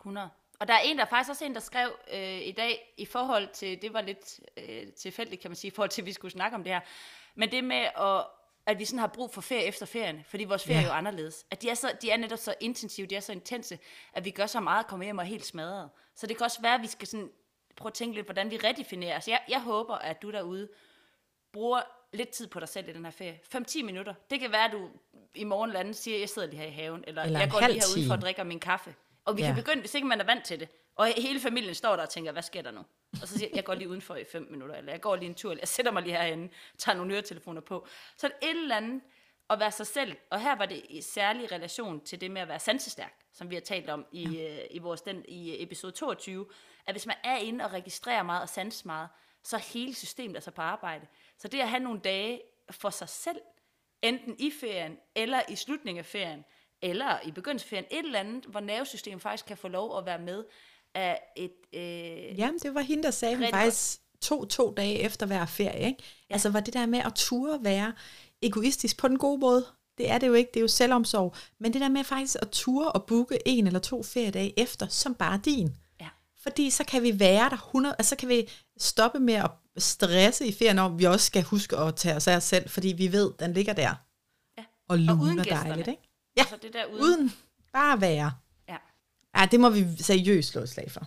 100. 0.00 0.28
Og 0.64 0.68
der 0.68 0.74
er 0.74 0.80
en, 0.80 0.96
der 0.96 1.04
er 1.04 1.08
faktisk 1.08 1.30
også 1.30 1.44
en, 1.44 1.54
der 1.54 1.60
skrev 1.60 1.90
øh, 2.12 2.40
i 2.40 2.52
dag, 2.52 2.94
i 2.96 3.04
forhold 3.04 3.48
til, 3.52 3.82
det 3.82 3.92
var 3.92 4.00
lidt 4.00 4.40
øh, 4.56 4.92
tilfældigt, 4.92 5.42
kan 5.42 5.50
man 5.50 5.56
sige, 5.56 5.68
i 5.70 5.74
forhold 5.74 5.90
til, 5.90 6.02
at 6.02 6.06
vi 6.06 6.12
skulle 6.12 6.32
snakke 6.32 6.54
om 6.54 6.64
det 6.64 6.72
her, 6.72 6.80
men 7.34 7.50
det 7.50 7.64
med, 7.64 7.76
at, 7.76 8.26
at 8.66 8.78
vi 8.78 8.84
sådan 8.84 8.98
har 8.98 9.06
brug 9.06 9.34
for 9.34 9.40
ferie 9.40 9.64
efter 9.64 9.86
ferien, 9.86 10.24
fordi 10.26 10.44
vores 10.44 10.64
ferie 10.64 10.78
ja. 10.78 10.84
er 10.84 10.88
jo 10.88 10.92
anderledes. 10.92 11.46
At 11.50 11.62
de 11.62 11.70
er, 11.70 11.74
så, 11.74 11.92
de 12.02 12.10
er 12.10 12.16
netop 12.16 12.38
så 12.38 12.54
intensive, 12.60 13.06
de 13.06 13.16
er 13.16 13.20
så 13.20 13.32
intense, 13.32 13.78
at 14.12 14.24
vi 14.24 14.30
gør 14.30 14.46
så 14.46 14.60
meget 14.60 14.80
at 14.80 14.86
komme 14.86 15.04
hjem 15.04 15.18
og 15.18 15.24
er 15.24 15.28
helt 15.28 15.46
smadret. 15.46 15.90
Så 16.16 16.26
det 16.26 16.36
kan 16.36 16.44
også 16.44 16.62
være, 16.62 16.74
at 16.74 16.82
vi 16.82 16.86
skal 16.86 17.08
sådan 17.08 17.30
prøve 17.76 17.88
at 17.90 17.94
tænke 17.94 18.14
lidt, 18.14 18.26
hvordan 18.26 18.50
vi 18.50 18.56
redefinerer. 18.56 19.14
Altså 19.14 19.30
jeg, 19.30 19.40
jeg 19.48 19.60
håber, 19.60 19.94
at 19.94 20.22
du 20.22 20.30
derude 20.30 20.68
bruger 21.52 21.80
lidt 22.12 22.28
tid 22.28 22.46
på 22.46 22.60
dig 22.60 22.68
selv 22.68 22.88
i 22.88 22.92
den 22.92 23.04
her 23.04 23.12
ferie. 23.12 23.40
5-10 23.54 23.82
minutter. 23.82 24.14
Det 24.30 24.40
kan 24.40 24.52
være, 24.52 24.64
at 24.64 24.72
du 24.72 24.88
i 25.34 25.44
morgen 25.44 25.70
eller 25.70 25.80
anden 25.80 25.94
siger, 25.94 26.16
at 26.16 26.20
jeg 26.20 26.28
sidder 26.28 26.48
lige 26.48 26.60
her 26.60 26.66
i 26.66 26.70
haven, 26.70 27.04
eller, 27.06 27.22
eller 27.22 27.40
jeg 27.40 27.50
går 27.50 27.60
lige 27.60 27.72
herude 27.72 28.06
for 28.06 28.14
at 28.14 28.22
drikke 28.22 28.44
min 28.44 28.60
kaffe. 28.60 28.94
Og 29.24 29.36
vi 29.36 29.42
ja. 29.42 29.46
kan 29.46 29.54
begynde, 29.54 29.80
hvis 29.80 29.94
ikke 29.94 30.06
man 30.06 30.20
er 30.20 30.24
vant 30.24 30.44
til 30.44 30.60
det, 30.60 30.68
og 30.96 31.06
hele 31.06 31.40
familien 31.40 31.74
står 31.74 31.96
der 31.96 32.02
og 32.02 32.10
tænker, 32.10 32.32
hvad 32.32 32.42
sker 32.42 32.62
der 32.62 32.70
nu? 32.70 32.80
Og 33.22 33.28
så 33.28 33.38
siger 33.38 33.48
jeg, 33.48 33.56
jeg 33.56 33.64
går 33.64 33.74
lige 33.74 33.88
udenfor 33.88 34.16
i 34.16 34.24
5 34.24 34.46
minutter, 34.50 34.76
eller 34.76 34.92
jeg 34.92 35.00
går 35.00 35.16
lige 35.16 35.28
en 35.28 35.34
tur, 35.34 35.50
eller 35.50 35.60
jeg 35.60 35.68
sætter 35.68 35.92
mig 35.92 36.02
lige 36.02 36.16
herinde, 36.16 36.52
tager 36.78 36.96
nogle 36.96 37.14
øretelefoner 37.14 37.60
på. 37.60 37.86
Så 38.16 38.26
et 38.26 38.50
eller 38.50 38.76
andet 38.76 39.00
at 39.50 39.60
være 39.60 39.72
sig 39.72 39.86
selv. 39.86 40.16
Og 40.30 40.40
her 40.40 40.56
var 40.56 40.66
det 40.66 40.82
i 40.88 41.00
særlig 41.00 41.52
relation 41.52 42.04
til 42.04 42.20
det 42.20 42.30
med 42.30 42.42
at 42.42 42.48
være 42.48 42.58
sansestærk, 42.58 43.14
som 43.32 43.50
vi 43.50 43.54
har 43.54 43.60
talt 43.60 43.90
om 43.90 44.06
i, 44.12 44.28
ja. 44.28 44.62
øh, 44.62 44.66
i, 44.70 44.78
vores, 44.78 45.02
den, 45.02 45.24
i 45.28 45.62
episode 45.62 45.92
22, 45.92 46.46
at 46.86 46.94
hvis 46.94 47.06
man 47.06 47.16
er 47.24 47.36
inde 47.36 47.64
og 47.64 47.72
registrerer 47.72 48.22
meget 48.22 48.42
og 48.42 48.48
sans 48.48 48.84
meget, 48.84 49.08
så 49.44 49.56
er 49.56 49.72
hele 49.72 49.94
systemet 49.94 50.34
altså 50.34 50.50
på 50.50 50.62
arbejde. 50.62 51.06
Så 51.38 51.48
det 51.48 51.60
at 51.60 51.68
have 51.68 51.82
nogle 51.82 52.00
dage 52.00 52.42
for 52.70 52.90
sig 52.90 53.08
selv, 53.08 53.40
enten 54.02 54.36
i 54.38 54.52
ferien 54.60 54.98
eller 55.14 55.42
i 55.48 55.56
slutningen 55.56 55.98
af 55.98 56.06
ferien, 56.06 56.44
eller 56.84 57.20
i 57.24 57.30
begyndelsen 57.30 57.78
et 57.78 57.86
eller 57.90 58.20
andet, 58.20 58.44
hvor 58.44 58.60
nervesystemet 58.60 59.22
faktisk 59.22 59.46
kan 59.46 59.56
få 59.56 59.68
lov 59.68 59.98
at 59.98 60.06
være 60.06 60.18
med 60.18 60.44
af 60.94 61.20
et... 61.36 61.52
Øh, 61.72 62.38
Jamen, 62.38 62.58
det 62.62 62.74
var 62.74 62.80
hende, 62.80 63.02
der 63.02 63.10
sagde, 63.10 63.36
hun 63.36 63.46
faktisk 63.50 64.00
to, 64.20 64.44
to 64.44 64.74
dage 64.76 64.98
efter 64.98 65.26
hver 65.26 65.46
ferie. 65.46 65.86
Ikke? 65.86 66.02
Ja. 66.30 66.34
Altså 66.34 66.50
var 66.50 66.60
det 66.60 66.74
der 66.74 66.86
med 66.86 66.98
at 66.98 67.12
ture 67.14 67.58
være 67.62 67.92
egoistisk 68.42 68.96
på 68.96 69.08
den 69.08 69.18
gode 69.18 69.38
måde. 69.38 69.66
Det 69.98 70.10
er 70.10 70.18
det 70.18 70.26
jo 70.26 70.32
ikke, 70.34 70.50
det 70.54 70.60
er 70.60 70.62
jo 70.62 70.68
selvomsorg. 70.68 71.34
Men 71.60 71.72
det 71.72 71.80
der 71.80 71.88
med 71.88 72.04
faktisk 72.04 72.36
at 72.42 72.48
ture 72.50 72.92
og 72.92 73.04
booke 73.06 73.38
en 73.46 73.66
eller 73.66 73.80
to 73.80 74.02
feriedage 74.02 74.58
efter, 74.58 74.86
som 74.88 75.14
bare 75.14 75.40
din. 75.44 75.76
Ja. 76.00 76.08
Fordi 76.42 76.70
så 76.70 76.84
kan 76.84 77.02
vi 77.02 77.20
være 77.20 77.50
der 77.50 77.56
100, 77.56 77.94
altså 77.98 78.10
så 78.10 78.16
kan 78.16 78.28
vi 78.28 78.50
stoppe 78.78 79.18
med 79.18 79.34
at 79.34 79.50
stresse 79.78 80.46
i 80.46 80.52
ferien 80.52 80.78
om, 80.78 80.98
vi 80.98 81.04
også 81.04 81.26
skal 81.26 81.42
huske 81.42 81.76
at 81.76 81.96
tage 81.96 82.16
os 82.16 82.28
af 82.28 82.36
os 82.36 82.44
selv, 82.44 82.68
fordi 82.68 82.88
vi 82.88 83.12
ved, 83.12 83.32
den 83.38 83.52
ligger 83.52 83.72
der. 83.72 83.94
Ja. 84.58 84.64
Og 84.88 84.98
luner 84.98 85.42
og 85.42 85.50
dejligt, 85.50 85.88
ikke? 85.88 86.13
Ja, 86.36 86.42
altså 86.42 86.56
det 86.56 86.72
der 86.72 86.84
uden... 86.86 87.02
uden 87.02 87.32
bare 87.72 88.00
være. 88.00 88.32
Ja. 88.68 88.76
ja, 89.36 89.46
det 89.50 89.60
må 89.60 89.70
vi 89.70 89.86
seriøst 89.98 90.48
slå 90.48 90.60
et 90.60 90.68
slag 90.68 90.90
for. 90.90 91.00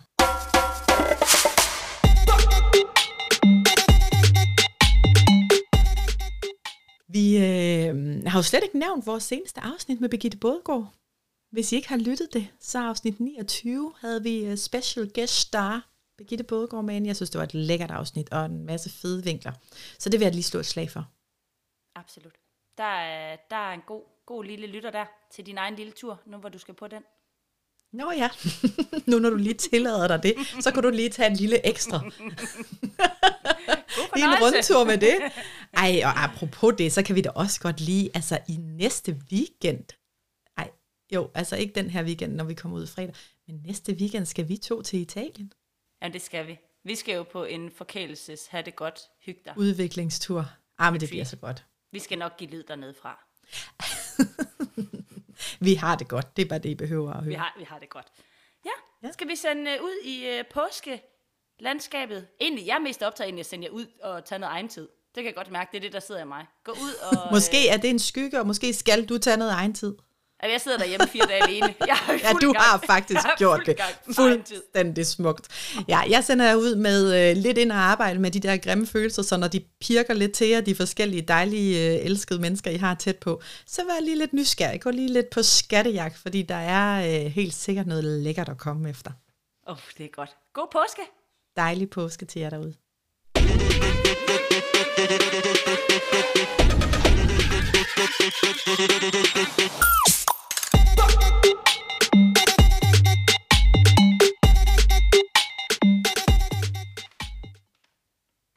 Vi 7.12 7.36
øh, 7.36 8.22
har 8.26 8.38
jo 8.38 8.42
slet 8.42 8.62
ikke 8.62 8.78
nævnt 8.78 9.06
vores 9.06 9.24
seneste 9.24 9.60
afsnit 9.60 10.00
med 10.00 10.08
Birgitte 10.08 10.38
Bådgaard. 10.38 10.94
Hvis 11.50 11.72
I 11.72 11.76
ikke 11.76 11.88
har 11.88 11.96
lyttet 11.96 12.28
det, 12.32 12.48
så 12.60 12.78
afsnit 12.78 13.20
29 13.20 13.94
havde 14.00 14.22
vi 14.22 14.52
uh, 14.52 14.54
special 14.54 15.10
guest 15.14 15.34
star 15.34 15.90
Birgitte 16.18 16.44
Bådgaard 16.44 16.84
med 16.84 17.06
Jeg 17.06 17.16
synes, 17.16 17.30
det 17.30 17.38
var 17.38 17.44
et 17.44 17.54
lækkert 17.54 17.90
afsnit 17.90 18.32
og 18.32 18.44
en 18.44 18.64
masse 18.64 18.90
fede 18.90 19.24
vinkler. 19.24 19.52
Så 19.98 20.10
det 20.10 20.20
vil 20.20 20.26
jeg 20.26 20.34
lige 20.34 20.42
slå 20.42 20.60
et 20.60 20.66
slag 20.66 20.90
for. 20.90 21.04
Absolut. 21.94 22.34
Der 22.78 22.84
er, 22.84 23.36
der 23.50 23.56
er 23.56 23.72
en 23.72 23.82
god, 23.86 24.02
god 24.28 24.44
lille 24.44 24.66
lytter 24.66 24.90
der 24.90 25.04
til 25.30 25.46
din 25.46 25.58
egen 25.58 25.76
lille 25.76 25.92
tur, 25.92 26.20
nu 26.26 26.36
hvor 26.36 26.48
du 26.48 26.58
skal 26.58 26.74
på 26.74 26.88
den. 26.88 27.02
Nå 27.92 28.10
ja, 28.10 28.30
nu 29.10 29.18
når 29.18 29.30
du 29.30 29.36
lige 29.36 29.54
tillader 29.54 30.08
dig 30.08 30.22
det, 30.22 30.34
så 30.60 30.70
kan 30.70 30.82
du 30.82 30.90
lige 30.90 31.10
tage 31.10 31.30
en 31.30 31.36
lille 31.36 31.66
ekstra. 31.66 32.00
Lige 34.16 34.26
en 34.26 34.42
rundtur 34.42 34.84
med 34.84 34.98
det. 34.98 35.16
Ej, 35.72 36.00
og 36.04 36.24
apropos 36.24 36.74
det, 36.78 36.92
så 36.92 37.02
kan 37.02 37.16
vi 37.16 37.20
da 37.20 37.30
også 37.30 37.60
godt 37.60 37.80
lige, 37.80 38.10
altså 38.14 38.38
i 38.48 38.56
næste 38.56 39.16
weekend, 39.32 39.84
ej, 40.56 40.70
jo, 41.14 41.30
altså 41.34 41.56
ikke 41.56 41.74
den 41.74 41.90
her 41.90 42.02
weekend, 42.04 42.34
når 42.34 42.44
vi 42.44 42.54
kommer 42.54 42.78
ud 42.78 42.86
fredag, 42.86 43.14
men 43.46 43.62
næste 43.66 43.92
weekend 43.92 44.26
skal 44.26 44.48
vi 44.48 44.56
to 44.56 44.82
til 44.82 44.98
Italien. 44.98 45.52
Ja, 46.02 46.08
det 46.08 46.22
skal 46.22 46.46
vi. 46.46 46.58
Vi 46.84 46.94
skal 46.94 47.14
jo 47.14 47.22
på 47.22 47.44
en 47.44 47.70
forkælelses, 47.70 48.46
have 48.46 48.62
det 48.62 48.76
godt, 48.76 49.00
hygge 49.26 49.40
dig. 49.44 49.54
Udviklingstur. 49.56 50.50
Ah, 50.78 50.92
men 50.92 51.00
det 51.00 51.08
bliver 51.08 51.24
så 51.24 51.36
godt. 51.36 51.64
Vi 51.92 51.98
skal 51.98 52.18
nok 52.18 52.36
give 52.36 52.50
lyd 52.50 52.62
dernede 52.62 52.94
fra. 53.02 53.24
vi 55.66 55.74
har 55.74 55.96
det 55.96 56.08
godt. 56.08 56.36
Det 56.36 56.44
er 56.44 56.48
bare 56.48 56.58
det, 56.58 56.68
I 56.68 56.74
behøver 56.74 57.10
at 57.10 57.16
høre. 57.16 57.28
Vi 57.28 57.34
har, 57.34 57.54
vi 57.58 57.64
har 57.64 57.78
det 57.78 57.88
godt. 57.88 58.06
Ja, 58.64 58.70
ja. 59.02 59.12
skal 59.12 59.28
vi 59.28 59.36
sende 59.36 59.70
uh, 59.78 59.84
ud 59.84 60.04
i 60.04 60.38
uh, 60.38 60.46
påske 60.54 61.02
landskabet? 61.60 62.26
Egentlig, 62.40 62.66
jeg 62.66 62.74
er 62.74 62.78
mest 62.80 63.02
optaget 63.02 63.34
af 63.34 63.38
at 63.38 63.46
sende 63.46 63.66
jer 63.66 63.70
ud 63.70 63.86
og 64.02 64.24
tage 64.24 64.38
noget 64.38 64.52
egen 64.52 64.68
tid. 64.68 64.88
Det 65.14 65.22
kan 65.22 65.26
jeg 65.26 65.34
godt 65.34 65.50
mærke, 65.50 65.68
det 65.72 65.76
er 65.76 65.82
det, 65.82 65.92
der 65.92 66.00
sidder 66.00 66.20
i 66.20 66.24
mig. 66.24 66.46
Gå 66.64 66.72
ud 66.72 66.94
og... 67.12 67.32
måske 67.36 67.68
er 67.68 67.76
det 67.76 67.90
en 67.90 67.98
skygge, 67.98 68.40
og 68.40 68.46
måske 68.46 68.74
skal 68.74 69.08
du 69.08 69.18
tage 69.18 69.36
noget 69.36 69.52
egen 69.52 69.74
tid. 69.74 69.96
Altså, 70.40 70.52
jeg 70.52 70.60
sidder 70.60 70.78
derhjemme 70.78 71.06
fire 71.06 71.26
dage 71.26 71.42
alene. 71.42 71.74
Jeg 71.80 71.98
ja, 72.08 72.32
du 72.32 72.52
gang. 72.52 72.64
har 72.64 72.82
faktisk 72.86 73.20
har 73.20 73.34
gjort 73.38 73.60
det. 73.66 73.80
Fuldstændig 74.14 75.06
smukt. 75.06 75.48
Ja, 75.88 75.98
jeg 75.98 76.24
sender 76.24 76.46
jer 76.46 76.54
ud 76.54 76.76
med 76.76 77.30
uh, 77.36 77.42
lidt 77.42 77.58
ind 77.58 77.72
og 77.72 77.78
arbejde 77.78 78.20
med 78.20 78.30
de 78.30 78.40
der 78.40 78.56
grimme 78.56 78.86
følelser, 78.86 79.22
så 79.22 79.36
når 79.36 79.48
de 79.48 79.60
pirker 79.80 80.14
lidt 80.14 80.32
til 80.32 80.48
jer, 80.48 80.60
de 80.60 80.74
forskellige 80.74 81.22
dejlige, 81.22 81.98
uh, 81.98 82.06
elskede 82.06 82.40
mennesker, 82.40 82.70
I 82.70 82.76
har 82.76 82.94
tæt 82.94 83.16
på, 83.16 83.42
så 83.66 83.82
vær 83.84 84.00
lige 84.04 84.18
lidt 84.18 84.32
nysgerrig. 84.32 84.80
Gå 84.80 84.90
lige 84.90 85.12
lidt 85.12 85.30
på 85.30 85.42
skattejagt, 85.42 86.18
fordi 86.18 86.42
der 86.42 86.54
er 86.54 87.24
uh, 87.26 87.32
helt 87.32 87.54
sikkert 87.54 87.86
noget 87.86 88.04
lækkert 88.04 88.48
at 88.48 88.58
komme 88.58 88.90
efter. 88.90 89.10
Åh, 89.68 89.72
oh, 89.72 89.78
det 89.98 90.04
er 90.04 90.10
godt. 90.12 90.30
God 90.54 90.66
påske. 90.72 91.02
Dejlig 91.56 91.90
påske 91.90 92.26
til 92.26 92.40
jer 92.40 92.50
derude. 92.50 92.74
Thank 98.78 99.58
you. 99.60 100.17